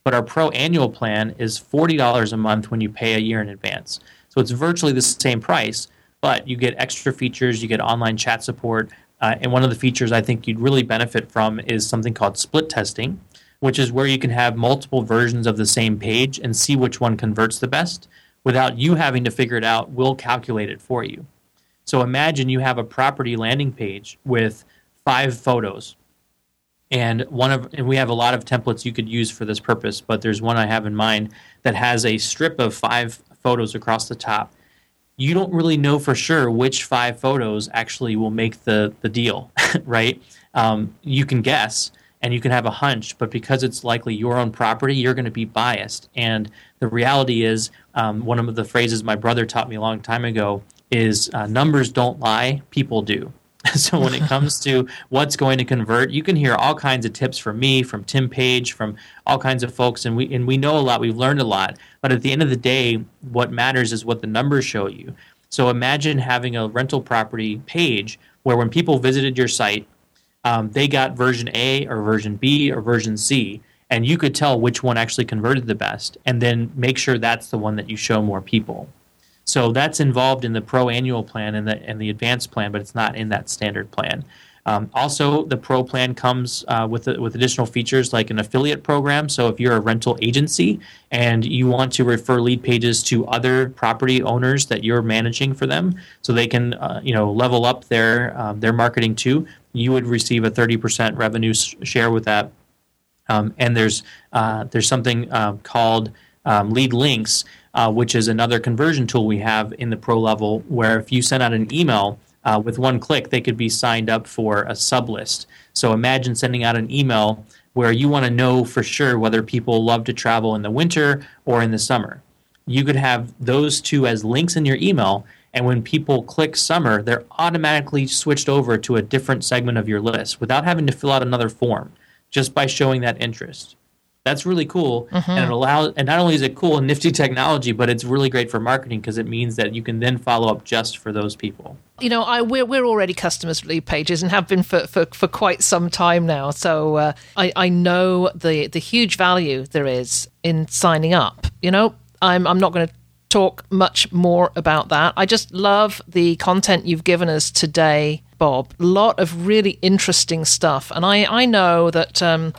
But 0.04 0.14
our 0.14 0.24
pro 0.24 0.50
annual 0.50 0.90
plan 0.90 1.36
is 1.38 1.60
$40 1.60 2.34
a 2.34 2.38
month 2.38 2.72
when 2.72 2.82
you 2.82 2.90
pay 2.90 3.14
a 3.14 3.20
year 3.20 3.42
in 3.42 3.50
advance. 3.50 4.00
So 4.30 4.42
it's 4.42 4.52
virtually 4.52 4.94
the 4.94 5.02
same 5.02 5.42
price, 5.42 5.88
but 6.22 6.48
you 6.48 6.56
get 6.56 6.74
extra 6.78 7.12
features, 7.12 7.62
you 7.62 7.68
get 7.68 7.82
online 7.82 8.18
chat 8.18 8.44
support. 8.44 8.90
Uh, 9.20 9.36
and 9.42 9.52
one 9.52 9.64
of 9.64 9.70
the 9.70 9.76
features 9.76 10.12
I 10.12 10.22
think 10.22 10.48
you'd 10.48 10.60
really 10.60 10.82
benefit 10.82 11.30
from 11.32 11.60
is 11.60 11.88
something 11.88 12.14
called 12.14 12.38
split 12.38 12.70
testing, 12.70 13.20
which 13.60 13.78
is 13.78 13.92
where 13.92 14.08
you 14.08 14.18
can 14.18 14.32
have 14.32 14.56
multiple 14.56 15.04
versions 15.04 15.46
of 15.46 15.58
the 15.58 15.66
same 15.68 16.00
page 16.00 16.40
and 16.40 16.56
see 16.56 16.76
which 16.76 17.00
one 17.00 17.18
converts 17.18 17.60
the 17.60 17.68
best 17.68 18.08
without 18.44 18.80
you 18.80 18.96
having 18.96 19.24
to 19.24 19.30
figure 19.30 19.58
it 19.58 19.64
out. 19.64 19.92
We'll 19.92 20.16
calculate 20.16 20.72
it 20.72 20.82
for 20.82 21.04
you. 21.04 21.28
So 21.92 22.04
imagine 22.04 22.48
you 22.48 22.62
have 22.62 22.78
a 22.78 22.86
property 22.86 23.36
landing 23.36 23.74
page 23.74 24.18
with 24.24 24.64
five 25.04 25.38
photos. 25.38 25.98
And 26.90 27.24
one 27.24 27.52
of 27.52 27.68
and 27.74 27.86
we 27.86 27.98
have 27.98 28.08
a 28.08 28.14
lot 28.14 28.34
of 28.34 28.46
templates 28.46 28.86
you 28.86 28.94
could 28.94 29.10
use 29.10 29.30
for 29.30 29.44
this 29.44 29.60
purpose, 29.60 30.00
but 30.00 30.22
there's 30.22 30.42
one 30.42 30.56
I 30.56 30.68
have 30.68 30.86
in 30.86 30.96
mind 30.96 31.32
that 31.64 31.76
has 31.76 32.06
a 32.06 32.18
strip 32.18 32.62
of 32.62 32.74
five 32.74 33.22
photos 33.44 33.76
across 33.76 34.08
the 34.08 34.16
top. 34.16 34.54
You 35.18 35.34
don't 35.34 35.52
really 35.52 35.76
know 35.76 36.00
for 36.00 36.16
sure 36.16 36.50
which 36.50 36.86
five 36.86 37.20
photos 37.20 37.68
actually 37.74 38.16
will 38.16 38.32
make 38.32 38.64
the 38.64 38.94
the 39.02 39.10
deal, 39.10 39.52
right? 39.84 40.24
Um, 40.54 40.96
you 41.02 41.26
can 41.26 41.42
guess 41.42 41.92
and 42.22 42.34
you 42.34 42.40
can 42.40 42.52
have 42.52 42.66
a 42.66 42.72
hunch, 42.72 43.18
but 43.18 43.30
because 43.30 43.64
it's 43.64 43.84
likely 43.84 44.16
your 44.16 44.38
own 44.38 44.54
property, 44.54 44.96
you're 44.96 45.14
going 45.14 45.26
to 45.26 45.32
be 45.32 45.44
biased. 45.44 46.10
And 46.16 46.50
the 46.80 46.88
reality 46.88 47.44
is, 47.44 47.70
um, 47.96 48.24
one 48.24 48.40
of 48.40 48.56
the 48.56 48.64
phrases 48.64 49.04
my 49.04 49.18
brother 49.18 49.46
taught 49.46 49.68
me 49.68 49.76
a 49.76 49.82
long 49.82 50.00
time 50.00 50.24
ago 50.24 50.64
is 50.92 51.30
uh, 51.34 51.48
numbers 51.48 51.92
don't 51.92 52.20
lie, 52.20 52.62
people 52.70 53.02
do. 53.02 53.32
so 53.76 54.00
when 54.00 54.14
it 54.14 54.24
comes 54.24 54.60
to 54.60 54.88
what's 55.10 55.36
going 55.36 55.58
to 55.58 55.66
convert, 55.66 56.10
you 56.10 56.24
can 56.24 56.36
hear 56.36 56.56
all 56.56 56.74
kinds 56.74 57.06
of 57.06 57.14
tips 57.14 57.38
from 57.38 57.60
me, 57.60 57.84
from 57.84 58.04
Tim 58.04 58.28
Paige, 58.28 58.74
from 58.74 58.96
all 59.28 59.38
kinds 59.38 59.64
of 59.64 59.74
folks, 59.74 60.06
and 60.06 60.16
we 60.16 60.34
and 60.34 60.48
we 60.48 60.58
know 60.58 60.78
a 60.78 60.82
lot. 60.82 61.00
We've 61.00 61.16
learned 61.16 61.42
a 61.42 61.46
lot, 61.46 61.78
but 62.02 62.12
at 62.12 62.22
the 62.22 62.32
end 62.32 62.42
of 62.42 62.50
the 62.50 62.58
day, 62.58 63.04
what 63.32 63.52
matters 63.52 63.94
is 63.94 64.04
what 64.04 64.22
the 64.22 64.28
numbers 64.28 64.66
show 64.66 64.88
you. 64.88 65.14
So 65.50 65.70
imagine 65.70 66.18
having 66.18 66.56
a 66.56 66.68
rental 66.68 67.02
property 67.02 67.58
page 67.66 68.20
where 68.44 68.58
when 68.58 68.70
people 68.70 68.98
visited 68.98 69.38
your 69.38 69.48
site, 69.50 69.88
um, 70.44 70.72
they 70.72 70.88
got 70.88 71.16
version 71.16 71.50
A 71.54 71.86
or 71.88 72.02
version 72.02 72.38
B 72.38 72.72
or 72.72 72.82
version 72.82 73.16
C, 73.16 73.62
and 73.92 74.06
you 74.06 74.18
could 74.18 74.34
tell 74.34 74.60
which 74.60 74.82
one 74.82 74.98
actually 74.98 75.26
converted 75.26 75.68
the 75.68 75.76
best, 75.76 76.18
and 76.26 76.42
then 76.42 76.72
make 76.76 76.98
sure 76.98 77.20
that's 77.20 77.52
the 77.52 77.60
one 77.60 77.76
that 77.76 77.90
you 77.90 77.98
show 77.98 78.24
more 78.24 78.42
people. 78.42 78.90
So 79.52 79.74
that's 79.74 80.00
involved 80.00 80.46
in 80.46 80.54
the 80.54 80.62
pro 80.62 80.88
annual 80.88 81.26
plan 81.26 81.56
and 81.56 81.68
the 81.68 81.76
and 81.84 82.00
the 82.00 82.10
advanced 82.10 82.52
plan, 82.52 82.72
but 82.72 82.80
it's 82.80 82.96
not 82.96 83.18
in 83.18 83.28
that 83.30 83.50
standard 83.50 83.92
plan. 83.92 84.24
Um, 84.66 84.90
also, 84.94 85.44
the 85.44 85.58
Pro 85.58 85.84
plan 85.84 86.16
comes 86.16 86.64
uh, 86.70 86.88
with 86.90 87.08
with 87.08 87.36
additional 87.36 87.68
features 87.68 88.14
like 88.14 88.30
an 88.30 88.40
affiliate 88.40 88.82
program. 88.82 89.28
So 89.28 89.50
if 89.50 89.60
you're 89.60 89.76
a 89.76 89.82
rental 89.82 90.18
agency 90.22 90.80
and 91.10 91.44
you 91.44 91.68
want 91.68 91.92
to 91.94 92.06
refer 92.06 92.40
lead 92.40 92.64
pages 92.64 93.04
to 93.04 93.28
other 93.28 93.70
property 93.70 94.24
owners 94.24 94.68
that 94.68 94.86
you're 94.86 95.02
managing 95.02 95.54
for 95.54 95.66
them, 95.66 95.96
so 96.22 96.32
they 96.32 96.48
can 96.48 96.76
uh, 96.76 97.02
you 97.04 97.14
know 97.14 97.30
level 97.30 97.66
up 97.66 97.86
their 97.86 98.40
um, 98.40 98.62
their 98.62 98.74
marketing 98.74 99.16
too, 99.16 99.46
you 99.74 99.92
would 99.92 100.06
receive 100.06 100.46
a 100.46 100.52
30% 100.52 101.18
revenue 101.18 101.54
share 101.54 102.10
with 102.10 102.24
that. 102.24 102.54
Um, 103.28 103.54
and 103.58 103.76
there's 103.76 104.04
uh, 104.32 104.64
there's 104.66 104.88
something 104.88 105.30
uh, 105.30 105.58
called 105.64 106.12
um, 106.46 106.72
lead 106.72 106.94
links, 106.94 107.46
uh, 107.74 107.92
which 107.92 108.16
is 108.16 108.28
another 108.28 108.60
conversion 108.60 109.08
tool 109.08 109.26
we 109.26 109.40
have 109.40 109.74
in 109.78 109.90
the 109.90 109.98
pro 109.98 110.20
level, 110.20 110.60
where 110.68 111.00
if 111.00 111.12
you 111.12 111.22
send 111.22 111.42
out 111.42 111.54
an 111.54 111.74
email 111.74 112.20
uh, 112.44 112.62
with 112.64 112.80
one 112.80 113.00
click, 113.00 113.30
they 113.30 113.42
could 113.42 113.58
be 113.58 113.70
signed 113.70 114.10
up 114.10 114.28
for 114.28 114.64
a 114.64 114.76
sub 114.76 115.10
list. 115.10 115.48
So 115.74 115.94
imagine 115.94 116.36
sending 116.36 116.64
out 116.64 116.76
an 116.76 116.92
email 116.92 117.46
where 117.74 117.92
you 117.92 118.10
want 118.10 118.26
to 118.26 118.32
know 118.32 118.66
for 118.66 118.84
sure 118.84 119.18
whether 119.18 119.42
people 119.42 119.84
love 119.84 120.04
to 120.06 120.14
travel 120.14 120.56
in 120.56 120.62
the 120.62 120.72
winter 120.72 121.26
or 121.46 121.62
in 121.62 121.72
the 121.72 121.80
summer. 121.80 122.22
You 122.66 122.84
could 122.84 122.96
have 122.96 123.34
those 123.40 123.82
two 123.82 124.06
as 124.06 124.26
links 124.26 124.56
in 124.56 124.66
your 124.66 124.78
email, 124.78 125.26
and 125.54 125.66
when 125.66 125.82
people 125.82 126.24
click 126.24 126.56
summer, 126.56 127.02
they're 127.02 127.26
automatically 127.32 128.08
switched 128.08 128.50
over 128.50 128.78
to 128.78 128.96
a 128.98 129.02
different 129.02 129.44
segment 129.44 129.78
of 129.78 129.88
your 129.88 130.02
list 130.02 130.40
without 130.40 130.64
having 130.64 130.86
to 130.88 130.94
fill 130.94 131.12
out 131.12 131.22
another 131.22 131.50
form 131.50 131.94
just 132.30 132.54
by 132.54 132.66
showing 132.66 133.02
that 133.02 133.22
interest. 133.22 133.76
That's 134.24 134.46
really 134.46 134.66
cool, 134.66 135.08
mm-hmm. 135.12 135.32
and 135.32 135.46
it 135.46 135.50
allows. 135.50 135.94
And 135.98 136.06
not 136.06 136.20
only 136.20 136.36
is 136.36 136.44
it 136.44 136.54
cool 136.54 136.78
and 136.78 136.86
nifty 136.86 137.12
technology, 137.24 137.72
but 137.72 137.90
it's 137.90 138.04
really 138.04 138.30
great 138.30 138.52
for 138.52 138.60
marketing 138.60 139.02
because 139.02 139.18
it 139.18 139.28
means 139.28 139.56
that 139.56 139.74
you 139.74 139.82
can 139.82 140.00
then 140.00 140.20
follow 140.20 140.48
up 140.48 140.64
just 140.64 141.00
for 141.00 141.12
those 141.12 141.36
people. 141.36 141.76
You 142.00 142.10
know, 142.10 142.22
I 142.22 142.44
we're 142.44 142.66
we're 142.66 142.86
already 142.86 143.16
customers 143.16 143.62
of 143.62 143.68
Lead 143.68 143.88
Pages 143.88 144.22
and 144.22 144.32
have 144.32 144.48
been 144.48 144.62
for 144.62 144.86
for, 144.86 145.08
for 145.12 145.28
quite 145.28 145.64
some 145.64 145.90
time 145.90 146.28
now. 146.28 146.52
So 146.52 146.98
uh, 146.98 147.14
I 147.36 147.52
I 147.56 147.70
know 147.70 148.30
the 148.36 148.68
the 148.68 148.78
huge 148.78 149.18
value 149.18 149.66
there 149.66 149.88
is 149.88 150.30
in 150.44 150.68
signing 150.68 151.16
up. 151.16 151.48
You 151.64 151.72
know, 151.72 151.96
I'm 152.22 152.46
I'm 152.46 152.60
not 152.60 152.74
going 152.74 152.88
to 152.88 152.94
talk 153.30 153.66
much 153.72 154.12
more 154.12 154.52
about 154.56 154.90
that. 154.90 155.14
I 155.18 155.26
just 155.26 155.52
love 155.52 156.00
the 156.08 156.36
content 156.36 156.86
you've 156.86 157.04
given 157.04 157.28
us 157.28 157.50
today, 157.50 158.22
Bob. 158.38 158.72
A 158.80 158.84
lot 158.84 159.20
of 159.20 159.48
really 159.48 159.80
interesting 159.82 160.46
stuff, 160.46 160.92
and 160.94 161.04
I 161.04 161.26
I 161.26 161.46
know 161.48 161.90
that. 161.90 162.22
Um, 162.22 162.54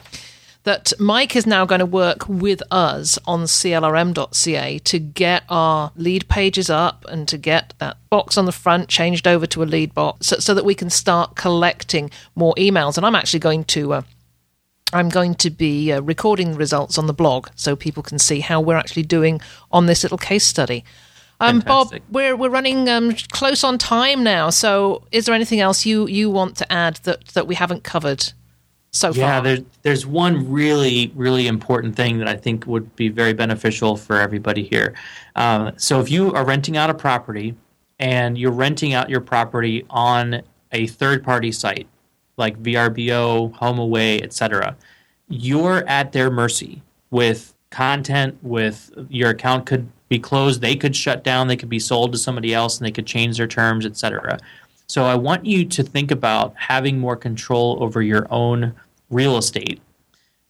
that 0.65 0.93
Mike 0.99 1.35
is 1.35 1.47
now 1.47 1.65
going 1.65 1.81
to 1.81 1.87
work 1.87 2.29
with 2.29 2.63
us 2.71 3.19
on 3.27 3.45
clrm.ca 3.45 4.79
to 4.79 4.99
get 4.99 5.43
our 5.49 5.93
lead 5.97 6.29
pages 6.29 6.71
up 6.71 7.05
and 7.09 7.27
to 7.29 7.37
get 7.37 7.75
that 7.79 7.97
box 8.11 8.39
on 8.39 8.45
the 8.45 8.53
front 8.53 8.89
changed 8.89 9.27
over 9.27 9.47
to 9.47 9.63
a 9.63 9.65
lead 9.65 9.93
box 9.95 10.29
so, 10.29 10.37
so 10.39 10.55
that 10.55 10.65
we 10.65 10.75
can 10.75 10.91
start 10.91 11.35
collecting 11.35 12.11
more 12.35 12.55
emails. 12.55 12.97
And 12.97 13.05
I'm 13.05 13.15
actually 13.15 13.41
going 13.41 13.65
to. 13.65 13.95
Uh, 13.95 14.03
I'm 14.95 15.09
going 15.09 15.37
to 15.37 15.49
be 15.49 15.91
uh, 15.91 16.03
recording 16.03 16.53
the 16.53 16.59
results 16.59 16.99
on 16.99 17.07
the 17.07 17.15
blog 17.15 17.49
so 17.55 17.75
people 17.75 18.03
can 18.03 18.19
see 18.19 18.41
how 18.41 18.61
we're 18.61 18.77
actually 18.77 19.05
doing 19.05 19.41
on 19.71 19.87
this 19.87 20.03
little 20.03 20.19
case 20.19 20.45
study. 20.45 20.85
Um, 21.41 21.61
Bob, 21.61 21.95
we're 22.11 22.37
we're 22.37 22.51
running 22.51 22.89
um, 22.91 23.15
close 23.33 23.65
on 23.65 23.79
time 23.79 24.23
now. 24.23 24.51
So, 24.51 25.03
is 25.11 25.25
there 25.25 25.35
anything 25.35 25.61
else 25.61 25.87
you, 25.87 26.07
you 26.07 26.31
want 26.31 26.57
to 26.59 26.71
add 26.71 26.97
that, 27.05 27.29
that 27.29 27.47
we 27.47 27.55
haven't 27.55 27.85
covered 27.85 28.33
so 28.93 29.12
far. 29.12 29.20
Yeah, 29.20 29.40
there's 29.40 29.61
there's 29.82 30.07
one 30.07 30.51
really 30.51 31.12
really 31.14 31.47
important 31.47 31.97
thing 31.97 32.18
that 32.18 32.28
I 32.28 32.36
think 32.36 32.66
would 32.66 32.95
be 32.95 33.09
very 33.09 33.32
beneficial 33.32 33.97
for 33.97 34.16
everybody 34.16 34.62
here. 34.64 34.95
Um, 35.34 35.72
so 35.76 36.01
if 36.01 36.11
you 36.11 36.32
are 36.34 36.45
renting 36.45 36.76
out 36.76 36.90
a 36.90 36.95
property 36.95 37.55
and 37.99 38.36
you're 38.36 38.53
renting 38.53 38.93
out 38.93 39.09
your 39.09 39.20
property 39.20 39.86
on 39.88 40.43
a 40.72 40.86
third 40.86 41.24
party 41.24 41.53
site 41.53 41.88
like 42.36 42.62
VRBO, 42.62 43.55
HomeAway, 43.57 44.22
etc., 44.22 44.76
you're 45.28 45.86
at 45.88 46.12
their 46.12 46.30
mercy 46.30 46.82
with 47.11 47.55
content. 47.70 48.36
With 48.43 48.90
your 49.09 49.30
account 49.30 49.66
could 49.66 49.88
be 50.09 50.18
closed, 50.18 50.61
they 50.61 50.76
could 50.76 50.95
shut 50.95 51.24
down, 51.24 51.49
they 51.49 51.57
could 51.57 51.70
be 51.70 51.78
sold 51.78 52.12
to 52.12 52.18
somebody 52.18 52.53
else, 52.53 52.78
and 52.78 52.86
they 52.86 52.90
could 52.90 53.07
change 53.07 53.38
their 53.38 53.47
terms, 53.47 53.86
etc. 53.86 54.38
So 54.93 55.07
I 55.07 55.14
want 55.14 55.47
you 55.47 55.64
to 55.64 55.82
think 55.82 56.11
about 56.11 56.53
having 56.55 56.99
more 56.99 57.16
control 57.16 57.82
over 57.82 58.03
your 58.03 58.26
own 58.30 58.74
real 59.09 59.38
estate. 59.38 59.80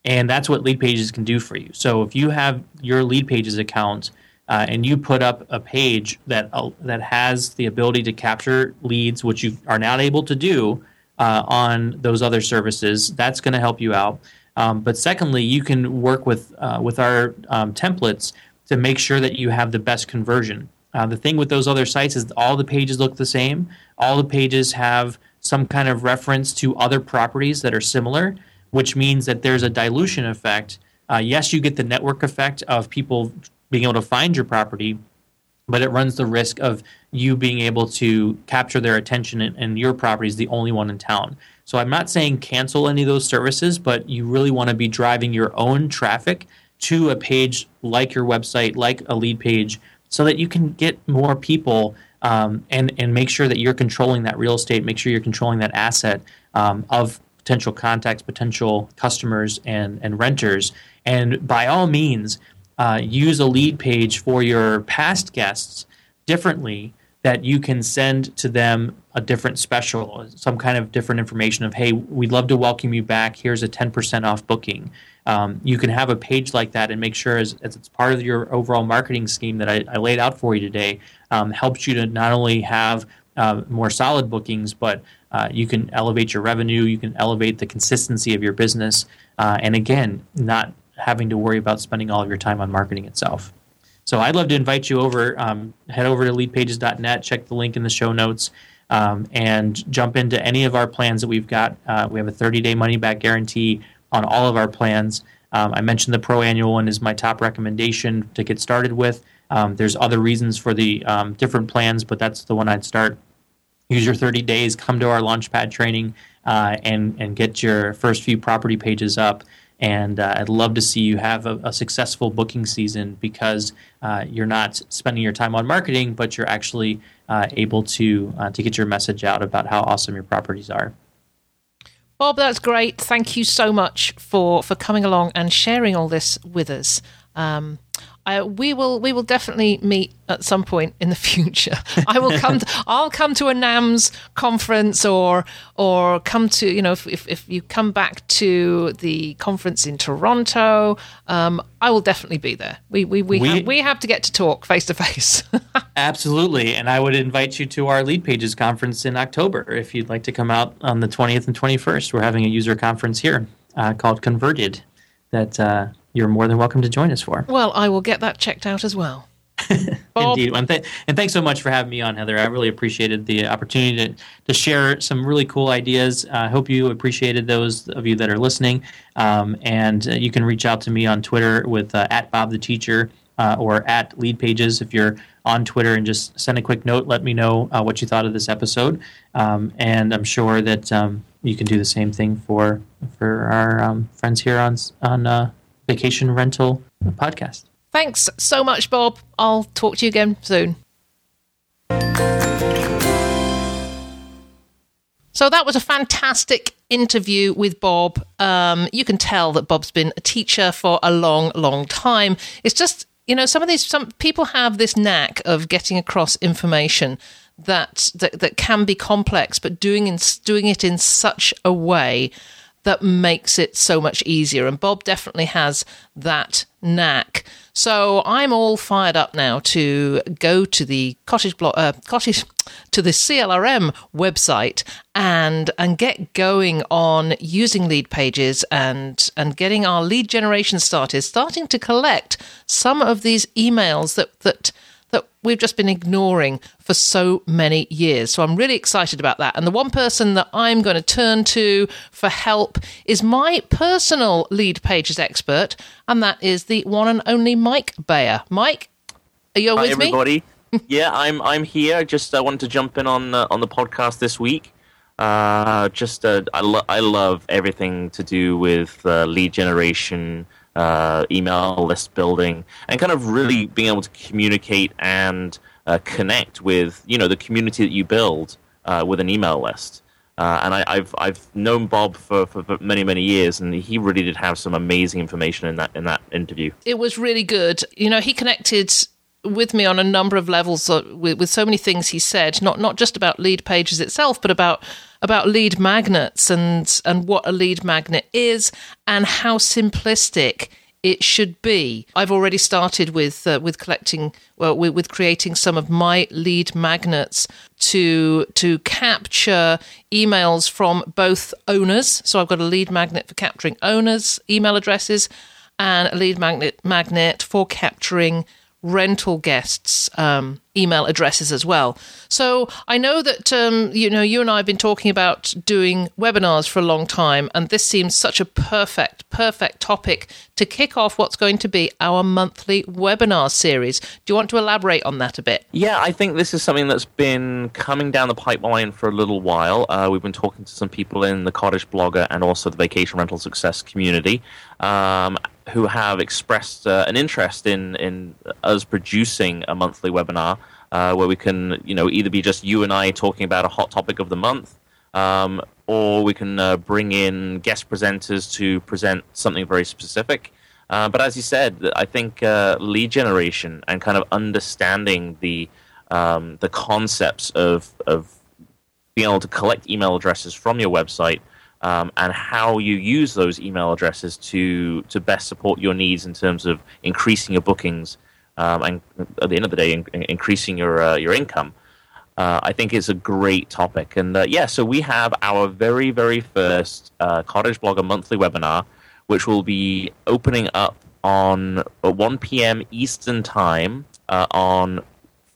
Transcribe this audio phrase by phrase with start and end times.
[0.04, 1.70] And that's what lead pages can do for you.
[1.72, 4.10] So if you have your lead pages account
[4.48, 8.74] uh, and you put up a page that uh, that has the ability to capture
[8.82, 10.84] leads, which you are not able to do
[11.20, 14.18] uh, on those other services, that's going to help you out.
[14.56, 18.32] Um, but secondly, you can work with uh, with our um, templates
[18.66, 20.68] to make sure that you have the best conversion.
[20.94, 23.68] Uh, the thing with those other sites is all the pages look the same.
[23.96, 28.36] All the pages have some kind of reference to other properties that are similar,
[28.70, 30.78] which means that there's a dilution effect.
[31.10, 33.32] Uh, yes, you get the network effect of people
[33.70, 34.98] being able to find your property,
[35.66, 39.78] but it runs the risk of you being able to capture their attention and, and
[39.78, 41.36] your property is the only one in town.
[41.64, 44.88] So I'm not saying cancel any of those services, but you really want to be
[44.88, 46.46] driving your own traffic
[46.80, 49.80] to a page like your website, like a lead page,
[50.12, 54.22] so that you can get more people um, and and make sure that you're controlling
[54.24, 56.20] that real estate, make sure you're controlling that asset
[56.54, 60.72] um, of potential contacts, potential customers, and and renters.
[61.04, 62.38] And by all means,
[62.78, 65.86] uh, use a lead page for your past guests
[66.26, 66.92] differently
[67.22, 71.74] that you can send to them a different special, some kind of different information of,
[71.74, 73.36] hey, we'd love to welcome you back.
[73.36, 74.90] Here's a 10% off booking.
[75.26, 78.12] Um, you can have a page like that and make sure, as, as it's part
[78.12, 81.00] of your overall marketing scheme that I, I laid out for you today,
[81.30, 83.06] um, helps you to not only have
[83.36, 87.66] uh, more solid bookings, but uh, you can elevate your revenue, you can elevate the
[87.66, 89.06] consistency of your business,
[89.38, 93.04] uh, and again, not having to worry about spending all of your time on marketing
[93.06, 93.52] itself.
[94.04, 95.38] So I'd love to invite you over.
[95.40, 98.50] Um, head over to leadpages.net, check the link in the show notes,
[98.90, 101.76] um, and jump into any of our plans that we've got.
[101.86, 103.80] Uh, we have a 30 day money back guarantee
[104.12, 105.24] on all of our plans.
[105.52, 109.24] Um, I mentioned the Pro Annual one is my top recommendation to get started with.
[109.50, 113.18] Um, there's other reasons for the um, different plans, but that's the one I'd start.
[113.90, 116.14] Use your 30 days, come to our Launchpad training,
[116.46, 119.44] uh, and and get your first few property pages up.
[119.80, 124.24] And uh, I'd love to see you have a, a successful booking season because uh,
[124.28, 128.62] you're not spending your time on marketing, but you're actually uh, able to uh, to
[128.62, 130.94] get your message out about how awesome your properties are.
[132.22, 133.00] Bob, that's great.
[133.00, 137.02] Thank you so much for for coming along and sharing all this with us.
[137.34, 137.80] Um,
[138.24, 141.74] I, we will we will definitely meet at some point in the future.
[142.06, 142.60] I will come.
[142.60, 145.44] To, I'll come to a NAMS conference or
[145.74, 149.98] or come to you know if if, if you come back to the conference in
[149.98, 150.96] Toronto,
[151.26, 152.78] um, I will definitely be there.
[152.90, 155.42] We we we, we, have, we have to get to talk face to face.
[155.96, 160.08] Absolutely, and I would invite you to our Lead Pages conference in October if you'd
[160.08, 162.14] like to come out on the twentieth and twenty first.
[162.14, 164.82] We're having a user conference here uh, called Converted.
[165.32, 167.44] That uh, you're more than welcome to join us for.
[167.48, 169.28] Well, I will get that checked out as well.
[170.16, 170.54] Indeed.
[170.54, 172.38] And, th- and, thanks so much for having me on, Heather.
[172.38, 176.26] I really appreciated the opportunity to, to share some really cool ideas.
[176.26, 178.82] I uh, hope you appreciated those of you that are listening.
[179.16, 182.50] Um, and uh, you can reach out to me on Twitter with uh, at Bob
[182.50, 186.62] the Teacher uh, or at Lead Pages if you're on Twitter and just send a
[186.62, 187.06] quick note.
[187.06, 189.00] Let me know uh, what you thought of this episode.
[189.34, 192.80] Um, and I'm sure that um, you can do the same thing for
[193.18, 195.50] for our um, friends here on on uh,
[195.88, 197.64] Vacation Rental Podcast.
[197.92, 199.18] Thanks so much, Bob.
[199.38, 200.76] I'll talk to you again soon.
[205.34, 208.24] So that was a fantastic interview with Bob.
[208.38, 212.36] Um, you can tell that Bob's been a teacher for a long, long time.
[212.64, 216.36] It's just you know some of these some people have this knack of getting across
[216.36, 217.18] information
[217.58, 222.30] that that, that can be complex, but doing in, doing it in such a way
[222.84, 224.66] that makes it so much easier.
[224.66, 225.84] And Bob definitely has
[226.16, 227.44] that knack.
[227.72, 232.44] So I'm all fired up now to go to the cottage block, uh, cottage
[232.90, 234.82] to the CLRM website
[235.14, 241.22] and and get going on using lead pages and and getting our lead generation started,
[241.22, 244.72] starting to collect some of these emails that that that
[245.42, 248.30] we've just been ignoring for so many years.
[248.30, 249.56] So I'm really excited about that.
[249.56, 254.46] And the one person that I'm going to turn to for help is my personal
[254.50, 255.76] lead pages expert,
[256.08, 258.42] and that is the one and only Mike Bayer.
[258.50, 258.88] Mike,
[259.56, 260.42] are you Hi, with everybody.
[260.72, 260.80] me?
[260.88, 262.04] yeah, I'm I'm here.
[262.04, 264.72] Just uh, wanted to jump in on uh, on the podcast this week.
[265.18, 270.46] Uh, just uh, I, lo- I love everything to do with uh, lead generation,
[270.76, 276.60] uh, email list building, and kind of really being able to communicate and uh, connect
[276.60, 280.02] with you know the community that you build uh, with an email list.
[280.38, 283.98] Uh, and I, have I've known Bob for, for, for, many many years, and he
[283.98, 286.70] really did have some amazing information in that in that interview.
[286.86, 287.82] It was really good.
[287.96, 288.92] You know, he connected
[289.44, 292.62] with me on a number of levels uh, with, with so many things he said,
[292.62, 294.82] not not just about lead pages itself, but about
[295.22, 298.70] about lead magnets and and what a lead magnet is
[299.06, 300.68] and how simplistic
[301.02, 302.06] it should be.
[302.14, 306.74] I've already started with uh, with collecting well with, with, creating some of my lead
[306.74, 307.48] magnets
[307.80, 309.78] to to capture
[310.12, 312.22] emails from both owners.
[312.24, 315.28] So I've got a lead magnet for capturing owners' email addresses
[315.78, 318.44] and a lead magnet magnet for capturing
[318.82, 321.96] rental guests' um, email addresses as well.
[322.28, 326.08] So I know that um, you know you and I have been talking about doing
[326.18, 330.96] webinars for a long time, and this seems such a perfect, perfect topic to kick
[330.96, 334.00] off what's going to be our monthly webinar series.
[334.00, 335.66] Do you want to elaborate on that a bit?
[335.72, 339.40] Yeah, I think this is something that's been coming down the pipeline for a little
[339.40, 339.86] while.
[339.88, 343.18] Uh, we've been talking to some people in the Cottage Blogger and also the Vacation
[343.18, 344.42] Rental Success community.
[344.80, 345.38] Um,
[345.70, 348.34] who have expressed uh, an interest in in
[348.64, 350.58] us producing a monthly webinar
[350.92, 353.68] uh, where we can you know either be just you and I talking about a
[353.68, 354.78] hot topic of the month,
[355.14, 360.52] um, or we can uh, bring in guest presenters to present something very specific.
[360.90, 365.68] Uh, but as you said, I think uh, lead generation and kind of understanding the
[366.10, 368.34] um, the concepts of of
[369.14, 371.40] being able to collect email addresses from your website
[371.82, 376.32] um, and how you use those email addresses to to best support your needs in
[376.32, 378.18] terms of increasing your bookings
[378.56, 379.00] um, and
[379.40, 381.74] at the end of the day, in, in increasing your uh, your income.
[382.38, 386.10] Uh, I think it's a great topic, and uh, yeah, so we have our very
[386.10, 388.84] very first uh, Cottage Blogger monthly webinar,
[389.26, 392.82] which will be opening up on 1 p.m.
[392.90, 395.00] Eastern time uh, on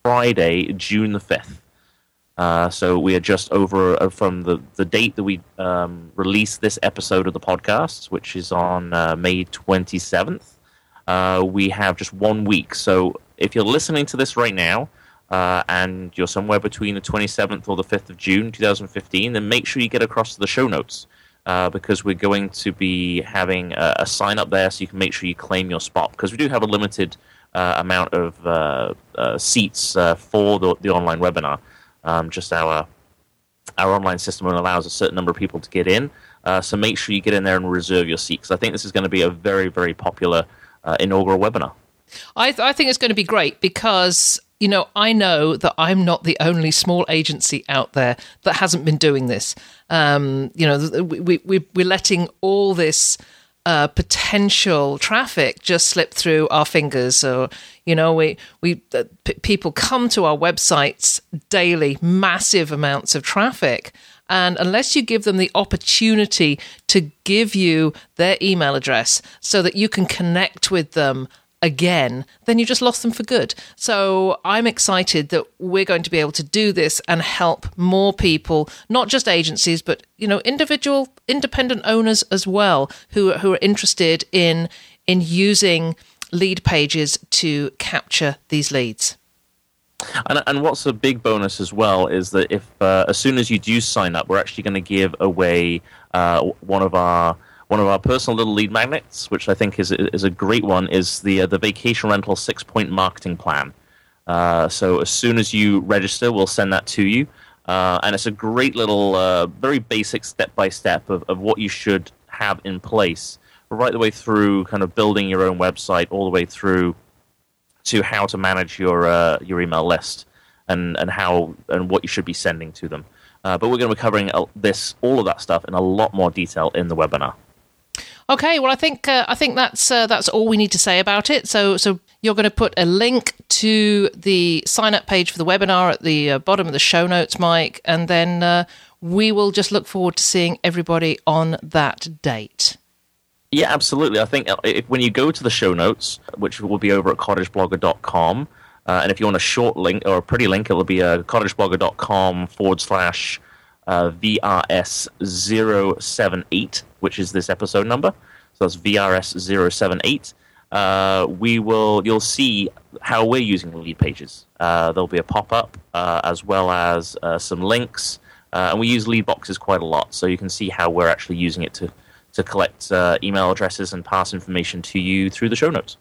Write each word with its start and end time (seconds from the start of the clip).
Friday, 0.04 0.72
June 0.74 1.12
the 1.12 1.20
fifth. 1.20 1.60
Uh, 2.36 2.68
so 2.68 2.98
we 2.98 3.14
are 3.14 3.20
just 3.20 3.50
over 3.50 4.00
uh, 4.02 4.10
from 4.10 4.42
the, 4.42 4.60
the 4.74 4.84
date 4.84 5.16
that 5.16 5.24
we 5.24 5.40
um, 5.58 6.12
this 6.16 6.78
episode 6.82 7.26
of 7.26 7.32
the 7.32 7.40
podcast, 7.40 8.06
which 8.10 8.36
is 8.36 8.52
on 8.52 8.92
uh, 8.92 9.16
May 9.16 9.44
27th. 9.46 10.56
Uh, 11.06 11.42
we 11.46 11.70
have 11.70 11.96
just 11.96 12.12
one 12.12 12.44
week. 12.44 12.74
So 12.74 13.14
if 13.38 13.54
you're 13.54 13.64
listening 13.64 14.04
to 14.06 14.18
this 14.18 14.36
right 14.36 14.54
now 14.54 14.88
uh, 15.30 15.62
and 15.68 16.12
you're 16.16 16.26
somewhere 16.26 16.60
between 16.60 16.94
the 16.94 17.00
27th 17.00 17.68
or 17.68 17.76
the 17.76 17.84
5th 17.84 18.10
of 18.10 18.18
June 18.18 18.52
2015, 18.52 19.32
then 19.32 19.48
make 19.48 19.66
sure 19.66 19.80
you 19.80 19.88
get 19.88 20.02
across 20.02 20.34
to 20.34 20.40
the 20.40 20.46
show 20.46 20.68
notes. 20.68 21.06
because 21.72 22.04
we're 22.04 22.14
going 22.14 22.50
to 22.50 22.70
be 22.70 23.22
having 23.22 23.72
a, 23.72 23.94
a, 24.00 24.06
sign 24.06 24.38
up 24.38 24.50
there 24.50 24.70
so 24.70 24.82
you 24.82 24.88
can 24.88 24.98
make 24.98 25.14
sure 25.14 25.26
you 25.26 25.34
claim 25.34 25.70
your 25.70 25.80
spot. 25.80 26.10
Because 26.10 26.32
we 26.32 26.36
do 26.36 26.48
have 26.48 26.62
a 26.62 26.66
limited 26.66 27.16
amount 27.54 28.12
of 28.12 29.40
seats 29.40 29.92
for 29.92 30.58
the, 30.58 30.74
the 30.82 30.90
online 30.90 31.20
webinar. 31.20 31.60
Um, 32.06 32.30
just 32.30 32.52
our 32.52 32.86
our 33.76 33.92
online 33.92 34.18
system 34.18 34.46
allows 34.46 34.86
a 34.86 34.90
certain 34.90 35.14
number 35.14 35.30
of 35.30 35.36
people 35.36 35.60
to 35.60 35.68
get 35.68 35.86
in. 35.86 36.10
Uh, 36.44 36.60
so 36.60 36.76
make 36.76 36.96
sure 36.96 37.14
you 37.14 37.20
get 37.20 37.34
in 37.34 37.44
there 37.44 37.56
and 37.56 37.70
reserve 37.70 38.08
your 38.08 38.16
seat 38.16 38.40
because 38.40 38.52
I 38.52 38.56
think 38.56 38.72
this 38.72 38.84
is 38.84 38.92
going 38.92 39.04
to 39.04 39.10
be 39.10 39.22
a 39.22 39.30
very 39.30 39.68
very 39.68 39.92
popular 39.92 40.46
uh, 40.84 40.96
inaugural 41.00 41.38
webinar. 41.38 41.72
I, 42.36 42.52
th- 42.52 42.60
I 42.60 42.72
think 42.72 42.88
it's 42.88 42.98
going 42.98 43.08
to 43.10 43.16
be 43.16 43.24
great 43.24 43.60
because 43.60 44.40
you 44.60 44.68
know 44.68 44.88
I 44.94 45.12
know 45.12 45.56
that 45.56 45.74
I'm 45.76 46.04
not 46.04 46.24
the 46.24 46.36
only 46.40 46.70
small 46.70 47.04
agency 47.08 47.64
out 47.68 47.92
there 47.92 48.16
that 48.42 48.56
hasn't 48.56 48.84
been 48.84 48.96
doing 48.96 49.26
this. 49.26 49.54
Um, 49.90 50.52
you 50.54 50.66
know, 50.66 51.02
we, 51.02 51.40
we 51.44 51.66
we're 51.74 51.84
letting 51.84 52.28
all 52.40 52.74
this 52.74 53.18
uh, 53.66 53.88
potential 53.88 54.96
traffic 54.96 55.60
just 55.60 55.88
slip 55.88 56.14
through 56.14 56.46
our 56.48 56.64
fingers. 56.64 57.16
So 57.16 57.50
you 57.84 57.94
know, 57.94 58.14
we 58.14 58.38
we 58.60 58.80
uh, 58.94 59.04
p- 59.24 59.34
people 59.42 59.72
come 59.72 60.08
to 60.10 60.24
our 60.24 60.36
websites 60.36 61.20
daily, 61.50 61.98
massive 62.00 62.72
amounts 62.72 63.14
of 63.14 63.22
traffic. 63.22 63.92
And 64.28 64.56
unless 64.58 64.96
you 64.96 65.02
give 65.02 65.22
them 65.24 65.36
the 65.36 65.50
opportunity 65.54 66.58
to 66.88 67.12
give 67.22 67.54
you 67.54 67.92
their 68.16 68.36
email 68.42 68.74
address 68.74 69.22
so 69.40 69.62
that 69.62 69.76
you 69.76 69.88
can 69.88 70.06
connect 70.06 70.70
with 70.70 70.92
them 70.92 71.28
again, 71.62 72.24
then 72.44 72.58
you 72.58 72.66
just 72.66 72.82
lost 72.82 73.02
them 73.02 73.10
for 73.10 73.22
good. 73.22 73.54
So 73.76 74.40
I'm 74.44 74.66
excited 74.66 75.30
that 75.30 75.44
we're 75.58 75.84
going 75.84 76.02
to 76.02 76.10
be 76.10 76.18
able 76.18 76.32
to 76.32 76.42
do 76.42 76.72
this 76.72 77.00
and 77.08 77.22
help 77.22 77.66
more 77.76 78.12
people, 78.12 78.68
not 78.88 79.08
just 79.08 79.28
agencies, 79.28 79.82
but 79.82 80.02
you 80.16 80.28
know, 80.28 80.40
individual 80.40 81.08
independent 81.28 81.82
owners 81.84 82.22
as 82.24 82.46
well, 82.46 82.90
who 83.10 83.32
who 83.32 83.54
are 83.54 83.58
interested 83.60 84.24
in 84.32 84.68
in 85.06 85.20
using 85.20 85.96
lead 86.32 86.64
pages 86.64 87.18
to 87.30 87.70
capture 87.78 88.36
these 88.48 88.70
leads. 88.70 89.16
And, 90.28 90.42
and 90.46 90.62
what's 90.62 90.84
a 90.84 90.92
big 90.92 91.22
bonus 91.22 91.60
as 91.60 91.72
well 91.72 92.06
is 92.06 92.30
that 92.30 92.52
if 92.52 92.70
uh, 92.82 93.06
as 93.08 93.16
soon 93.16 93.38
as 93.38 93.50
you 93.50 93.58
do 93.58 93.80
sign 93.80 94.14
up, 94.14 94.28
we're 94.28 94.38
actually 94.38 94.62
going 94.62 94.74
to 94.74 94.80
give 94.80 95.14
away 95.20 95.80
uh, 96.12 96.42
one 96.60 96.82
of 96.82 96.94
our 96.94 97.36
one 97.68 97.80
of 97.80 97.86
our 97.86 97.98
personal 97.98 98.36
little 98.36 98.54
lead 98.54 98.70
magnets, 98.70 99.30
which 99.30 99.48
I 99.48 99.54
think 99.54 99.78
is 99.78 99.90
is 99.92 100.24
a 100.24 100.30
great 100.30 100.64
one, 100.64 100.88
is 100.88 101.20
the 101.20 101.42
uh, 101.42 101.46
the 101.46 101.58
vacation 101.58 102.10
rental 102.10 102.36
six 102.36 102.62
point 102.62 102.90
marketing 102.90 103.36
plan. 103.36 103.72
Uh, 104.26 104.68
so 104.68 105.00
as 105.00 105.10
soon 105.10 105.38
as 105.38 105.52
you 105.52 105.80
register, 105.80 106.32
we'll 106.32 106.46
send 106.46 106.72
that 106.72 106.86
to 106.86 107.02
you, 107.02 107.26
uh, 107.66 107.98
and 108.02 108.14
it's 108.14 108.26
a 108.26 108.30
great 108.30 108.74
little, 108.74 109.14
uh, 109.14 109.46
very 109.46 109.78
basic 109.78 110.24
step 110.24 110.54
by 110.54 110.68
step 110.68 111.08
of 111.10 111.24
of 111.28 111.38
what 111.38 111.58
you 111.58 111.68
should 111.68 112.10
have 112.28 112.60
in 112.64 112.78
place, 112.80 113.38
right 113.70 113.92
the 113.92 113.98
way 113.98 114.10
through 114.10 114.64
kind 114.64 114.82
of 114.82 114.94
building 114.94 115.28
your 115.28 115.42
own 115.42 115.58
website, 115.58 116.06
all 116.10 116.24
the 116.24 116.30
way 116.30 116.44
through 116.44 116.94
to 117.84 118.02
how 118.02 118.26
to 118.26 118.38
manage 118.38 118.78
your 118.78 119.06
uh, 119.06 119.38
your 119.42 119.60
email 119.60 119.86
list 119.86 120.26
and 120.68 120.96
and 120.98 121.10
how 121.10 121.54
and 121.68 121.90
what 121.90 122.04
you 122.04 122.08
should 122.08 122.24
be 122.24 122.32
sending 122.32 122.72
to 122.72 122.88
them. 122.88 123.04
Uh, 123.44 123.56
but 123.56 123.68
we're 123.68 123.78
going 123.78 123.88
to 123.88 123.94
be 123.94 124.00
covering 124.00 124.30
this 124.56 124.96
all 125.02 125.20
of 125.20 125.24
that 125.24 125.40
stuff 125.40 125.64
in 125.66 125.74
a 125.74 125.80
lot 125.80 126.12
more 126.12 126.32
detail 126.32 126.72
in 126.74 126.88
the 126.88 126.96
webinar. 126.96 127.34
Okay, 128.28 128.58
well, 128.58 128.72
I 128.72 128.74
think 128.74 129.06
uh, 129.06 129.24
I 129.28 129.36
think 129.36 129.54
that's 129.54 129.88
uh, 129.90 130.08
that's 130.08 130.28
all 130.28 130.48
we 130.48 130.56
need 130.56 130.72
to 130.72 130.78
say 130.78 130.98
about 130.98 131.30
it. 131.30 131.46
So, 131.46 131.76
so 131.76 132.00
you're 132.22 132.34
going 132.34 132.44
to 132.44 132.50
put 132.50 132.74
a 132.76 132.84
link 132.84 133.34
to 133.48 134.10
the 134.16 134.64
sign 134.66 134.94
up 134.94 135.06
page 135.06 135.30
for 135.30 135.38
the 135.38 135.44
webinar 135.44 135.92
at 135.92 136.02
the 136.02 136.32
uh, 136.32 136.38
bottom 136.40 136.66
of 136.66 136.72
the 136.72 136.80
show 136.80 137.06
notes, 137.06 137.38
Mike, 137.38 137.80
and 137.84 138.08
then 138.08 138.42
uh, 138.42 138.64
we 139.00 139.30
will 139.30 139.52
just 139.52 139.70
look 139.70 139.86
forward 139.86 140.16
to 140.16 140.22
seeing 140.24 140.58
everybody 140.64 141.18
on 141.24 141.56
that 141.62 142.08
date. 142.22 142.76
Yeah, 143.52 143.72
absolutely. 143.72 144.18
I 144.18 144.24
think 144.24 144.50
uh, 144.50 144.56
if, 144.64 144.88
when 144.88 145.00
you 145.00 145.10
go 145.10 145.30
to 145.30 145.42
the 145.42 145.50
show 145.50 145.72
notes, 145.72 146.18
which 146.36 146.60
will 146.60 146.78
be 146.78 146.90
over 146.90 147.10
at 147.10 147.18
cottageblogger.com, 147.18 148.48
uh, 148.86 149.00
and 149.02 149.12
if 149.12 149.20
you 149.20 149.26
want 149.26 149.36
a 149.36 149.40
short 149.40 149.76
link 149.76 150.02
or 150.04 150.16
a 150.16 150.22
pretty 150.22 150.48
link, 150.48 150.68
it 150.68 150.74
will 150.74 150.84
be 150.84 151.00
uh, 151.00 151.22
cottageblogger.com 151.22 152.48
forward 152.48 152.80
slash 152.80 153.40
uh, 153.86 154.10
VRS078, 154.10 156.82
which 157.00 157.18
is 157.18 157.32
this 157.32 157.50
episode 157.50 157.86
number. 157.86 158.12
So 158.54 158.64
that's 158.64 158.76
VRS078. 158.76 160.32
Uh, 160.72 161.26
we 161.28 161.58
will, 161.58 162.02
you'll 162.04 162.20
see 162.20 162.68
how 163.00 163.24
we're 163.24 163.40
using 163.40 163.72
lead 163.72 163.98
pages. 163.98 164.46
Uh, 164.58 164.92
there'll 164.92 165.06
be 165.06 165.18
a 165.18 165.22
pop 165.22 165.52
up 165.52 165.78
uh, 165.94 166.20
as 166.24 166.44
well 166.44 166.70
as 166.70 167.16
uh, 167.22 167.38
some 167.38 167.62
links. 167.62 168.18
Uh, 168.52 168.70
and 168.70 168.80
we 168.80 168.88
use 168.88 169.06
lead 169.06 169.26
boxes 169.26 169.58
quite 169.58 169.82
a 169.82 169.84
lot, 169.84 170.14
so 170.14 170.26
you 170.26 170.38
can 170.38 170.48
see 170.48 170.68
how 170.68 170.88
we're 170.88 171.08
actually 171.08 171.36
using 171.36 171.62
it 171.62 171.74
to, 171.74 171.92
to 172.32 172.42
collect 172.42 172.90
email 173.22 173.50
addresses 173.50 173.92
and 173.92 174.04
pass 174.04 174.32
information 174.32 174.80
to 174.80 174.98
you 174.98 175.28
through 175.28 175.48
the 175.48 175.56
show 175.56 175.68
notes. 175.68 175.98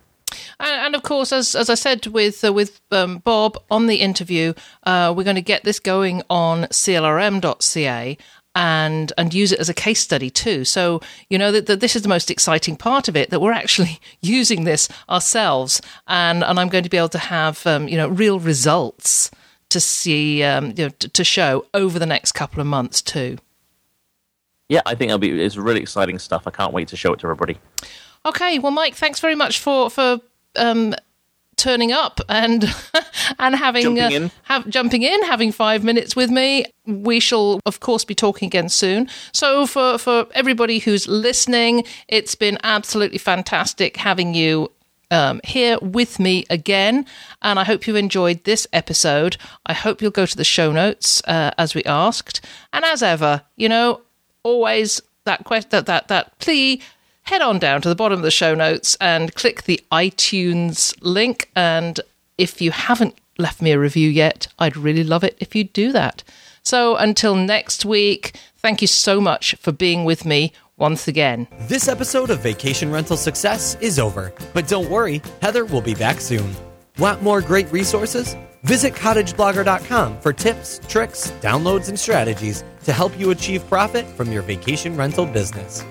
And, 0.59 0.85
and, 0.87 0.95
of 0.95 1.03
course, 1.03 1.31
as 1.31 1.55
as 1.55 1.69
I 1.69 1.75
said 1.75 2.07
with 2.07 2.43
uh, 2.43 2.53
with 2.53 2.81
um, 2.91 3.19
Bob 3.19 3.57
on 3.69 3.87
the 3.87 3.97
interview, 3.97 4.53
uh, 4.83 5.13
we're 5.15 5.23
going 5.23 5.35
to 5.35 5.41
get 5.41 5.63
this 5.63 5.79
going 5.79 6.21
on 6.29 6.63
clrm.ca 6.63 8.17
and 8.55 9.11
and 9.17 9.33
use 9.33 9.51
it 9.51 9.59
as 9.59 9.69
a 9.69 9.73
case 9.73 9.99
study 9.99 10.29
too. 10.29 10.63
So 10.63 11.01
you 11.29 11.37
know 11.37 11.51
that, 11.51 11.67
that 11.67 11.81
this 11.81 11.95
is 11.95 12.01
the 12.01 12.09
most 12.09 12.31
exciting 12.31 12.77
part 12.77 13.07
of 13.07 13.15
it 13.15 13.29
that 13.29 13.41
we're 13.41 13.51
actually 13.51 13.99
using 14.21 14.63
this 14.63 14.87
ourselves, 15.09 15.81
and 16.07 16.43
and 16.43 16.59
I'm 16.59 16.69
going 16.69 16.83
to 16.83 16.89
be 16.89 16.97
able 16.97 17.09
to 17.09 17.19
have 17.19 17.67
um, 17.67 17.87
you 17.87 17.97
know 17.97 18.07
real 18.07 18.39
results 18.39 19.29
to 19.69 19.79
see 19.79 20.41
um, 20.43 20.73
you 20.77 20.85
know 20.85 20.89
to, 20.89 21.23
show 21.23 21.65
over 21.73 21.99
the 21.99 22.05
next 22.05 22.31
couple 22.31 22.61
of 22.61 22.67
months 22.67 23.01
too. 23.01 23.37
Yeah, 24.69 24.81
I 24.85 24.95
think 24.95 25.09
it'll 25.09 25.19
be 25.19 25.41
it's 25.41 25.57
really 25.57 25.81
exciting 25.81 26.17
stuff. 26.17 26.47
I 26.47 26.51
can't 26.51 26.73
wait 26.73 26.87
to 26.89 26.97
show 26.97 27.13
it 27.13 27.19
to 27.19 27.27
everybody. 27.27 27.59
Okay, 28.25 28.59
well, 28.59 28.71
Mike, 28.71 28.95
thanks 28.95 29.19
very 29.19 29.35
much 29.35 29.59
for 29.59 29.89
for 29.89 30.19
um, 30.55 30.95
turning 31.57 31.91
up 31.91 32.19
and 32.27 32.63
and 33.39 33.55
having 33.55 33.83
jumping, 33.95 34.03
uh, 34.03 34.09
in. 34.09 34.31
Have, 34.43 34.69
jumping 34.69 35.03
in, 35.03 35.23
having 35.23 35.51
five 35.51 35.83
minutes 35.83 36.15
with 36.15 36.29
me. 36.29 36.65
We 36.85 37.19
shall, 37.19 37.59
of 37.65 37.79
course, 37.79 38.05
be 38.05 38.15
talking 38.15 38.47
again 38.47 38.69
soon. 38.69 39.09
So, 39.31 39.67
for 39.67 39.97
for 39.97 40.27
everybody 40.33 40.79
who's 40.79 41.07
listening, 41.07 41.83
it's 42.07 42.35
been 42.35 42.57
absolutely 42.63 43.19
fantastic 43.19 43.97
having 43.97 44.33
you 44.33 44.71
um, 45.11 45.39
here 45.43 45.77
with 45.81 46.19
me 46.19 46.45
again. 46.49 47.05
And 47.41 47.59
I 47.59 47.63
hope 47.63 47.87
you 47.87 47.95
enjoyed 47.95 48.43
this 48.43 48.67
episode. 48.73 49.37
I 49.65 49.73
hope 49.73 50.01
you'll 50.01 50.11
go 50.11 50.25
to 50.25 50.37
the 50.37 50.43
show 50.43 50.71
notes 50.71 51.21
uh, 51.27 51.51
as 51.57 51.75
we 51.75 51.83
asked. 51.83 52.43
And 52.73 52.83
as 52.83 53.03
ever, 53.03 53.43
you 53.55 53.69
know, 53.69 54.01
always 54.43 55.01
that 55.25 55.43
quest 55.43 55.71
that 55.71 55.87
that 55.87 56.07
that 56.07 56.37
plea 56.39 56.81
head 57.25 57.41
on 57.41 57.59
down 57.59 57.81
to 57.81 57.89
the 57.89 57.95
bottom 57.95 58.19
of 58.19 58.23
the 58.23 58.31
show 58.31 58.55
notes 58.55 58.95
and 59.01 59.33
click 59.35 59.63
the 59.63 59.83
iTunes 59.91 60.95
link. 61.01 61.49
And 61.55 61.99
if 62.37 62.61
you 62.61 62.71
haven't 62.71 63.15
left 63.37 63.61
me 63.61 63.71
a 63.71 63.79
review 63.79 64.09
yet, 64.09 64.47
I'd 64.59 64.77
really 64.77 65.03
love 65.03 65.23
it 65.23 65.35
if 65.39 65.55
you'd 65.55 65.73
do 65.73 65.91
that. 65.91 66.23
So 66.63 66.95
until 66.95 67.35
next 67.35 67.85
week, 67.85 68.37
thank 68.57 68.81
you 68.81 68.87
so 68.87 69.19
much 69.19 69.55
for 69.55 69.71
being 69.71 70.05
with 70.05 70.25
me 70.25 70.53
once 70.77 71.07
again. 71.07 71.47
This 71.61 71.87
episode 71.87 72.29
of 72.29 72.41
Vacation 72.41 72.91
Rental 72.91 73.17
Success 73.17 73.75
is 73.81 73.99
over, 73.99 74.33
but 74.53 74.67
don't 74.67 74.89
worry, 74.89 75.21
Heather 75.41 75.65
will 75.65 75.81
be 75.81 75.95
back 75.95 76.19
soon. 76.19 76.55
Want 76.97 77.21
more 77.21 77.41
great 77.41 77.71
resources? 77.71 78.35
Visit 78.63 78.93
cottageblogger.com 78.93 80.19
for 80.21 80.33
tips, 80.33 80.79
tricks, 80.87 81.31
downloads, 81.41 81.89
and 81.89 81.99
strategies 81.99 82.63
to 82.83 82.93
help 82.93 83.17
you 83.19 83.31
achieve 83.31 83.67
profit 83.67 84.05
from 84.07 84.31
your 84.31 84.41
vacation 84.41 84.97
rental 84.97 85.25
business. 85.25 85.83